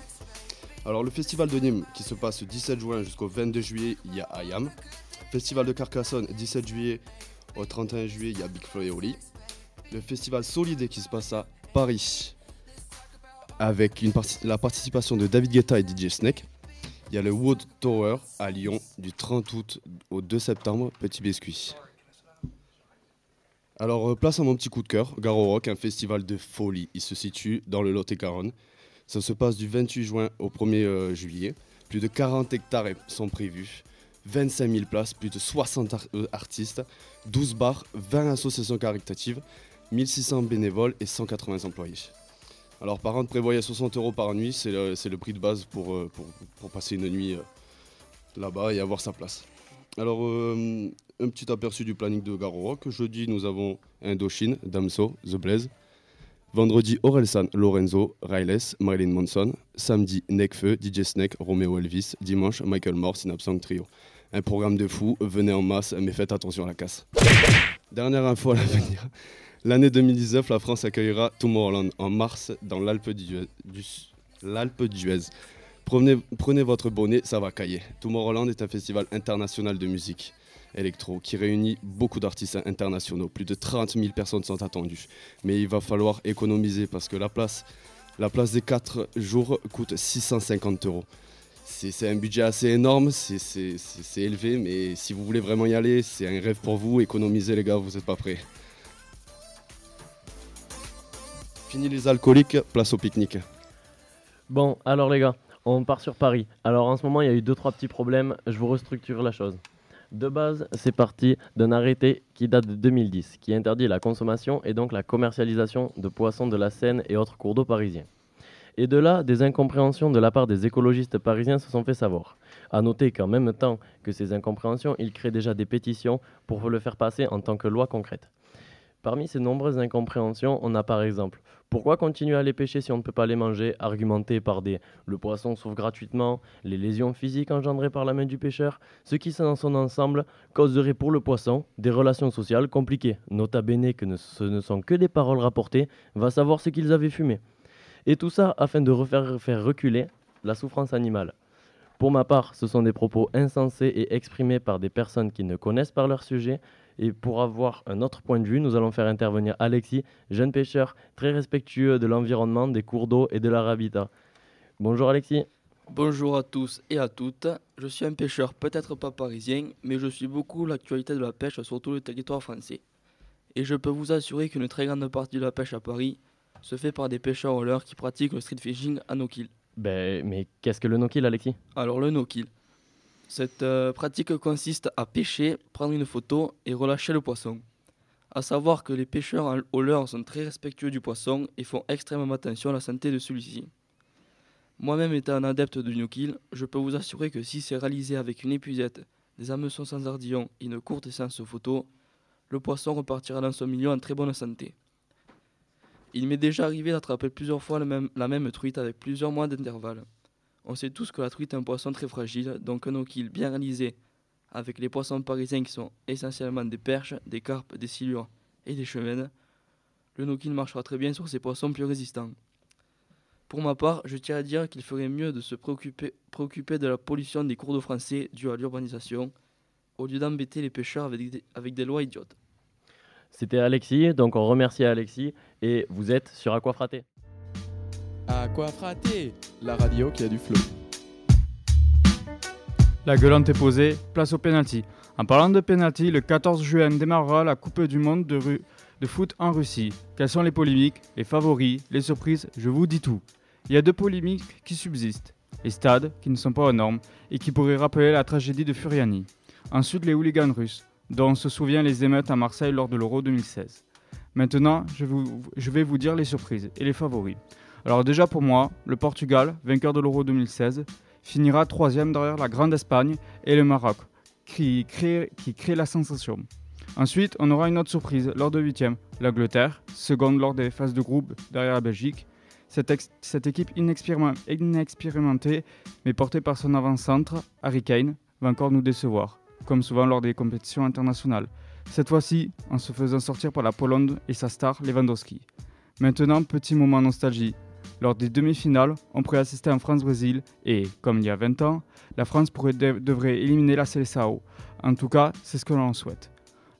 Alors 0.86 1.04
le 1.04 1.10
festival 1.10 1.50
de 1.50 1.58
Nîmes 1.58 1.84
qui 1.92 2.02
se 2.02 2.14
passe 2.14 2.38
du 2.38 2.46
17 2.46 2.80
juin 2.80 3.02
jusqu'au 3.02 3.28
22 3.28 3.60
juillet, 3.60 3.98
il 4.06 4.14
y 4.14 4.22
a 4.22 4.24
Ayam. 4.32 4.70
Festival 5.32 5.66
de 5.66 5.72
Carcassonne, 5.72 6.26
17 6.26 6.66
juillet 6.66 7.00
au 7.56 7.66
31 7.66 8.06
juillet, 8.06 8.32
il 8.32 8.38
y 8.38 8.42
a 8.42 8.48
Big 8.48 8.64
Flo 8.64 8.80
et 8.80 8.90
Oli. 8.90 9.16
Le 9.92 10.00
festival 10.00 10.44
Solide 10.44 10.88
qui 10.88 11.02
se 11.02 11.10
passe 11.10 11.34
à 11.34 11.46
Paris 11.74 12.36
avec 13.58 14.02
la 14.42 14.56
participation 14.56 15.18
de 15.18 15.26
David 15.26 15.50
Guetta 15.50 15.78
et 15.78 15.82
DJ 15.82 16.08
Snake. 16.08 16.46
Il 17.10 17.16
y 17.16 17.18
a 17.18 17.22
le 17.22 17.32
Wood 17.32 17.62
Tower 17.80 18.16
à 18.38 18.50
Lyon 18.50 18.80
du 18.96 19.12
30 19.12 19.52
août 19.52 19.80
au 20.10 20.22
2 20.22 20.38
septembre, 20.38 20.90
Petit 20.98 21.20
Biscuit. 21.20 21.74
Alors, 23.80 24.08
euh, 24.10 24.14
place 24.14 24.38
à 24.38 24.44
mon 24.44 24.54
petit 24.54 24.68
coup 24.68 24.82
de 24.84 24.88
cœur, 24.88 25.18
Garo 25.18 25.46
Rock, 25.46 25.66
un 25.66 25.74
festival 25.74 26.24
de 26.24 26.36
folie. 26.36 26.88
Il 26.94 27.00
se 27.00 27.16
situe 27.16 27.64
dans 27.66 27.82
le 27.82 27.90
Lot-et-Garonne. 27.90 28.52
Ça 29.08 29.20
se 29.20 29.32
passe 29.32 29.56
du 29.56 29.66
28 29.66 30.04
juin 30.04 30.30
au 30.38 30.48
1er 30.48 30.84
euh, 30.84 31.14
juillet. 31.14 31.56
Plus 31.88 31.98
de 31.98 32.06
40 32.06 32.52
hectares 32.52 32.86
sont 33.08 33.28
prévus. 33.28 33.82
25 34.26 34.70
000 34.70 34.84
places, 34.86 35.12
plus 35.12 35.28
de 35.28 35.40
60 35.40 35.92
ar- 35.92 36.06
euh, 36.14 36.28
artistes, 36.30 36.82
12 37.26 37.54
bars, 37.56 37.84
20 37.94 38.30
associations 38.30 38.78
caritatives, 38.78 39.40
1600 39.90 40.42
bénévoles 40.42 40.94
et 41.00 41.06
180 41.06 41.64
employés. 41.64 41.98
Alors, 42.80 43.00
par 43.00 43.16
an, 43.16 43.24
prévoyez 43.24 43.60
60 43.60 43.96
euros 43.96 44.12
par 44.12 44.34
nuit, 44.34 44.52
c'est 44.52 44.70
le, 44.70 45.16
prix 45.16 45.32
de 45.32 45.40
base 45.40 45.64
pour, 45.64 46.08
passer 46.72 46.94
une 46.94 47.08
nuit 47.08 47.36
là-bas 48.36 48.72
et 48.72 48.78
avoir 48.78 49.00
sa 49.00 49.12
place. 49.12 49.44
Alors, 49.96 50.24
euh, 50.24 50.90
un 51.20 51.28
petit 51.28 51.50
aperçu 51.52 51.84
du 51.84 51.94
planning 51.94 52.22
de 52.22 52.34
Garo 52.34 52.62
Rock. 52.62 52.88
Jeudi, 52.90 53.28
nous 53.28 53.44
avons 53.44 53.78
Indochine, 54.02 54.56
Damso, 54.64 55.14
The 55.24 55.36
Blaze. 55.36 55.68
Vendredi, 56.52 56.98
Orelsan, 57.04 57.46
Lorenzo, 57.54 58.16
Riles, 58.22 58.74
Marilyn 58.80 59.12
Manson. 59.12 59.52
Samedi, 59.76 60.24
Nekfeu, 60.28 60.76
DJ 60.80 61.02
Snake, 61.02 61.36
Romeo 61.38 61.78
Elvis. 61.78 62.16
Dimanche, 62.20 62.62
Michael 62.62 62.94
Moore, 62.94 63.16
Synapsong 63.16 63.60
Trio. 63.60 63.86
Un 64.32 64.42
programme 64.42 64.76
de 64.76 64.88
fou, 64.88 65.16
venez 65.20 65.52
en 65.52 65.62
masse, 65.62 65.94
mais 65.96 66.12
faites 66.12 66.32
attention 66.32 66.64
à 66.64 66.68
la 66.68 66.74
casse. 66.74 67.06
Dernière 67.92 68.24
info 68.24 68.50
à 68.50 68.56
l'avenir. 68.56 69.06
L'année 69.64 69.90
2019, 69.90 70.48
la 70.48 70.58
France 70.58 70.84
accueillera 70.84 71.30
Tomorrowland 71.38 71.90
en 71.98 72.10
mars 72.10 72.50
dans 72.62 72.80
l'Alpe 72.80 73.10
d'Huez. 73.10 73.46
Prenez, 75.84 76.62
votre 76.62 76.90
bonnet, 76.90 77.20
ça 77.24 77.38
va 77.40 77.52
cailler. 77.52 77.82
Tomorrowland 78.00 78.48
est 78.48 78.62
un 78.62 78.68
festival 78.68 79.06
international 79.12 79.78
de 79.78 79.86
musique 79.86 80.32
électro 80.74 81.20
qui 81.20 81.36
réunit 81.36 81.78
beaucoup 81.82 82.20
d'artistes 82.20 82.58
internationaux. 82.64 83.28
Plus 83.28 83.44
de 83.44 83.54
30 83.54 83.92
000 83.92 84.12
personnes 84.12 84.42
sont 84.42 84.62
attendues. 84.62 85.06
Mais 85.44 85.60
il 85.60 85.68
va 85.68 85.80
falloir 85.80 86.20
économiser 86.24 86.86
parce 86.86 87.08
que 87.08 87.16
la 87.16 87.28
place, 87.28 87.64
la 88.18 88.30
place 88.30 88.52
des 88.52 88.60
4 88.60 89.08
jours 89.16 89.60
coûte 89.72 89.96
650 89.96 90.86
euros. 90.86 91.04
C'est 91.66 92.08
un 92.08 92.16
budget 92.16 92.42
assez 92.42 92.68
énorme, 92.68 93.10
c'est 93.10 93.78
élevé, 94.16 94.58
mais 94.58 94.96
si 94.96 95.12
vous 95.12 95.24
voulez 95.24 95.40
vraiment 95.40 95.64
y 95.64 95.74
aller, 95.74 96.02
c'est 96.02 96.26
un 96.26 96.40
rêve 96.40 96.58
pour 96.60 96.76
vous. 96.76 97.00
Économisez 97.00 97.56
les 97.56 97.64
gars, 97.64 97.76
vous 97.76 97.92
n'êtes 97.92 98.04
pas 98.04 98.16
prêts. 98.16 98.38
Fini 101.68 101.88
les 101.88 102.06
alcooliques, 102.06 102.58
place 102.72 102.92
au 102.92 102.98
pique-nique. 102.98 103.38
Bon, 104.50 104.76
alors 104.84 105.08
les 105.08 105.20
gars, 105.20 105.34
on 105.64 105.84
part 105.84 106.00
sur 106.00 106.14
Paris. 106.14 106.46
Alors 106.62 106.86
en 106.86 106.96
ce 106.96 107.04
moment, 107.04 107.22
il 107.22 107.26
y 107.26 107.30
a 107.30 107.34
eu 107.34 107.42
deux 107.42 107.54
trois 107.54 107.72
petits 107.72 107.88
problèmes. 107.88 108.36
Je 108.46 108.58
vous 108.58 108.66
restructure 108.66 109.22
la 109.22 109.32
chose. 109.32 109.58
De 110.12 110.28
base, 110.28 110.68
c'est 110.72 110.92
parti 110.92 111.36
d'un 111.56 111.72
arrêté 111.72 112.22
qui 112.34 112.46
date 112.46 112.66
de 112.66 112.74
2010, 112.74 113.38
qui 113.40 113.54
interdit 113.54 113.88
la 113.88 113.98
consommation 113.98 114.62
et 114.64 114.74
donc 114.74 114.92
la 114.92 115.02
commercialisation 115.02 115.92
de 115.96 116.08
poissons 116.08 116.46
de 116.46 116.56
la 116.56 116.70
Seine 116.70 117.02
et 117.08 117.16
autres 117.16 117.36
cours 117.36 117.54
d'eau 117.54 117.64
parisiens. 117.64 118.04
Et 118.76 118.86
de 118.86 118.96
là, 118.96 119.22
des 119.22 119.42
incompréhensions 119.42 120.10
de 120.10 120.18
la 120.18 120.30
part 120.30 120.46
des 120.46 120.66
écologistes 120.66 121.18
parisiens 121.18 121.58
se 121.58 121.70
sont 121.70 121.84
fait 121.84 121.94
savoir. 121.94 122.36
À 122.70 122.82
noter 122.82 123.12
qu'en 123.12 123.28
même 123.28 123.52
temps 123.52 123.78
que 124.02 124.12
ces 124.12 124.32
incompréhensions, 124.32 124.96
ils 124.98 125.12
créent 125.12 125.30
déjà 125.30 125.54
des 125.54 125.66
pétitions 125.66 126.20
pour 126.46 126.68
le 126.68 126.80
faire 126.80 126.96
passer 126.96 127.26
en 127.28 127.40
tant 127.40 127.56
que 127.56 127.68
loi 127.68 127.86
concrète. 127.86 128.30
Parmi 129.04 129.28
ces 129.28 129.38
nombreuses 129.38 129.78
incompréhensions, 129.78 130.58
on 130.62 130.74
a 130.74 130.82
par 130.82 131.02
exemple 131.02 131.42
pourquoi 131.68 131.98
continuer 131.98 132.36
à 132.36 132.42
les 132.42 132.54
pêcher 132.54 132.80
si 132.80 132.90
on 132.90 132.96
ne 132.96 133.02
peut 133.02 133.12
pas 133.12 133.26
les 133.26 133.36
manger, 133.36 133.74
argumenté 133.78 134.40
par 134.40 134.62
des 134.62 134.80
le 135.04 135.18
poisson 135.18 135.56
sauve 135.56 135.74
gratuitement, 135.74 136.40
les 136.62 136.78
lésions 136.78 137.12
physiques 137.12 137.50
engendrées 137.50 137.90
par 137.90 138.06
la 138.06 138.14
main 138.14 138.24
du 138.24 138.38
pêcheur, 138.38 138.80
ce 139.04 139.16
qui 139.16 139.30
dans 139.38 139.56
son 139.56 139.74
ensemble 139.74 140.24
causerait 140.54 140.94
pour 140.94 141.10
le 141.10 141.20
poisson 141.20 141.66
des 141.76 141.90
relations 141.90 142.30
sociales 142.30 142.66
compliquées, 142.68 143.18
nota 143.30 143.60
bene 143.60 143.92
que 143.92 144.06
ne- 144.06 144.16
ce 144.16 144.44
ne 144.44 144.62
sont 144.62 144.80
que 144.80 144.94
des 144.94 145.08
paroles 145.08 145.38
rapportées, 145.38 145.86
va 146.14 146.30
savoir 146.30 146.60
ce 146.60 146.70
qu'ils 146.70 146.90
avaient 146.90 147.10
fumé. 147.10 147.40
Et 148.06 148.16
tout 148.16 148.30
ça 148.30 148.54
afin 148.56 148.80
de 148.80 148.90
refaire 148.90 149.38
faire 149.38 149.62
reculer 149.62 150.06
la 150.44 150.54
souffrance 150.54 150.94
animale. 150.94 151.34
Pour 151.98 152.10
ma 152.10 152.24
part, 152.24 152.54
ce 152.54 152.66
sont 152.66 152.82
des 152.82 152.92
propos 152.92 153.28
insensés 153.34 153.86
et 153.86 154.14
exprimés 154.14 154.60
par 154.60 154.78
des 154.78 154.88
personnes 154.90 155.30
qui 155.30 155.44
ne 155.44 155.56
connaissent 155.56 155.92
pas 155.92 156.06
leur 156.06 156.22
sujet. 156.22 156.60
Et 156.98 157.12
pour 157.12 157.42
avoir 157.42 157.82
un 157.86 158.02
autre 158.02 158.22
point 158.22 158.38
de 158.38 158.46
vue, 158.46 158.60
nous 158.60 158.76
allons 158.76 158.92
faire 158.92 159.06
intervenir 159.06 159.56
Alexis, 159.58 160.04
jeune 160.30 160.52
pêcheur 160.52 160.94
très 161.16 161.32
respectueux 161.32 161.98
de 161.98 162.06
l'environnement, 162.06 162.68
des 162.68 162.82
cours 162.82 163.08
d'eau 163.08 163.28
et 163.30 163.40
de 163.40 163.48
leur 163.48 163.66
habitat. 163.66 164.10
Bonjour 164.80 165.10
Alexis. 165.10 165.44
Bonjour 165.90 166.36
à 166.36 166.42
tous 166.42 166.82
et 166.90 166.98
à 166.98 167.08
toutes. 167.08 167.48
Je 167.78 167.86
suis 167.86 168.04
un 168.04 168.14
pêcheur 168.14 168.54
peut-être 168.54 168.94
pas 168.94 169.10
parisien, 169.10 169.70
mais 169.82 169.98
je 169.98 170.06
suis 170.06 170.26
beaucoup 170.26 170.66
l'actualité 170.66 171.14
de 171.14 171.18
la 171.18 171.32
pêche 171.32 171.60
sur 171.62 171.80
tout 171.80 171.92
le 171.92 172.00
territoire 172.00 172.42
français. 172.42 172.80
Et 173.56 173.64
je 173.64 173.74
peux 173.74 173.90
vous 173.90 174.12
assurer 174.12 174.48
qu'une 174.48 174.66
très 174.68 174.86
grande 174.86 175.06
partie 175.08 175.36
de 175.36 175.42
la 175.42 175.52
pêche 175.52 175.74
à 175.74 175.80
Paris 175.80 176.18
se 176.62 176.76
fait 176.76 176.92
par 176.92 177.08
des 177.08 177.18
pêcheurs 177.18 177.54
au 177.54 177.64
leurre 177.64 177.84
qui 177.84 177.94
pratiquent 177.94 178.32
le 178.32 178.40
street 178.40 178.56
fishing 178.60 178.98
à 179.06 179.14
no 179.14 179.28
kill. 179.28 179.48
Ben, 179.76 180.24
mais 180.26 180.46
qu'est-ce 180.62 180.80
que 180.80 180.88
le 180.88 180.96
no-kill, 180.96 181.26
Alexis? 181.26 181.54
Alors 181.76 182.00
le 182.00 182.10
no-kill. 182.10 182.46
Cette 183.36 183.64
euh, 183.64 183.92
pratique 183.92 184.36
consiste 184.36 184.90
à 184.96 185.06
pêcher, 185.06 185.56
prendre 185.72 185.92
une 185.92 186.06
photo 186.06 186.54
et 186.66 186.72
relâcher 186.72 187.12
le 187.12 187.20
poisson. 187.20 187.60
À 188.30 188.42
savoir 188.42 188.84
que 188.84 188.92
les 188.92 189.06
pêcheurs 189.06 189.60
au 189.72 189.82
leurre 189.82 190.08
sont 190.08 190.22
très 190.22 190.44
respectueux 190.44 190.92
du 190.92 191.00
poisson 191.00 191.48
et 191.56 191.64
font 191.64 191.82
extrêmement 191.88 192.32
attention 192.32 192.70
à 192.70 192.74
la 192.74 192.80
santé 192.80 193.10
de 193.10 193.18
celui-ci. 193.18 193.66
Moi-même 194.78 195.12
étant 195.14 195.32
un 195.32 195.42
adepte 195.42 195.78
du 195.78 195.96
no-kill, 195.96 196.38
je 196.52 196.64
peux 196.64 196.78
vous 196.78 196.94
assurer 196.94 197.32
que 197.32 197.42
si 197.42 197.60
c'est 197.60 197.76
réalisé 197.76 198.14
avec 198.14 198.44
une 198.44 198.52
épuisette, 198.52 199.04
des 199.36 199.50
hameçons 199.50 199.84
sans 199.84 200.06
ardillon 200.06 200.48
et 200.60 200.66
une 200.66 200.80
courte 200.80 201.10
séance 201.10 201.42
photo, 201.42 201.88
le 202.50 202.60
poisson 202.60 202.94
repartira 202.94 203.40
dans 203.40 203.50
son 203.50 203.66
milieu 203.66 203.90
en 203.90 203.98
très 203.98 204.14
bonne 204.14 204.32
santé. 204.32 204.76
Il 206.12 206.28
m'est 206.28 206.36
déjà 206.36 206.66
arrivé 206.66 206.92
d'attraper 206.92 207.30
plusieurs 207.30 207.64
fois 207.64 207.80
la 207.80 208.28
même 208.28 208.52
truite 208.52 208.78
avec 208.78 209.00
plusieurs 209.00 209.32
mois 209.32 209.48
d'intervalle. 209.48 210.04
On 210.64 210.74
sait 210.74 210.90
tous 210.90 211.12
que 211.12 211.20
la 211.20 211.30
truite 211.30 211.52
est 211.52 211.56
un 211.56 211.62
poisson 211.62 211.92
très 211.92 212.08
fragile, 212.08 212.58
donc 212.60 212.86
un 212.86 212.92
no-kill 212.92 213.28
bien 213.28 213.50
réalisé 213.50 213.96
avec 214.54 214.78
les 214.78 214.88
poissons 214.88 215.20
parisiens 215.20 215.62
qui 215.62 215.72
sont 215.72 215.90
essentiellement 216.06 216.64
des 216.64 216.78
perches, 216.78 217.14
des 217.26 217.40
carpes, 217.40 217.76
des 217.76 217.88
silures 217.88 218.28
et 218.66 218.74
des 218.74 218.84
chemènes, 218.84 219.30
le 220.16 220.24
no-kill 220.24 220.52
marchera 220.52 220.82
très 220.82 220.96
bien 220.96 221.12
sur 221.12 221.28
ces 221.28 221.40
poissons 221.40 221.72
plus 221.72 221.84
résistants. 221.84 222.30
Pour 223.48 223.60
ma 223.62 223.74
part, 223.74 224.00
je 224.04 224.16
tiens 224.16 224.36
à 224.36 224.42
dire 224.42 224.68
qu'il 224.68 224.82
ferait 224.82 225.08
mieux 225.08 225.32
de 225.32 225.40
se 225.40 225.56
préoccuper, 225.56 226.14
préoccuper 226.30 226.78
de 226.78 226.86
la 226.86 226.96
pollution 226.96 227.44
des 227.44 227.56
cours 227.56 227.72
d'eau 227.72 227.80
français 227.80 228.30
due 228.32 228.50
à 228.50 228.56
l'urbanisation, 228.56 229.32
au 229.98 230.06
lieu 230.06 230.18
d'embêter 230.18 230.62
les 230.62 230.70
pêcheurs 230.70 231.04
avec 231.04 231.30
des, 231.30 231.44
avec 231.54 231.74
des 231.74 231.84
lois 231.84 232.02
idiotes. 232.02 232.36
C'était 233.30 233.58
Alexis, 233.58 234.14
donc 234.14 234.36
on 234.36 234.46
remercie 234.46 234.84
Alexis 234.84 235.34
et 235.62 235.86
vous 235.88 236.12
êtes 236.12 236.28
sur 236.28 236.54
Aquafraté. 236.54 237.02
Aquafraté, 238.26 239.34
la 239.62 239.76
radio 239.76 240.10
qui 240.10 240.24
a 240.24 240.28
du 240.28 240.38
flow. 240.38 240.56
La 243.06 243.16
gueulante 243.16 243.48
est 243.50 243.58
posée, 243.58 243.96
place 244.14 244.32
au 244.32 244.38
penalty. 244.38 244.84
En 245.18 245.26
parlant 245.26 245.50
de 245.50 245.60
penalty, 245.60 246.10
le 246.10 246.20
14 246.20 246.62
juin 246.62 246.88
démarrera 246.90 247.44
la 247.44 247.54
Coupe 247.54 247.82
du 247.82 247.98
Monde 247.98 248.26
de, 248.26 249.06
foot 249.06 249.34
en 249.38 249.52
Russie. 249.52 249.92
Quelles 250.16 250.30
sont 250.30 250.42
les 250.42 250.50
polémiques, 250.50 251.02
les 251.16 251.24
favoris, 251.24 251.82
les 251.90 252.00
surprises? 252.00 252.48
Je 252.56 252.70
vous 252.70 252.86
dis 252.86 253.00
tout. 253.00 253.20
Il 253.68 253.74
y 253.74 253.78
a 253.78 253.82
deux 253.82 253.92
polémiques 253.92 254.62
qui 254.64 254.74
subsistent. 254.74 255.34
Les 255.62 255.70
stades, 255.70 256.12
qui 256.22 256.30
ne 256.30 256.36
sont 256.36 256.52
pas 256.52 256.64
aux 256.64 256.72
normes, 256.72 257.00
et 257.30 257.38
qui 257.38 257.52
pourraient 257.52 257.76
rappeler 257.76 258.12
la 258.12 258.24
tragédie 258.24 258.64
de 258.64 258.72
Furiani. 258.72 259.26
Ensuite, 259.70 260.06
les 260.06 260.14
hooligans 260.14 260.52
russes, 260.52 260.84
dont 261.10 261.30
on 261.30 261.34
se 261.34 261.48
souvient 261.50 261.82
les 261.82 262.04
émeutes 262.04 262.30
à 262.30 262.36
Marseille 262.36 262.72
lors 262.72 262.88
de 262.88 262.96
l'Euro 262.96 263.20
2016. 263.20 263.84
Maintenant, 264.34 264.84
je 264.96 265.70
vais 265.70 265.82
vous 265.84 265.98
dire 265.98 266.16
les 266.16 266.24
surprises 266.24 266.70
et 266.76 266.84
les 266.84 266.92
favoris. 266.92 267.36
Alors 267.84 268.04
déjà 268.04 268.26
pour 268.26 268.42
moi, 268.42 268.70
le 268.86 268.96
Portugal, 268.96 269.56
vainqueur 269.64 269.92
de 269.92 270.00
l'Euro 270.00 270.24
2016, 270.24 270.84
finira 271.22 271.66
troisième 271.66 272.12
derrière 272.12 272.36
la 272.36 272.48
Grande 272.48 272.72
Espagne 272.74 273.16
et 273.44 273.56
le 273.56 273.64
Maroc, 273.64 273.96
qui 274.46 274.86
crée, 274.86 275.30
la 275.74 275.86
sensation. 275.86 276.38
Ensuite, 276.96 277.36
on 277.40 277.50
aura 277.50 277.68
une 277.68 277.78
autre 277.78 277.90
surprise 277.90 278.32
lors 278.36 278.50
de 278.50 278.60
huitième, 278.60 278.96
l'Angleterre, 279.20 279.82
seconde 279.94 280.38
lors 280.38 280.54
des 280.54 280.70
phases 280.70 280.94
de 280.94 281.02
groupe 281.02 281.34
derrière 281.50 281.74
la 281.74 281.80
Belgique. 281.80 282.26
Cette, 282.68 283.10
cette 283.20 283.46
équipe 283.46 283.70
inexpériment- 283.76 284.34
inexpérimentée, 284.48 285.64
mais 286.04 286.12
portée 286.12 286.40
par 286.40 286.56
son 286.56 286.74
avant-centre, 286.74 287.36
Harry 287.62 287.82
Kane, 287.82 288.16
va 288.40 288.48
encore 288.48 288.70
nous 288.70 288.82
décevoir, 288.82 289.40
comme 289.64 289.82
souvent 289.82 290.06
lors 290.06 290.20
des 290.20 290.34
compétitions 290.34 290.84
internationales. 290.84 291.48
Cette 291.90 292.08
fois-ci, 292.08 292.50
en 292.70 292.78
se 292.78 292.92
faisant 292.92 293.20
sortir 293.20 293.52
par 293.52 293.62
la 293.62 293.72
Pologne 293.72 294.16
et 294.28 294.34
sa 294.34 294.48
star 294.48 294.82
Lewandowski. 294.82 295.40
Maintenant, 296.00 296.42
petit 296.42 296.74
moment 296.74 297.00
nostalgie. 297.00 297.54
Lors 298.00 298.14
des 298.14 298.28
demi-finales, 298.28 298.94
on 299.14 299.22
pourrait 299.22 299.38
assister 299.38 299.70
un 299.70 299.78
France-Brésil 299.78 300.42
et, 300.64 300.84
comme 301.00 301.18
il 301.18 301.24
y 301.24 301.30
a 301.30 301.36
20 301.36 301.62
ans, 301.62 301.82
la 302.16 302.24
France 302.24 302.50
pourrait 302.50 302.72
de- 302.72 302.98
devrait 302.98 303.38
éliminer 303.40 303.76
la 303.76 303.84
Seleção. 303.84 304.40
En 304.82 304.94
tout 304.94 305.08
cas, 305.08 305.32
c'est 305.42 305.58
ce 305.58 305.64
que 305.64 305.74
l'on 305.74 305.92
souhaite. 305.94 306.30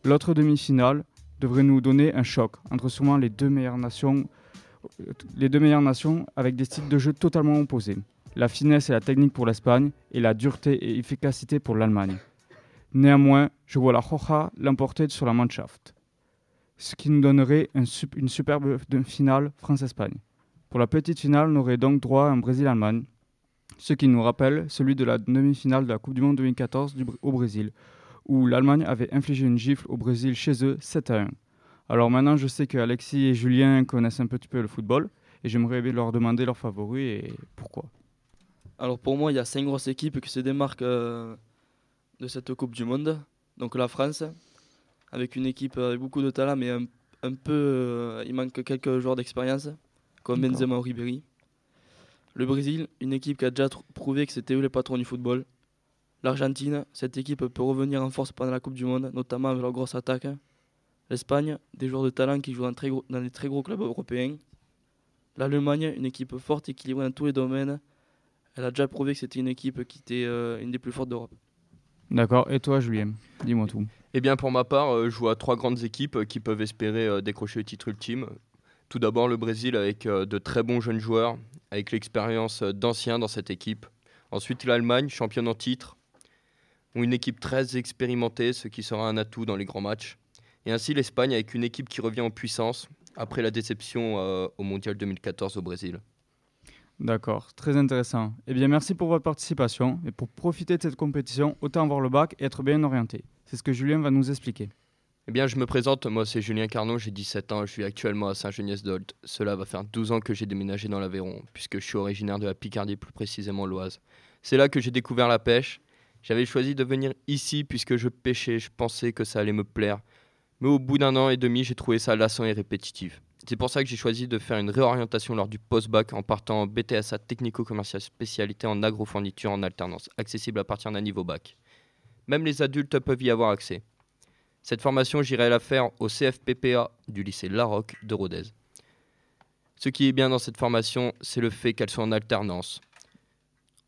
L'autre 0.05 0.35
demi-finale 0.35 1.05
devrait 1.41 1.63
nous 1.63 1.81
donner 1.81 2.15
un 2.15 2.23
choc 2.23 2.57
entre 2.71 2.89
sûrement 2.89 3.17
les 3.17 3.31
deux 3.31 3.49
meilleures 3.49 3.79
nations, 3.79 4.27
euh, 5.01 5.13
les 5.37 5.49
deux 5.49 5.61
meilleures 5.61 5.81
nations 5.83 6.27
avec 6.37 6.57
des 6.57 6.65
styles 6.67 6.89
de 6.89 6.99
jeu 6.99 7.13
totalement 7.13 7.59
opposés. 7.59 7.97
La 8.37 8.49
finesse 8.49 8.91
et 8.91 8.93
la 8.93 9.01
technique 9.01 9.33
pour 9.33 9.47
l'Espagne 9.47 9.91
et 10.13 10.21
la 10.21 10.35
dureté 10.35 10.73
et 10.75 10.99
efficacité 10.99 11.59
pour 11.61 11.77
l'Allemagne. 11.77 12.17
Néanmoins, 12.93 13.51
je 13.67 13.79
vois 13.79 13.93
la 13.93 14.01
Roja 14.01 14.51
l'emporter 14.59 15.09
sur 15.09 15.27
la 15.27 15.33
Mannschaft, 15.33 15.95
ce 16.77 16.95
qui 16.97 17.11
nous 17.11 17.21
donnerait 17.21 17.71
une 17.75 18.29
superbe 18.29 18.79
de- 18.89 19.03
finale 19.03 19.53
France-Espagne. 19.57 20.15
Pour 20.75 20.81
la 20.81 20.89
petite 20.89 21.21
finale, 21.21 21.51
on 21.51 21.55
aurait 21.61 21.77
donc 21.77 22.01
droit 22.01 22.25
à 22.27 22.31
un 22.31 22.37
Brésil-Allemagne, 22.37 23.05
ce 23.79 23.93
qui 23.93 24.09
nous 24.09 24.21
rappelle 24.21 24.69
celui 24.69 24.97
de 24.97 25.05
la 25.05 25.19
demi-finale 25.19 25.85
de 25.85 25.89
la 25.89 25.99
Coupe 25.99 26.15
du 26.15 26.21
Monde 26.21 26.35
2014 26.39 26.97
du 26.97 27.05
Br- 27.05 27.15
au 27.23 27.31
Brésil, 27.31 27.71
où 28.27 28.49
l'Allemagne 28.49 28.83
avait 28.83 29.09
infligé 29.15 29.47
une 29.47 29.57
gifle 29.57 29.87
au 29.89 29.97
Brésil 29.97 30.35
chez 30.35 30.65
eux 30.65 30.77
7 30.81 31.11
à 31.13 31.21
1. 31.21 31.29
Alors 31.89 32.11
maintenant, 32.11 32.37
je 32.37 32.49
sais 32.49 32.67
que 32.67 32.77
Alexis 32.77 33.25
et 33.25 33.35
Julien 33.35 33.85
connaissent 33.85 34.19
un 34.19 34.27
petit 34.27 34.49
peu 34.49 34.61
le 34.61 34.67
football, 34.67 35.11
et 35.45 35.49
j'aimerais 35.49 35.81
leur 35.81 36.11
demander 36.11 36.45
leurs 36.45 36.57
favoris 36.59 37.23
et 37.23 37.33
pourquoi. 37.55 37.85
Alors 38.77 38.99
pour 38.99 39.17
moi, 39.17 39.31
il 39.31 39.37
y 39.37 39.39
a 39.39 39.45
cinq 39.45 39.67
grosses 39.67 39.87
équipes 39.87 40.21
qui 40.21 40.29
se 40.29 40.41
démarquent 40.41 40.83
euh, 40.83 41.37
de 42.19 42.27
cette 42.27 42.53
Coupe 42.53 42.75
du 42.75 42.85
Monde. 42.85 43.21
Donc 43.59 43.77
la 43.77 43.87
France, 43.87 44.25
avec 45.13 45.37
une 45.37 45.47
équipe 45.47 45.79
avec 45.79 46.01
beaucoup 46.01 46.21
de 46.21 46.31
talent, 46.31 46.57
mais 46.57 46.71
un 46.71 47.33
peu, 47.33 47.53
euh, 47.53 48.25
il 48.27 48.35
manque 48.35 48.65
quelques 48.65 48.99
joueurs 48.99 49.15
d'expérience, 49.15 49.69
comme. 50.25 50.41
Benzema 50.41 50.77
ou 50.77 50.81
Ribéry. 50.81 51.23
Le 52.35 52.47
Brésil, 52.47 52.89
une 53.01 53.13
équipe 53.13 53.39
qui 53.39 53.45
a 53.45 53.51
déjà 53.53 53.69
prouvé 53.95 54.27
que 54.27 54.33
c'était 54.33 54.55
eux 54.55 54.61
les 54.61 54.69
patrons 54.69 54.99
du 54.99 55.05
football. 55.05 55.45
L'Argentine, 56.25 56.85
cette 56.93 57.17
équipe 57.17 57.47
peut 57.47 57.63
revenir 57.63 58.03
en 58.03 58.11
force 58.11 58.33
pendant 58.33 58.51
la 58.51 58.59
Coupe 58.59 58.75
du 58.75 58.85
Monde, 58.85 59.13
notamment 59.15 59.51
avec 59.51 59.63
leur 59.63 59.71
grosse 59.71 59.95
attaque. 59.95 60.27
L'Espagne, 61.11 61.59
des 61.77 61.89
joueurs 61.89 62.03
de 62.03 62.11
talent 62.11 62.41
qui 62.41 62.55
jouent 62.55 62.63
dans, 62.63 62.73
très 62.75 62.89
gros- 62.89 63.05
dans 63.09 63.21
des 63.21 63.31
très 63.31 63.47
gros 63.47 63.63
clubs 63.63 63.81
européens. 63.81 64.37
L'Allemagne, 65.37 65.93
une 65.97 66.07
équipe 66.07 66.37
forte, 66.39 66.69
équilibrée 66.69 67.05
dans 67.05 67.13
tous 67.13 67.27
les 67.27 67.33
domaines. 67.33 67.79
Elle 68.57 68.65
a 68.65 68.71
déjà 68.71 68.89
prouvé 68.89 69.13
que 69.13 69.19
c'était 69.19 69.39
une 69.39 69.49
équipe 69.49 69.85
qui 69.85 69.99
était 69.99 70.25
euh, 70.25 70.61
une 70.61 70.71
des 70.71 70.79
plus 70.79 70.93
fortes 70.93 71.11
d'Europe. 71.11 71.35
D'accord, 72.11 72.51
et 72.51 72.61
toi 72.61 72.81
Julien? 72.81 73.13
Dis-moi 73.45 73.67
tout. 73.67 73.85
Eh 74.13 74.21
bien, 74.21 74.37
pour 74.37 74.51
ma 74.51 74.65
part, 74.65 74.95
euh, 74.95 75.11
je 75.11 75.19
vois 75.19 75.37
trois 75.37 75.57
grandes 75.57 75.83
équipes 75.83 76.17
euh, 76.17 76.25
qui 76.25 76.41
peuvent 76.41 76.61
espérer 76.63 77.07
euh, 77.07 77.21
décrocher 77.21 77.61
le 77.61 77.65
titre 77.65 77.89
ultime. 77.89 78.27
Tout 78.95 79.01
d'abord, 79.01 79.27
le 79.27 79.37
Brésil 79.37 79.75
avec 79.75 80.07
euh, 80.07 80.25
de 80.25 80.39
très 80.39 80.63
bons 80.63 80.81
jeunes 80.81 81.01
joueurs, 81.01 81.37
avec 81.73 81.91
l'expérience 81.91 82.63
euh, 82.63 82.73
d'anciens 82.73 83.19
dans 83.19 83.27
cette 83.27 83.51
équipe. 83.51 83.87
Ensuite, 84.31 84.63
l'Allemagne, 84.63 85.09
championne 85.09 85.49
en 85.49 85.55
titre, 85.57 85.97
une 86.95 87.13
équipe 87.13 87.41
très 87.41 87.77
expérimentée, 87.77 88.53
ce 88.53 88.69
qui 88.69 88.85
sera 88.85 89.09
un 89.09 89.17
atout 89.17 89.47
dans 89.47 89.57
les 89.57 89.65
grands 89.65 89.81
matchs. 89.81 90.17
Et 90.65 90.71
ainsi, 90.71 90.95
l'Espagne 90.95 91.35
avec 91.35 91.55
une 91.55 91.65
équipe 91.65 91.89
qui 91.89 92.03
revient 92.03 92.21
en 92.21 92.31
puissance 92.31 92.89
après 93.17 93.43
la 93.43 93.51
déception 93.51 94.21
euh, 94.21 94.47
au 94.59 94.63
Mondial 94.63 94.95
2014 94.95 95.57
au 95.57 95.63
Brésil. 95.63 95.99
D'accord, 97.01 97.53
très 97.55 97.77
intéressant. 97.77 98.33
Eh 98.47 98.55
bien, 98.55 98.69
merci 98.69 98.95
pour 98.95 99.09
votre 99.09 99.25
participation. 99.25 99.99
Et 100.07 100.13
pour 100.13 100.29
profiter 100.29 100.77
de 100.77 100.83
cette 100.83 100.95
compétition, 100.95 101.57
autant 101.63 101.83
avoir 101.83 101.99
le 101.99 102.11
bac 102.11 102.37
et 102.39 102.45
être 102.45 102.63
bien 102.63 102.81
orienté. 102.85 103.25
C'est 103.45 103.57
ce 103.57 103.65
que 103.65 103.73
Julien 103.73 103.99
va 103.99 104.13
nous 104.13 104.31
expliquer. 104.31 104.69
Eh 105.27 105.33
bien, 105.33 105.47
je 105.47 105.57
me 105.57 105.65
présente, 105.65 106.05
moi 106.05 106.27
c'est 106.27 106.43
Julien 106.43 106.67
Carnot, 106.67 106.99
j'ai 106.99 107.11
17 107.11 107.51
ans, 107.53 107.65
je 107.65 107.73
suis 107.73 107.83
actuellement 107.83 108.29
à 108.29 108.35
Saint-Geniès-d'Olt. 108.35 109.15
Cela 109.25 109.57
va 109.57 109.65
faire 109.65 109.83
12 109.83 110.13
ans 110.13 110.21
que 110.21 110.35
j'ai 110.35 110.45
déménagé 110.45 110.87
dans 110.87 111.01
l'Aveyron, 111.01 111.43
puisque 111.55 111.81
je 111.81 111.87
suis 111.87 111.97
originaire 111.97 112.39
de 112.39 112.45
la 112.45 112.55
Picardie, 112.55 112.97
plus 112.97 113.13
précisément 113.13 113.65
l'Oise. 113.65 114.01
C'est 114.43 114.59
là 114.59 114.69
que 114.69 114.81
j'ai 114.81 114.91
découvert 114.91 115.27
la 115.27 115.39
pêche. 115.39 115.81
J'avais 116.23 116.45
choisi 116.45 116.75
de 116.75 116.85
venir 116.85 117.15
ici 117.27 117.65
puisque 117.65 117.97
je 117.97 118.11
pêchais, 118.11 118.59
je 118.59 118.69
pensais 118.77 119.15
que 119.15 119.25
ça 119.25 119.41
allait 119.41 119.55
me 119.55 119.65
plaire. 119.65 120.01
Mais 120.61 120.69
au 120.69 120.79
bout 120.79 120.99
d'un 120.99 121.17
an 121.17 121.31
et 121.31 121.39
demi, 121.39 121.65
j'ai 121.65 121.75
trouvé 121.75 121.99
ça 121.99 122.17
lassant 122.17 122.45
et 122.45 122.53
répétitif. 122.53 123.23
C'est 123.49 123.57
pour 123.57 123.71
ça 123.71 123.83
que 123.83 123.89
j'ai 123.89 123.97
choisi 123.97 124.29
de 124.29 124.39
faire 124.39 124.59
une 124.59 124.71
réorientation 124.71 125.35
lors 125.35 125.49
du 125.49 125.59
post-bac 125.59 126.13
en 126.13 126.23
partant 126.23 126.61
en 126.61 126.67
BTSA 126.67 127.19
technico-commercial 127.19 128.03
spécialité 128.03 128.67
en 128.67 128.83
agrofourniture 128.83 129.53
en 129.53 129.63
alternance, 129.63 130.11
accessible 130.19 130.61
à 130.61 130.65
partir 130.65 130.93
d'un 130.93 131.01
niveau 131.01 131.25
bac. 131.25 131.57
Même 132.27 132.45
les 132.45 132.61
adultes 132.61 132.99
peuvent 132.99 133.23
y 133.23 133.31
avoir 133.31 133.49
accès. 133.49 133.83
Cette 134.65 134.81
formation, 134.81 135.21
j'irai 135.21 135.51
la 135.51 135.61
faire 135.61 135.91
au 136.01 136.09
CFPPA 136.09 136.91
du 137.07 137.23
lycée 137.23 137.51
Larocque 137.51 137.97
de 138.03 138.15
Rodez. 138.15 138.45
Ce 139.77 139.91
qui 139.91 140.09
est 140.09 140.13
bien 140.13 140.31
dans 140.31 140.39
cette 140.39 140.57
formation, 140.57 141.13
c'est 141.21 141.43
le 141.43 141.51
fait 141.51 141.75
qu'elle 141.75 141.91
soit 141.91 142.03
en 142.03 142.13
alternance. 142.13 142.81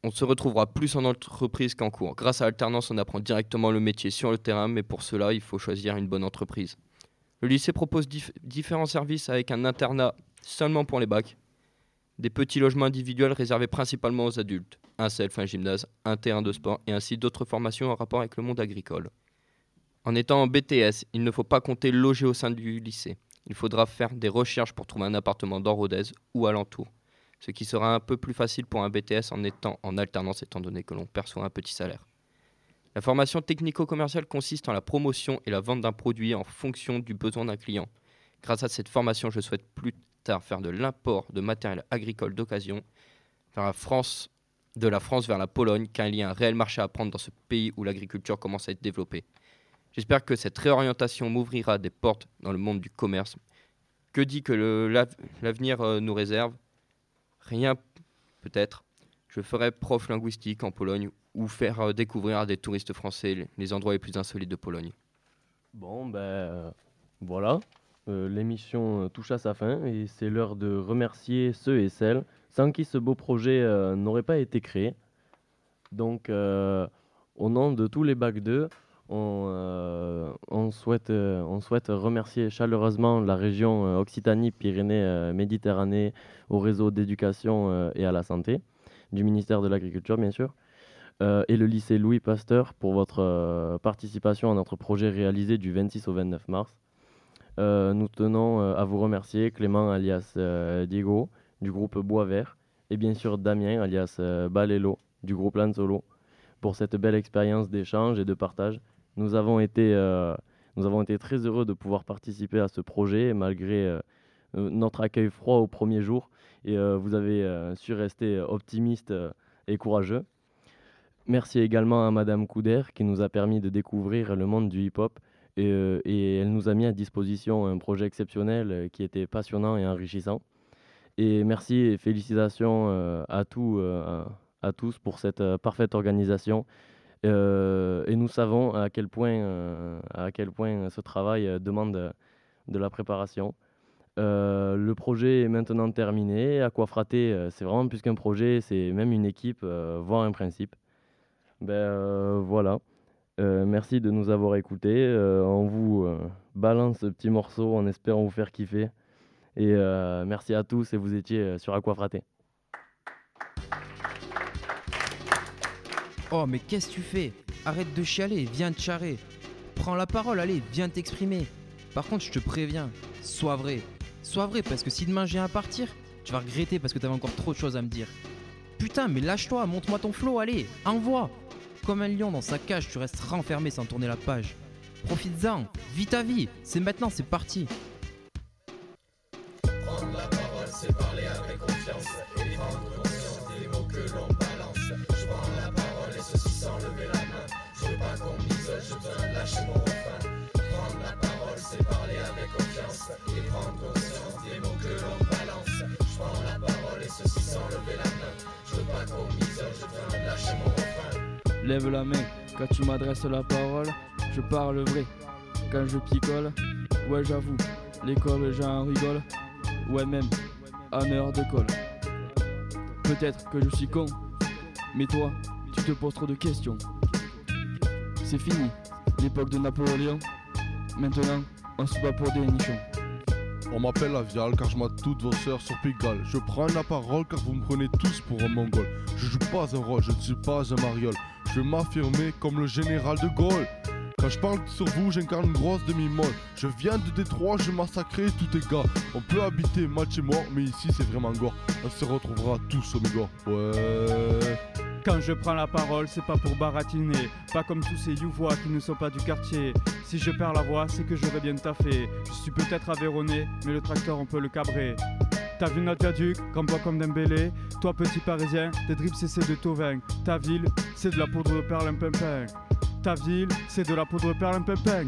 On 0.05 0.11
se 0.11 0.23
retrouvera 0.23 0.67
plus 0.67 0.95
en 0.95 1.07
entreprise 1.07 1.75
qu'en 1.75 1.89
cours. 1.89 2.15
Grâce 2.15 2.43
à 2.43 2.45
l'alternance, 2.45 2.91
on 2.91 2.99
apprend 2.99 3.21
directement 3.21 3.71
le 3.71 3.81
métier 3.81 4.11
sur 4.11 4.31
le 4.31 4.37
terrain, 4.37 4.69
mais 4.69 4.83
pour 4.83 5.03
cela, 5.03 5.33
il 5.33 5.41
faut 5.41 5.57
choisir 5.57 5.97
une 5.97 6.09
bonne 6.09 6.23
entreprise. 6.23 6.77
Le 7.41 7.49
lycée 7.49 7.73
propose 7.73 8.07
dif- 8.07 8.33
différents 8.43 8.85
services 8.85 9.31
avec 9.31 9.51
un 9.51 9.65
internat 9.65 10.15
seulement 10.43 10.85
pour 10.85 11.01
les 11.01 11.07
bacs, 11.07 11.39
des 12.19 12.29
petits 12.29 12.61
logements 12.61 12.85
individuels 12.85 13.33
réservés 13.33 13.67
principalement 13.67 14.27
aux 14.27 14.39
adultes, 14.39 14.79
un 14.99 15.09
self, 15.09 15.39
un 15.39 15.47
gymnase, 15.47 15.87
un 16.05 16.19
terrain 16.19 16.43
de 16.43 16.53
sport 16.53 16.83
et 16.87 16.93
ainsi 16.93 17.17
d'autres 17.17 17.47
formations 17.47 17.91
en 17.91 17.95
rapport 17.95 18.21
avec 18.21 18.37
le 18.37 18.43
monde 18.43 18.61
agricole. 18.61 19.09
En 20.07 20.15
étant 20.15 20.41
en 20.41 20.47
BTS, 20.47 21.05
il 21.15 21.25
ne 21.25 21.33
faut 21.33 21.43
pas 21.43 21.61
compter 21.61 21.91
loger 21.91 22.27
au 22.27 22.33
sein 22.33 22.53
du 22.53 22.79
lycée. 22.79 23.17
Il 23.49 23.57
faudra 23.57 23.87
faire 23.87 24.15
des 24.15 24.29
recherches 24.29 24.73
pour 24.73 24.87
trouver 24.87 25.07
un 25.07 25.15
appartement 25.15 25.59
dans 25.59 25.75
Rodez 25.75 26.05
ou 26.33 26.47
alentour. 26.47 26.87
ce 27.41 27.51
qui 27.51 27.65
sera 27.65 27.93
un 27.93 28.01
peu 28.01 28.17
plus 28.17 28.33
facile 28.33 28.67
pour 28.67 28.85
un 28.85 28.89
BTS 28.89 29.33
en 29.33 29.43
étant 29.43 29.81
en 29.83 29.99
alternance 29.99 30.43
étant 30.43 30.61
donné 30.61 30.85
que 30.85 30.95
l'on 30.95 31.07
perçoit 31.07 31.45
un 31.45 31.51
petit 31.51 31.75
salaire. 31.75 32.07
La 32.95 33.01
formation 33.03 33.43
technico-commerciale 33.43 34.27
consiste 34.27 34.69
en 34.69 34.73
la 34.73 34.81
promotion 34.81 35.41
et 35.45 35.51
la 35.51 35.61
vente 35.61 35.81
d'un 35.81 35.93
produit 35.93 36.35
en 36.37 36.45
fonction 36.45 37.01
du 37.01 37.13
besoin 37.13 37.45
d'un 37.45 37.57
client. 37.57 37.89
Grâce 38.43 38.63
à 38.63 38.69
cette 38.69 38.89
formation, 38.89 39.29
je 39.31 39.41
souhaite 39.41 39.67
plus 39.75 39.93
tard 40.23 40.43
faire 40.45 40.61
de 40.61 40.71
l'import 40.71 41.27
de 41.33 41.41
matériel 41.41 41.85
agricole 41.91 42.35
d'occasion 42.35 42.81
vers 43.57 43.65
la 43.65 43.73
France, 43.73 44.31
de 44.77 44.87
la 44.87 45.01
France 45.01 45.27
vers 45.27 45.39
la 45.39 45.49
Pologne, 45.49 45.89
car 45.93 46.07
il 46.07 46.15
y 46.15 46.23
a 46.23 46.31
un 46.31 46.33
réel 46.33 46.55
marché 46.55 46.81
à 46.81 46.87
prendre 46.87 47.11
dans 47.11 47.19
ce 47.19 47.31
pays 47.49 47.73
où 47.77 47.83
l'agriculture 47.83 48.39
commence 48.39 48.69
à 48.69 48.73
être 48.73 48.83
développée. 48.83 49.25
J'espère 49.97 50.25
que 50.27 50.37
cette 50.37 50.59
réorientation 50.59 51.31
m'ouvrira 51.31 51.79
des 51.79 51.89
portes 51.89 52.29
dans 52.41 52.53
le 52.53 52.59
monde 52.59 52.81
du 52.81 52.91
commerce. 52.91 53.37
Que 54.13 54.21
dit 54.21 54.43
que 54.43 54.53
l'avenir 55.43 55.81
euh, 55.81 56.01
nous 56.01 56.13
réserve? 56.13 56.55
Rien, 57.41 57.77
peut-être. 58.43 58.85
Je 59.29 59.41
ferai 59.41 59.71
prof 59.71 60.09
linguistique 60.11 60.65
en 60.65 60.71
Pologne 60.71 61.09
ou 61.35 61.49
faire 61.49 61.81
euh, 61.81 61.93
découvrir 61.95 62.39
à 62.39 62.47
des 62.47 62.59
touristes 62.59 62.93
français 62.93 63.49
les- 63.57 63.73
endroits 63.73 63.95
les 63.95 63.99
plus 63.99 64.17
insolites 64.19 64.51
de 64.51 64.57
Pologne. 64.57 64.93
Bon, 65.73 66.07
ben 66.07 66.19
euh, 66.19 66.71
voilà, 67.23 67.61
l'émission 68.07 69.09
touche 69.09 69.31
à 69.31 69.39
sa 69.39 69.53
fin 69.55 69.83
et 69.85 70.07
c'est 70.07 70.29
l'heure 70.31 70.57
de 70.57 70.77
remercier 70.77 71.53
ceux 71.55 71.81
et 71.81 71.89
celles 71.89 72.23
sans 72.51 72.71
qui 72.71 72.85
ce 72.85 72.97
beau 72.99 73.15
projet 73.15 73.63
n'aurait 73.97 74.23
pas 74.23 74.39
été 74.39 74.61
créé. 74.63 74.95
Donc, 75.93 76.31
au 76.31 77.49
nom 77.51 77.73
de 77.73 77.87
tous 77.87 78.03
les 78.05 78.15
bacs 78.15 78.39
2, 78.39 78.71
on, 79.09 79.47
euh, 79.49 80.33
euh, 81.11 81.43
on 81.43 81.61
souhaite 81.61 81.89
remercier 81.89 82.51
chaleureusement 82.51 83.21
la 83.21 83.37
région 83.37 83.87
euh, 83.87 83.99
Occitanie-Pyrénées-Méditerranée 83.99 86.13
au 86.51 86.59
réseau 86.59 86.91
d'éducation 86.91 87.91
et 87.95 88.05
à 88.05 88.13
la 88.13 88.23
santé 88.23 88.61
du 89.13 89.25
ministère 89.25 89.63
de 89.63 89.69
l'Agriculture, 89.69 90.19
bien 90.19 90.31
sûr, 90.31 90.55
et 91.21 91.57
le 91.57 91.65
lycée 91.67 91.99
Louis 91.99 92.21
Pasteur 92.21 92.75
pour 92.75 92.93
votre 92.93 93.79
participation 93.83 94.53
à 94.53 94.55
notre 94.55 94.77
projet 94.77 95.09
réalisé 95.11 95.59
du 95.59 95.73
26 95.73 96.07
au 96.09 96.13
29 96.13 96.47
mars. 96.49 96.77
Nous 97.59 98.09
tenons 98.09 98.61
à 98.61 98.85
vous 98.85 99.01
remercier, 99.01 99.51
Clément 99.51 99.91
alias 99.91 100.37
Diego 100.89 101.29
du 101.63 101.73
groupe 101.73 101.99
Bois 101.99 102.27
Vert 102.27 102.59
et 102.91 102.97
bien 102.97 103.15
sûr 103.15 103.39
Damien 103.39 103.81
alias 103.81 104.21
Balelo 104.51 104.99
du 105.25 105.35
groupe 105.35 105.57
Lanzolo 105.57 106.05
pour 106.61 106.77
cette 106.77 106.97
belle 106.97 107.15
expérience 107.15 107.71
d'échange 107.71 108.19
et 108.19 108.25
de 108.25 108.35
partage. 108.35 108.81
Nous 109.17 109.35
avons 109.35 109.61
été, 109.61 109.95
euh, 109.95 110.35
nous 110.77 110.85
avons 110.85 111.03
été 111.03 111.19
très 111.19 111.47
heureux 111.47 111.65
de 111.65 111.73
pouvoir 111.73 112.05
participer 112.05 112.61
à 112.61 112.69
ce 112.69 112.83
projet 112.83 113.33
malgré 113.33 113.87
euh, 113.87 113.99
euh, 114.57 114.69
notre 114.71 115.01
accueil 115.01 115.31
froid 115.31 115.57
au 115.57 115.67
premier 115.67 116.03
jour 116.03 116.31
et 116.65 116.77
vous 116.77 117.15
avez 117.15 117.49
su 117.77 117.93
rester 117.93 118.41
optimiste 118.41 119.15
et 119.69 119.77
courageux. 119.77 120.25
Merci 121.29 121.61
également 121.61 122.09
à 122.09 122.11
Madame 122.11 122.49
Couder 122.49 122.83
qui 122.93 123.05
nous 123.05 123.21
a 123.21 123.29
permis 123.29 123.61
de 123.61 123.69
découvrir 123.69 124.35
le 124.35 124.47
monde 124.47 124.69
du 124.69 124.83
hip-hop 124.83 125.21
et, 125.57 126.39
elle 126.41 126.53
nous 126.53 126.69
a 126.69 126.75
mis 126.75 126.85
à 126.85 126.91
disposition 126.91 127.67
un 127.67 127.79
projet 127.79 128.07
exceptionnel 128.07 128.91
qui 128.93 129.05
était 129.05 129.29
passionnant 129.29 129.77
et 129.77 129.87
enrichissant. 129.87 130.43
Et 131.19 131.45
merci 131.45 131.77
et 131.77 131.99
félicitations 131.99 132.89
à, 133.29 133.45
tous, 133.45 134.99
pour 134.99 135.21
cette 135.21 135.57
parfaite 135.59 135.95
organisation. 135.95 136.67
Euh, 137.27 138.05
et 138.07 138.17
nous 138.17 138.29
savons 138.29 138.75
à 138.75 138.91
quel 138.91 139.09
point, 139.09 139.31
euh, 139.31 140.01
à 140.15 140.31
quel 140.33 140.51
point 140.53 140.91
ce 140.91 141.01
travail 141.01 141.47
euh, 141.47 141.59
demande 141.59 142.13
de 142.69 142.79
la 142.79 142.91
préparation. 142.91 143.55
Le 144.19 144.95
projet 144.95 145.43
est 145.43 145.49
maintenant 145.49 145.91
terminé. 145.91 146.63
Aquafraté, 146.63 147.49
c'est 147.51 147.65
vraiment 147.65 147.87
plus 147.87 148.01
qu'un 148.01 148.15
projet, 148.15 148.61
c'est 148.63 148.91
même 148.93 149.13
une 149.13 149.27
équipe, 149.27 149.63
voire 149.63 150.23
un 150.23 150.33
principe. 150.33 150.75
Ben 151.61 152.39
voilà. 152.41 152.79
Merci 153.39 154.01
de 154.01 154.11
nous 154.11 154.31
avoir 154.31 154.57
écoutés. 154.57 155.07
On 155.45 155.67
vous 155.67 156.09
balance 156.55 157.01
ce 157.01 157.07
petit 157.07 157.29
morceau 157.29 157.77
en 157.77 157.87
espérant 157.87 158.23
vous 158.25 158.31
faire 158.31 158.53
kiffer. 158.53 158.89
Et 159.57 159.75
merci 160.25 160.55
à 160.55 160.65
tous 160.65 160.95
et 160.95 160.97
vous 160.97 161.15
étiez 161.15 161.59
sur 161.59 161.75
Aquafraté. 161.75 162.23
Oh, 166.33 166.45
mais 166.47 166.59
qu'est-ce 166.59 166.89
que 166.89 166.95
tu 166.95 167.03
fais? 167.03 167.33
Arrête 167.65 167.95
de 167.95 168.03
chialer, 168.03 168.49
viens 168.53 168.73
te 168.73 168.81
charrer. 168.81 169.17
Prends 169.77 169.95
la 169.95 170.07
parole, 170.07 170.41
allez, 170.41 170.61
viens 170.73 170.89
t'exprimer. 170.89 171.47
Par 171.95 172.05
contre, 172.07 172.25
je 172.25 172.33
te 172.33 172.39
préviens, 172.41 172.91
sois 173.23 173.57
vrai. 173.57 173.81
Sois 174.23 174.47
vrai, 174.47 174.63
parce 174.63 174.83
que 174.83 174.91
si 174.91 175.07
demain 175.07 175.25
j'ai 175.25 175.39
à 175.39 175.49
partir, 175.49 175.89
tu 176.25 176.33
vas 176.33 176.41
regretter 176.41 176.81
parce 176.81 176.93
que 176.93 176.99
t'avais 176.99 177.15
encore 177.15 177.35
trop 177.37 177.53
de 177.53 177.59
choses 177.59 177.77
à 177.77 177.83
me 177.83 177.87
dire. 177.87 178.09
Putain, 178.79 179.07
mais 179.07 179.21
lâche-toi, 179.21 179.65
montre-moi 179.67 180.01
ton 180.01 180.13
flow, 180.13 180.41
allez, 180.41 180.67
envoie. 180.85 181.31
Comme 181.87 182.03
un 182.03 182.09
lion 182.09 182.33
dans 182.33 182.41
sa 182.41 182.59
cage, 182.59 182.89
tu 182.89 182.99
restes 182.99 183.21
renfermé 183.21 183.71
sans 183.71 183.85
tourner 183.85 184.09
la 184.09 184.17
page. 184.17 184.57
Profites-en, 185.05 185.67
vis 185.95 186.07
ta 186.07 186.25
vie, 186.25 186.49
c'est 186.65 186.81
maintenant, 186.81 187.09
c'est 187.09 187.27
parti. 187.27 187.67
Lève 211.67 211.89
la 211.91 212.05
main 212.05 212.23
quand 212.57 212.69
tu 212.69 212.85
m'adresses 212.85 213.25
la 213.25 213.43
parole, 213.43 213.89
je 214.33 214.41
parle 214.41 214.89
vrai. 214.89 215.05
Quand 215.73 215.85
je 215.85 215.99
picole, 215.99 216.53
ouais 217.11 217.25
j'avoue, 217.25 217.57
l'école 218.05 218.53
j'en 218.53 218.85
rigole, 218.85 219.21
ouais 219.91 220.07
même, 220.07 220.29
en 220.93 221.11
heure 221.11 221.33
de 221.33 221.43
colle. 221.51 221.67
Peut-être 223.03 223.51
que 223.51 223.61
je 223.61 223.75
suis 223.75 223.89
con, 223.89 224.07
mais 224.95 225.07
toi, 225.07 225.33
tu 225.73 225.83
te 225.83 225.91
poses 225.91 226.15
trop 226.15 226.27
de 226.27 226.37
questions. 226.37 226.79
C'est 228.23 228.39
fini, 228.39 228.71
l'époque 229.21 229.51
de 229.51 229.59
Napoléon. 229.59 230.21
Maintenant, 230.97 231.43
on 231.79 231.87
se 231.87 232.01
bat 232.01 232.13
pour 232.13 232.31
des 232.31 232.47
nichons. 232.47 232.79
On 233.73 233.81
m'appelle 233.81 234.13
la 234.13 234.23
Viale 234.23 234.55
car 234.57 234.71
je 234.71 234.77
mate 234.77 235.03
toutes 235.03 235.23
vos 235.23 235.33
sœurs 235.33 235.61
sur 235.61 235.77
Pigalle. 235.81 236.21
Je 236.25 236.39
prends 236.39 236.69
la 236.69 236.85
parole 236.85 237.25
car 237.27 237.41
vous 237.41 237.55
me 237.55 237.63
prenez 237.63 237.89
tous 237.99 238.21
pour 238.21 238.41
un 238.41 238.49
mongol. 238.49 238.87
Je 239.17 239.27
joue 239.27 239.39
pas 239.51 239.75
un 239.75 239.81
rôle, 239.81 240.03
je 240.05 240.13
ne 240.13 240.21
suis 240.21 240.37
pas 240.37 240.63
un 240.73 240.77
mariole. 240.81 241.15
Je 241.57 241.63
vais 241.63 241.69
m'affirmer 241.69 242.35
comme 242.39 242.61
le 242.61 242.67
général 242.67 243.19
de 243.19 243.29
Gaulle. 243.29 243.67
Quand 244.19 244.29
je 244.29 244.39
parle 244.39 244.59
sur 244.67 244.85
vous, 244.89 245.11
j'incarne 245.11 245.47
une 245.47 245.53
grosse 245.55 245.83
demi-molle. 245.87 246.35
Je 246.55 246.67
viens 246.67 246.99
de 246.99 247.11
Détroit, 247.17 247.57
je 247.59 247.71
massacre 247.71 248.21
tous 248.39 248.45
tes 248.45 248.59
gars. 248.69 248.83
On 249.15 249.23
peut 249.23 249.43
habiter 249.43 249.87
match 249.87 250.19
et 250.19 250.23
mort, 250.23 250.45
mais 250.55 250.65
ici 250.65 250.89
c'est 250.95 251.09
vraiment 251.09 251.33
gore. 251.33 251.55
On 251.83 251.89
se 251.89 252.05
retrouvera 252.05 252.59
tous 252.69 252.97
au 252.97 253.01
Migo. 253.01 253.29
Ouais. 253.47 254.59
Quand 255.03 255.19
je 255.23 255.33
prends 255.33 255.55
la 255.55 255.67
parole, 255.67 256.09
c'est 256.09 256.25
pas 256.27 256.37
pour 256.37 256.55
baratiner, 256.57 257.31
pas 257.55 257.63
comme 257.63 257.81
tous 257.81 257.97
ces 257.97 258.13
youvois 258.13 258.55
qui 258.57 258.69
ne 258.69 258.79
sont 258.79 258.95
pas 258.95 259.09
du 259.09 259.19
quartier. 259.25 259.73
Si 260.05 260.19
je 260.19 260.33
perds 260.33 260.53
la 260.53 260.63
voix, 260.63 260.85
c'est 260.89 261.05
que 261.05 261.17
j'aurais 261.17 261.41
bien 261.41 261.55
taffé. 261.55 262.11
Je 262.27 262.33
suis 262.33 262.51
peut-être 262.51 262.91
aveyronné, 262.91 263.49
mais 263.65 263.73
le 263.73 263.81
tracteur 263.81 264.19
on 264.19 264.27
peut 264.27 264.41
le 264.41 264.51
cabrer. 264.51 264.95
T'as 265.59 265.71
vu 265.71 265.81
notre 265.81 266.07
viaduc, 266.07 266.37
comme 266.53 266.67
bois 266.67 266.79
comme 266.81 266.99
Dembélé 266.99 267.51
Toi 267.81 267.95
petit 267.95 268.19
parisien, 268.19 268.71
tes 268.87 268.95
drips 268.95 269.15
c'est 269.15 269.49
de 269.49 269.55
Tovin. 269.55 270.01
Ta 270.23 270.37
ville, 270.37 270.67
c'est 270.95 271.15
de 271.15 271.19
la 271.19 271.27
poudre 271.27 271.55
de 271.55 271.61
perlimpinpin. 271.63 272.45
Ta 273.03 273.15
ville, 273.15 273.49
c'est 273.67 273.89
de 273.89 273.95
la 273.95 274.05
poudre 274.05 274.35
de 274.35 274.39
perlimpinpin. 274.39 275.07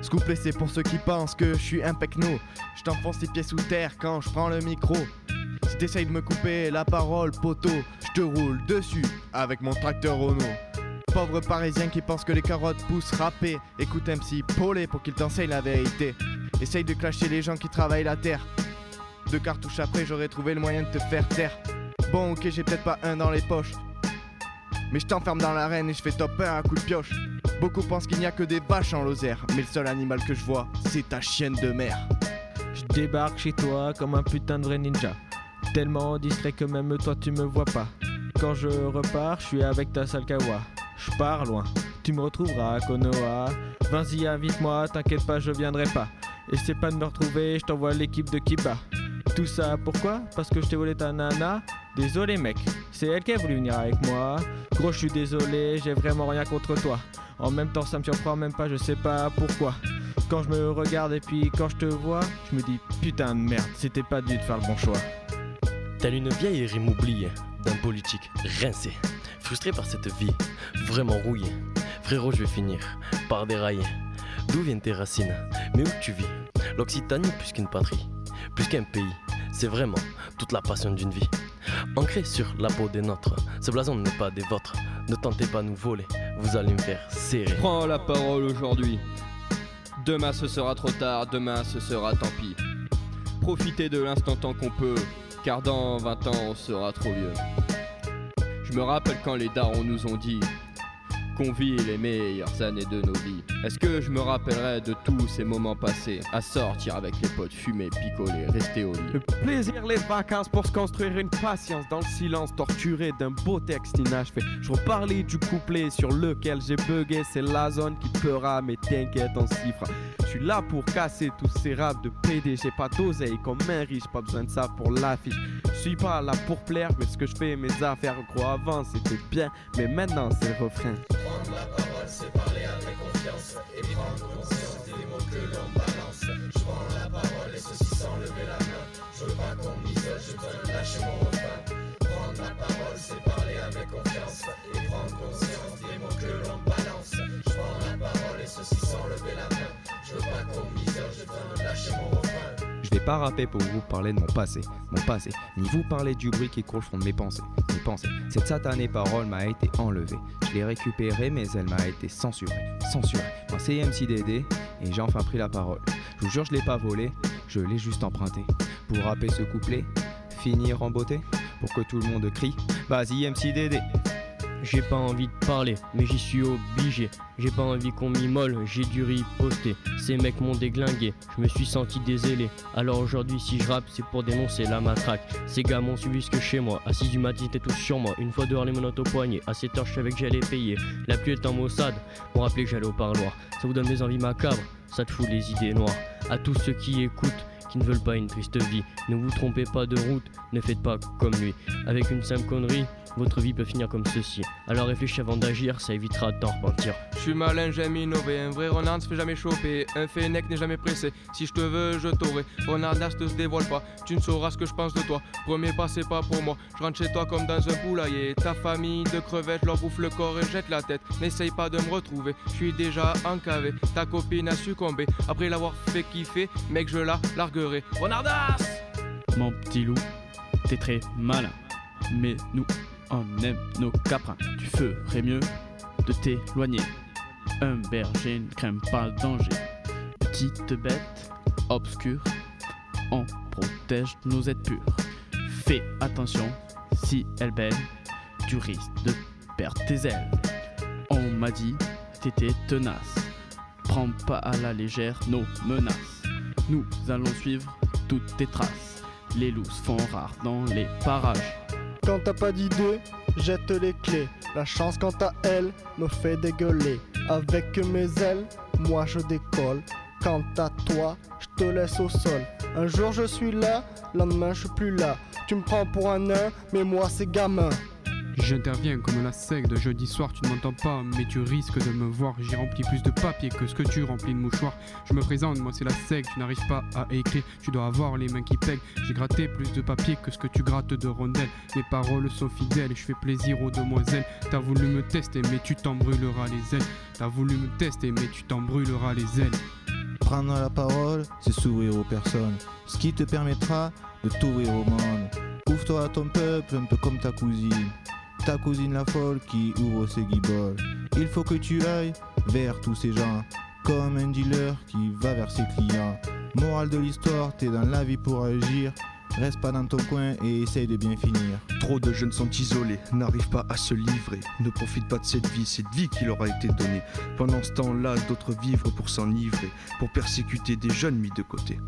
Ce 0.00 0.10
couplet 0.10 0.34
c'est 0.34 0.56
pour 0.56 0.68
ceux 0.68 0.82
qui 0.82 0.98
pensent 0.98 1.36
que 1.36 1.54
je 1.54 1.60
suis 1.60 1.84
un 1.84 1.94
pecno. 1.94 2.40
Je 2.76 2.82
t'enfonce 2.82 3.20
les 3.20 3.28
pieds 3.28 3.44
sous 3.44 3.54
terre 3.54 3.92
quand 3.98 4.20
je 4.20 4.30
prends 4.30 4.48
le 4.48 4.58
micro. 4.58 4.96
Si 5.68 5.78
t'essayes 5.78 6.06
de 6.06 6.10
me 6.10 6.20
couper 6.20 6.72
la 6.72 6.84
parole, 6.84 7.30
poteau, 7.30 7.70
je 8.00 8.20
te 8.20 8.20
roule 8.20 8.60
dessus 8.66 9.04
avec 9.32 9.60
mon 9.60 9.74
tracteur 9.74 10.18
Renault. 10.18 10.56
Pauvre 11.14 11.40
parisien 11.40 11.86
qui 11.86 12.00
pense 12.00 12.24
que 12.24 12.32
les 12.32 12.42
carottes 12.42 12.82
poussent 12.88 13.12
râpées. 13.12 13.58
Écoute 13.78 14.08
MC 14.08 14.42
Paulet 14.56 14.88
pour 14.88 15.02
qu'il 15.02 15.14
t'enseigne 15.14 15.50
la 15.50 15.60
vérité. 15.60 16.16
Essaye 16.60 16.84
de 16.84 16.94
clasher 16.94 17.28
les 17.28 17.42
gens 17.42 17.56
qui 17.56 17.68
travaillent 17.68 18.04
la 18.04 18.16
terre. 18.16 18.44
Deux 19.32 19.38
cartouches 19.38 19.80
après, 19.80 20.04
j'aurais 20.04 20.28
trouvé 20.28 20.52
le 20.52 20.60
moyen 20.60 20.82
de 20.82 20.88
te 20.88 20.98
faire 20.98 21.26
taire. 21.26 21.56
Bon, 22.12 22.32
ok, 22.32 22.50
j'ai 22.50 22.62
peut-être 22.62 22.84
pas 22.84 22.98
un 23.02 23.16
dans 23.16 23.30
les 23.30 23.40
poches. 23.40 23.72
Mais 24.92 25.00
je 25.00 25.06
t'enferme 25.06 25.40
dans 25.40 25.54
l'arène 25.54 25.88
et 25.88 25.94
je 25.94 26.02
fais 26.02 26.12
top 26.12 26.38
1 26.38 26.58
à 26.58 26.62
coup 26.62 26.74
de 26.74 26.80
pioche. 26.80 27.12
Beaucoup 27.58 27.82
pensent 27.82 28.06
qu'il 28.06 28.18
n'y 28.18 28.26
a 28.26 28.30
que 28.30 28.42
des 28.42 28.60
vaches 28.68 28.92
en 28.92 29.04
Lozère, 29.04 29.42
mais 29.56 29.62
le 29.62 29.66
seul 29.66 29.86
animal 29.86 30.22
que 30.22 30.34
je 30.34 30.44
vois, 30.44 30.68
c'est 30.84 31.08
ta 31.08 31.22
chienne 31.22 31.54
de 31.62 31.72
mer. 31.72 31.96
Je 32.74 32.82
débarque 32.92 33.38
chez 33.38 33.54
toi 33.54 33.94
comme 33.98 34.14
un 34.16 34.22
putain 34.22 34.58
de 34.58 34.66
vrai 34.66 34.76
ninja. 34.76 35.14
Tellement 35.72 36.18
discret 36.18 36.52
que 36.52 36.66
même 36.66 36.94
toi 36.98 37.14
tu 37.18 37.30
me 37.30 37.44
vois 37.44 37.64
pas. 37.64 37.86
Quand 38.38 38.52
je 38.52 38.68
repars, 38.68 39.40
je 39.40 39.46
suis 39.46 39.62
avec 39.62 39.94
ta 39.94 40.04
sale 40.04 40.26
kawa. 40.26 40.60
Je 40.98 41.10
pars 41.16 41.46
loin, 41.46 41.64
tu 42.02 42.12
me 42.12 42.20
retrouveras 42.20 42.74
à 42.74 42.80
Konoha. 42.80 43.46
Vas-y, 43.90 44.26
invite-moi, 44.26 44.88
t'inquiète 44.88 45.24
pas, 45.24 45.38
je 45.38 45.52
viendrai 45.52 45.84
pas. 45.84 46.08
Et 46.52 46.74
pas 46.74 46.90
de 46.90 46.96
me 46.96 47.06
retrouver, 47.06 47.58
je 47.58 47.64
t'envoie 47.64 47.94
l'équipe 47.94 48.28
de 48.28 48.38
Kiba. 48.38 48.76
Tout 49.34 49.46
ça 49.46 49.76
pourquoi? 49.82 50.20
Parce 50.36 50.50
que 50.50 50.60
je 50.60 50.66
t'ai 50.66 50.76
volé 50.76 50.94
ta 50.94 51.12
nana 51.12 51.62
Désolé 51.96 52.36
mec, 52.36 52.56
c'est 52.90 53.06
elle 53.06 53.22
qui 53.22 53.32
a 53.32 53.36
voulu 53.36 53.56
venir 53.56 53.78
avec 53.78 53.94
moi. 54.06 54.36
Gros, 54.76 54.92
je 54.92 54.98
suis 54.98 55.10
désolé, 55.10 55.78
j'ai 55.82 55.92
vraiment 55.94 56.26
rien 56.26 56.44
contre 56.44 56.74
toi. 56.80 56.98
En 57.38 57.50
même 57.50 57.68
temps, 57.70 57.82
ça 57.82 57.98
me 57.98 58.04
surprend 58.04 58.36
même 58.36 58.52
pas, 58.52 58.68
je 58.68 58.76
sais 58.76 58.96
pas 58.96 59.30
pourquoi. 59.30 59.74
Quand 60.30 60.42
je 60.42 60.48
me 60.48 60.70
regarde 60.70 61.12
et 61.12 61.20
puis 61.20 61.50
quand 61.56 61.68
je 61.68 61.76
te 61.76 61.84
vois, 61.86 62.20
je 62.50 62.56
me 62.56 62.62
dis 62.62 62.78
putain 63.02 63.34
de 63.34 63.40
merde, 63.40 63.68
c'était 63.74 64.02
pas 64.02 64.22
dû 64.22 64.38
de 64.38 64.42
faire 64.42 64.56
le 64.56 64.66
bon 64.66 64.76
choix. 64.76 64.98
Telle 65.98 66.14
une 66.14 66.30
vieille 66.30 66.66
rime 66.66 66.88
oubliée 66.88 67.30
d'un 67.64 67.76
politique 67.76 68.30
rincé, 68.60 68.92
frustré 69.40 69.70
par 69.70 69.84
cette 69.84 70.10
vie, 70.18 70.34
vraiment 70.86 71.18
rouillée. 71.24 71.52
Frérot, 72.02 72.32
je 72.32 72.38
vais 72.38 72.46
finir 72.46 72.78
par 73.28 73.46
dérailler. 73.46 73.84
D'où 74.52 74.62
viennent 74.62 74.80
tes 74.80 74.92
racines? 74.92 75.34
Mais 75.74 75.82
où 75.82 75.92
tu 76.00 76.12
vis? 76.12 76.24
L'Occitanie 76.76 77.30
plus 77.38 77.52
qu'une 77.52 77.68
patrie, 77.68 78.08
plus 78.56 78.66
qu'un 78.66 78.84
pays. 78.84 79.04
C'est 79.52 79.68
vraiment 79.68 79.98
toute 80.38 80.50
la 80.52 80.62
passion 80.62 80.90
d'une 80.90 81.10
vie. 81.10 81.28
Ancré 81.94 82.24
sur 82.24 82.46
la 82.58 82.68
peau 82.68 82.88
des 82.88 83.02
nôtres, 83.02 83.36
ce 83.60 83.70
blason 83.70 83.94
n'est 83.94 84.18
pas 84.18 84.30
des 84.30 84.42
vôtres. 84.42 84.74
Ne 85.08 85.14
tentez 85.14 85.46
pas 85.46 85.62
nous 85.62 85.74
voler, 85.74 86.06
vous 86.38 86.56
allez 86.56 86.72
me 86.72 86.78
faire 86.78 87.00
serrer. 87.10 87.54
Prends 87.58 87.86
la 87.86 87.98
parole 87.98 88.44
aujourd'hui. 88.44 88.98
Demain 90.06 90.32
ce 90.32 90.48
sera 90.48 90.74
trop 90.74 90.90
tard, 90.90 91.26
demain 91.26 91.62
ce 91.64 91.78
sera 91.78 92.14
tant 92.14 92.30
pis. 92.40 92.56
Profitez 93.40 93.88
de 93.88 94.02
l'instant 94.02 94.36
tant 94.36 94.54
qu'on 94.54 94.70
peut, 94.70 94.94
car 95.44 95.60
dans 95.60 95.98
20 95.98 96.26
ans 96.28 96.32
on 96.48 96.54
sera 96.54 96.92
trop 96.92 97.12
vieux. 97.12 97.34
Je 98.64 98.72
me 98.72 98.82
rappelle 98.82 99.18
quand 99.22 99.34
les 99.34 99.50
darons 99.50 99.84
nous 99.84 100.06
ont 100.06 100.16
dit 100.16 100.40
vit 101.50 101.76
les 101.76 101.98
meilleures 101.98 102.62
années 102.62 102.84
de 102.84 103.00
nos 103.00 103.12
vies. 103.14 103.42
Est-ce 103.64 103.78
que 103.78 104.00
je 104.00 104.10
me 104.10 104.20
rappellerai 104.20 104.80
de 104.80 104.94
tous 105.04 105.26
ces 105.26 105.44
moments 105.44 105.74
passés 105.74 106.20
à 106.32 106.40
sortir 106.40 106.96
avec 106.96 107.14
les 107.22 107.28
potes, 107.30 107.52
fumer, 107.52 107.88
picoler, 107.90 108.46
rester 108.46 108.84
au 108.84 108.92
lit? 108.92 109.00
Le 109.14 109.20
plaisir, 109.42 109.84
les 109.86 109.96
vacances 109.96 110.48
pour 110.48 110.66
se 110.66 110.72
construire 110.72 111.18
une 111.18 111.30
patience 111.30 111.84
dans 111.90 111.98
le 111.98 112.04
silence 112.04 112.54
torturé 112.54 113.10
d'un 113.18 113.30
beau 113.30 113.58
texte 113.58 113.98
inachevé. 113.98 114.42
Je 114.60 114.72
reparlais 114.72 115.22
du 115.22 115.38
couplet 115.38 115.90
sur 115.90 116.10
lequel 116.10 116.60
j'ai 116.60 116.76
bugué, 116.76 117.22
c'est 117.32 117.42
la 117.42 117.70
zone 117.70 117.96
qui 117.98 118.08
peura, 118.20 118.62
mais 118.62 118.76
t'inquiète, 118.76 119.32
on 119.36 119.46
s'y 119.46 119.72
fera. 119.72 119.90
Je 120.20 120.38
suis 120.38 120.46
là 120.46 120.62
pour 120.62 120.84
casser 120.84 121.30
tous 121.38 121.50
ces 121.62 121.74
raps 121.74 122.00
de 122.02 122.10
PD, 122.22 122.56
j'ai 122.56 122.70
pas 122.70 122.88
d'oseille 122.88 123.38
comme 123.42 123.58
un 123.68 123.84
riche, 123.84 124.06
pas 124.12 124.22
besoin 124.22 124.44
de 124.44 124.50
ça 124.50 124.68
pour 124.76 124.90
l'affiche. 124.92 125.38
Je 125.64 125.78
suis 125.78 125.96
pas 125.96 126.22
là 126.22 126.32
pour 126.46 126.58
plaire, 126.64 126.90
mais 126.98 127.06
ce 127.06 127.18
que 127.18 127.26
je 127.26 127.34
fais, 127.34 127.56
mes 127.56 127.82
affaires, 127.82 128.16
gros 128.34 128.46
avant 128.46 128.82
c'était 128.84 129.20
bien, 129.30 129.50
mais 129.76 129.88
maintenant 129.88 130.28
c'est 130.40 130.58
le 130.58 130.64
refrain. 130.64 130.94
Prendre 131.32 131.56
la 131.56 131.64
parole, 131.64 132.08
c'est 132.08 132.30
parler 132.32 132.64
avec 132.64 132.98
confiance 132.98 133.56
et 133.74 133.80
prendre 133.94 134.36
conscience 134.36 134.84
des 134.84 135.06
mots 135.06 135.24
que 135.32 135.40
l'on 135.48 135.68
balance. 135.72 136.20
Je 136.20 136.58
prends 136.60 136.84
la 136.92 137.08
parole 137.08 137.54
et 137.54 137.58
ceci 137.58 137.94
sans 137.96 138.16
lever 138.16 138.44
la 138.44 138.58
main. 138.60 138.84
Je 139.18 139.24
veux 139.24 139.32
pas 139.32 139.54
qu'on 139.56 139.76
m'isole, 139.80 140.20
je 140.20 140.32
dois 140.36 140.74
lâcher 140.74 141.00
mon 141.00 141.24
refrain. 141.24 141.58
Prendre 142.00 142.42
la 142.42 142.50
parole, 142.52 142.98
c'est 142.98 143.22
parler 143.24 143.56
avec 143.64 143.88
confiance 143.90 144.42
et 144.74 144.86
prendre 144.88 145.16
conscience 145.16 145.74
des 145.80 145.98
mots 145.98 146.16
que 146.20 146.32
l'on 146.44 146.58
balance. 146.68 147.16
Je 147.16 147.50
prends 147.50 147.78
la 147.80 147.96
parole 147.96 148.40
et 148.42 148.46
ceci 148.46 148.76
sans 148.76 149.06
lever 149.08 149.34
la 149.34 149.48
main. 149.56 149.72
Je 150.04 150.12
veux 150.12 150.20
pas 150.20 150.44
qu'on 150.52 150.68
m'isole, 150.76 151.12
je 151.18 151.24
dois 151.24 151.64
lâcher 151.64 151.92
mon 151.92 152.10
refrain. 152.10 152.51
Pas 153.04 153.18
rapper 153.18 153.48
pour 153.48 153.60
vous 153.60 153.80
parler 153.80 154.12
de 154.12 154.20
mon 154.20 154.26
passé, 154.26 154.60
mon 154.92 155.02
passé, 155.02 155.30
ni 155.56 155.68
vous 155.70 155.82
parler 155.82 156.14
du 156.14 156.30
bruit 156.30 156.48
qui 156.48 156.62
coule 156.62 156.78
au 156.78 156.82
fond 156.82 156.98
de 156.98 157.04
mes 157.04 157.12
pensées, 157.12 157.42
mes 157.72 157.80
pensées. 157.80 158.08
Cette 158.28 158.46
satanée 158.46 158.86
parole 158.86 159.26
m'a 159.26 159.46
été 159.46 159.68
enlevée. 159.78 160.16
Je 160.48 160.54
l'ai 160.54 160.64
récupérée, 160.64 161.28
mais 161.28 161.44
elle 161.54 161.68
m'a 161.68 161.84
été 161.88 162.08
censurée, 162.08 162.78
censurée. 162.92 163.24
C'est 163.58 163.84
MCDD 163.84 164.44
et 164.82 164.92
j'ai 164.92 165.00
enfin 165.00 165.20
pris 165.20 165.38
la 165.38 165.48
parole. 165.48 165.80
Je 166.18 166.26
vous 166.26 166.30
jure, 166.30 166.44
je 166.44 166.52
l'ai 166.52 166.62
pas 166.62 166.76
volée, 166.76 167.10
je 167.48 167.58
l'ai 167.58 167.78
juste 167.78 168.04
empruntée. 168.04 168.44
Pour 168.86 168.98
rapper 168.98 169.28
ce 169.30 169.42
couplet, 169.42 169.84
finir 170.38 170.82
en 170.82 170.90
beauté, 170.90 171.20
pour 171.58 171.72
que 171.74 171.80
tout 171.80 171.98
le 171.98 172.06
monde 172.06 172.30
crie, 172.32 172.54
vas-y 172.88 173.28
MCDD. 173.28 173.80
J'ai 174.62 174.80
pas 174.80 174.96
envie 174.96 175.26
de 175.26 175.46
parler, 175.46 175.74
mais 175.92 176.06
j'y 176.06 176.18
suis 176.18 176.42
obligé. 176.42 177.10
J'ai 177.38 177.50
pas 177.50 177.62
envie 177.62 177.90
qu'on 177.90 178.10
m'immole, 178.10 178.56
j'ai 178.64 178.84
dû 178.84 179.02
riposter. 179.02 179.74
Ces 179.98 180.16
mecs 180.16 180.40
m'ont 180.40 180.54
déglingué, 180.54 181.14
je 181.36 181.42
me 181.42 181.48
suis 181.48 181.66
senti 181.66 181.98
désélé. 182.00 182.48
Alors 182.76 183.00
aujourd'hui, 183.00 183.40
si 183.40 183.58
je 183.58 183.66
rappe, 183.66 183.84
c'est 183.88 184.04
pour 184.06 184.22
dénoncer 184.22 184.64
la 184.64 184.80
matraque. 184.80 185.22
Ces 185.46 185.64
gars 185.64 185.80
m'ont 185.80 185.96
suivi 185.96 186.20
jusque 186.20 186.40
chez 186.40 186.60
moi, 186.60 186.80
6 186.88 187.10
du 187.10 187.18
matin, 187.18 187.46
étaient 187.46 187.58
tous 187.58 187.74
sur 187.74 187.98
moi. 187.98 188.14
Une 188.18 188.30
fois 188.30 188.46
dehors, 188.46 188.64
les 188.64 188.72
menottes 188.72 189.00
au 189.00 189.02
poignet. 189.02 189.40
À 189.48 189.54
7 189.54 189.78
heures, 189.78 189.86
je 189.86 189.94
savais 189.94 190.10
que 190.10 190.18
j'allais 190.18 190.40
payer. 190.40 190.76
La 191.08 191.18
pluie 191.18 191.32
est 191.32 191.46
en 191.46 191.52
maussade, 191.52 191.94
pour 192.32 192.42
rappeler 192.42 192.64
que 192.64 192.70
j'allais 192.70 192.86
au 192.86 192.92
parloir. 192.92 193.32
Ça 193.60 193.66
vous 193.66 193.72
donne 193.72 193.86
des 193.86 194.02
envies 194.02 194.18
macabres, 194.18 194.62
ça 194.86 195.04
te 195.04 195.10
fout 195.10 195.26
les 195.28 195.50
idées 195.50 195.74
noires. 195.74 195.94
À 196.30 196.38
tous 196.38 196.54
ceux 196.54 196.74
qui 196.74 197.02
écoutent, 197.02 197.32
qui 197.72 197.78
ne 197.78 197.84
veulent 197.84 198.02
pas 198.02 198.16
une 198.16 198.26
triste 198.26 198.56
vie. 198.70 198.84
Ne 199.08 199.16
vous 199.16 199.30
trompez 199.30 199.64
pas 199.64 199.86
de 199.86 199.98
route, 200.08 200.24
ne 200.52 200.60
faites 200.60 200.82
pas 200.82 200.98
comme 201.18 201.34
lui. 201.36 201.54
Avec 201.86 202.10
une 202.10 202.22
simple 202.22 202.46
connerie, 202.46 202.84
votre 203.16 203.40
vie 203.40 203.54
peut 203.54 203.64
finir 203.64 203.88
comme 203.88 204.04
ceci. 204.06 204.42
Alors 204.68 204.86
réfléchis 204.86 205.20
avant 205.20 205.36
d'agir, 205.36 205.80
ça 205.80 205.94
évitera 205.94 206.32
de 206.32 206.40
t'en 206.40 206.48
repentir. 206.48 206.94
Je 207.14 207.20
suis 207.20 207.34
malin, 207.34 207.70
j'aime 207.70 207.96
innover. 207.96 208.40
Un 208.40 208.50
vrai 208.50 208.68
renard 208.68 208.96
ne 208.96 209.02
se 209.02 209.08
fait 209.08 209.16
jamais 209.16 209.36
choper. 209.36 209.86
Un 209.96 210.06
fennec 210.06 210.48
n'est 210.50 210.56
jamais 210.56 210.76
pressé. 210.76 211.12
Si 211.32 211.46
je 211.46 211.52
te 211.52 211.60
veux, 211.60 211.98
je 211.98 212.08
t'aurai. 212.08 212.44
Renardasse 212.66 213.18
ne 213.18 213.26
se 213.26 213.34
dévoile 213.34 213.64
pas. 213.64 213.82
Tu 214.04 214.16
ne 214.16 214.20
sauras 214.20 214.50
ce 214.50 214.58
que 214.58 214.66
je 214.66 214.74
pense 214.74 214.92
de 214.94 215.00
toi. 215.02 215.22
Premier 215.46 215.72
pas, 215.72 215.88
c'est 215.88 216.08
pas 216.08 216.20
pour 216.22 216.42
moi. 216.42 216.56
Je 216.78 216.82
rentre 216.82 216.98
chez 216.98 217.10
toi 217.12 217.24
comme 217.26 217.46
dans 217.46 217.68
un 217.68 217.74
poulailler. 217.86 218.34
Ta 218.34 218.54
famille 218.54 219.04
de 219.04 219.20
crevettes, 219.20 219.64
leur 219.64 219.78
bouffe 219.78 219.98
le 219.98 220.10
corps 220.10 220.38
et 220.38 220.50
jette 220.50 220.68
la 220.68 220.82
tête. 220.82 221.00
N'essaye 221.20 221.50
pas 221.50 221.70
de 221.70 221.78
me 221.78 221.90
retrouver. 221.90 222.34
Je 222.46 222.52
suis 222.52 222.72
déjà 222.72 223.14
encavé. 223.24 223.72
Ta 223.94 224.04
copine 224.06 224.48
a 224.48 224.54
succombé. 224.54 225.06
Après 225.28 225.48
l'avoir 225.48 225.74
fait 225.88 226.02
kiffer, 226.02 226.48
mec, 226.70 226.88
je 226.88 226.98
la 226.98 227.20
Mon 229.36 229.52
petit 229.52 229.84
loup, 229.84 229.94
t'es 230.68 230.76
très 230.76 231.00
malin. 231.16 231.50
Mais 232.14 232.36
nous, 232.52 232.66
on 233.10 233.24
aime 233.42 233.58
nos 233.78 233.90
caprins. 234.08 234.36
Tu 234.58 234.66
ferais 234.66 235.22
mieux 235.22 235.40
de 236.06 236.12
t'éloigner. 236.12 236.80
Un 237.60 237.76
berger 237.90 238.40
ne 238.40 238.48
craint 238.54 238.76
pas 238.90 239.06
le 239.06 239.12
danger. 239.20 239.50
Petite 240.18 240.72
bête 240.74 241.30
obscure, 241.68 242.22
on 243.10 243.24
protège 243.50 244.16
nos 244.24 244.42
êtres 244.42 244.62
purs. 244.62 244.96
Fais 245.64 245.82
attention, 246.00 246.50
si 247.04 247.26
elle 247.40 247.52
baigne, 247.52 247.72
tu 248.48 248.56
risques 248.56 249.02
de 249.04 249.12
perdre 249.56 249.80
tes 249.86 250.06
ailes. 250.08 250.30
On 251.10 251.30
m'a 251.30 251.50
dit, 251.50 251.76
t'étais 252.20 252.52
tenace. 252.66 253.14
Prends 253.84 254.10
pas 254.26 254.38
à 254.38 254.56
la 254.58 254.72
légère 254.72 255.18
nos 255.28 255.44
menaces. 255.66 256.21
Nous 256.68 256.84
allons 257.08 257.32
suivre 257.40 257.76
toutes 258.08 258.36
tes 258.36 258.46
traces. 258.46 259.02
Les 259.36 259.50
loups 259.50 259.64
font 259.84 259.96
rares 260.12 260.34
dans 260.44 260.64
les 260.66 260.86
parages. 261.04 261.56
Quand 262.04 262.18
t'as 262.24 262.34
pas 262.34 262.52
d'idée, 262.52 263.00
jette 263.36 263.70
les 263.70 263.94
clés. 264.02 264.28
La 264.54 264.64
chance 264.64 264.98
quant 264.98 265.14
à 265.20 265.32
elle 265.44 265.72
me 265.98 266.08
fait 266.08 266.36
dégueuler. 266.36 267.00
Avec 267.28 267.78
mes 267.78 268.08
ailes, 268.22 268.46
moi 268.78 269.06
je 269.06 269.20
décolle. 269.20 269.82
Quant 270.22 270.42
à 270.58 270.70
toi, 270.86 271.16
je 271.40 271.46
te 271.56 271.64
laisse 271.64 271.98
au 271.98 272.08
sol. 272.08 272.42
Un 272.76 272.86
jour 272.86 273.12
je 273.12 273.24
suis 273.24 273.52
là, 273.52 273.84
lendemain 274.14 274.52
je 274.52 274.60
suis 274.60 274.74
plus 274.76 274.94
là. 274.94 275.16
Tu 275.48 275.54
me 275.54 275.62
prends 275.62 275.86
pour 275.86 276.10
un 276.10 276.20
nain, 276.20 276.50
mais 276.72 276.84
moi 276.84 277.08
c'est 277.08 277.30
gamin. 277.30 277.70
J'interviens 278.38 278.98
comme 278.98 279.22
la 279.22 279.32
sec 279.32 279.68
de 279.68 279.76
jeudi 279.76 280.06
soir, 280.06 280.32
tu 280.32 280.40
ne 280.44 280.54
m'entends 280.54 280.72
pas, 280.72 281.02
mais 281.16 281.26
tu 281.26 281.40
risques 281.40 281.78
de 281.78 281.92
me 281.92 282.10
voir. 282.10 282.34
J'y 282.38 282.56
remplis 282.56 282.82
plus 282.84 283.02
de 283.02 283.10
papier 283.10 283.50
que 283.50 283.66
ce 283.66 283.74
que 283.74 283.82
tu 283.82 284.04
remplis 284.04 284.32
de 284.32 284.38
mouchoirs. 284.38 284.74
Je 285.04 285.14
me 285.14 285.20
présente, 285.20 285.58
moi 285.58 285.72
c'est 285.74 285.84
la 285.84 285.94
sec, 286.08 286.26
tu 286.32 286.38
n'arrives 286.38 286.66
pas 286.68 286.82
à 286.94 287.06
écrire, 287.10 287.42
tu 287.60 287.70
dois 287.70 287.86
avoir 287.86 288.16
les 288.16 288.28
mains 288.28 288.42
qui 288.42 288.56
pèguent. 288.56 288.80
J'ai 289.04 289.14
gratté 289.14 289.48
plus 289.48 289.72
de 289.72 289.80
papier 289.80 290.16
que 290.22 290.30
ce 290.30 290.38
que 290.38 290.46
tu 290.46 290.62
grattes 290.62 290.94
de 290.94 291.08
rondelles. 291.08 291.48
Mes 291.76 291.84
paroles 291.90 292.30
sont 292.30 292.48
fidèles, 292.48 292.96
je 292.96 293.02
fais 293.02 293.14
plaisir 293.20 293.60
aux 293.60 293.70
demoiselles. 293.70 294.24
T'as 294.50 294.58
voulu 294.58 294.86
me 294.86 295.02
tester, 295.02 295.42
mais 295.50 295.60
tu 295.62 295.74
t'en 295.74 295.94
brûleras 295.94 296.48
les 296.48 296.76
ailes. 296.76 296.86
T'as 297.18 297.28
voulu 297.28 297.54
me 297.56 297.68
tester, 297.78 298.12
mais 298.12 298.28
tu 298.32 298.44
t'en 298.44 298.62
brûleras 298.62 299.14
les 299.14 299.40
ailes. 299.40 299.50
Prendre 300.20 300.54
la 300.54 300.70
parole, 300.70 301.24
c'est 301.40 301.52
s'ouvrir 301.52 301.96
aux 301.98 302.04
personnes, 302.04 302.56
ce 302.86 302.96
qui 302.96 303.12
te 303.12 303.24
permettra 303.24 303.92
de 304.24 304.30
t'ouvrir 304.40 304.70
au 304.70 304.84
monde. 304.84 305.28
Ouvre-toi 305.68 306.04
à 306.04 306.08
ton 306.08 306.28
peuple, 306.28 306.76
un 306.76 306.84
peu 306.84 306.96
comme 306.96 307.18
ta 307.18 307.32
cousine. 307.32 307.90
Ta 308.44 308.58
cousine 308.58 308.92
la 308.92 309.04
folle 309.04 309.38
qui 309.48 309.72
ouvre 309.80 310.06
ses 310.08 310.24
guibolles. 310.24 310.76
Il 311.16 311.28
faut 311.28 311.44
que 311.44 311.54
tu 311.54 311.80
ailles 311.86 312.12
vers 312.48 312.80
tous 312.80 312.94
ces 312.96 313.12
gens, 313.12 313.44
comme 313.84 314.16
un 314.16 314.28
dealer 314.28 314.74
qui 314.88 315.12
va 315.20 315.32
vers 315.34 315.50
ses 315.50 315.62
clients. 315.76 316.18
Morale 316.56 316.88
de 316.88 316.98
l'histoire, 316.98 317.56
t'es 317.56 317.66
dans 317.68 317.88
la 317.88 318.02
vie 318.02 318.16
pour 318.16 318.44
agir. 318.44 318.92
Reste 319.38 319.60
pas 319.60 319.70
dans 319.70 319.86
ton 319.86 319.96
coin 320.08 320.34
et 320.44 320.62
essaye 320.62 320.88
de 320.88 320.96
bien 320.96 321.16
finir. 321.16 321.58
Trop 321.80 322.00
de 322.00 322.12
jeunes 322.12 322.32
sont 322.32 322.50
isolés, 322.50 322.98
n'arrivent 323.12 323.48
pas 323.48 323.64
à 323.68 323.76
se 323.76 323.94
livrer, 323.94 324.40
ne 324.60 324.70
profitent 324.70 325.08
pas 325.08 325.18
de 325.18 325.24
cette 325.24 325.46
vie, 325.50 325.64
cette 325.64 325.88
vie 325.94 326.08
qui 326.08 326.24
leur 326.24 326.42
a 326.42 326.48
été 326.48 326.68
donnée. 326.68 327.02
Pendant 327.38 327.62
ce 327.62 327.72
temps-là, 327.72 328.16
d'autres 328.28 328.54
vivent 328.60 328.92
pour 328.96 329.08
s'enivrer, 329.08 329.70
pour 330.00 330.10
persécuter 330.10 330.76
des 330.76 330.90
jeunes 330.90 331.16
mis 331.16 331.30
de 331.36 331.42
côté. 331.42 331.78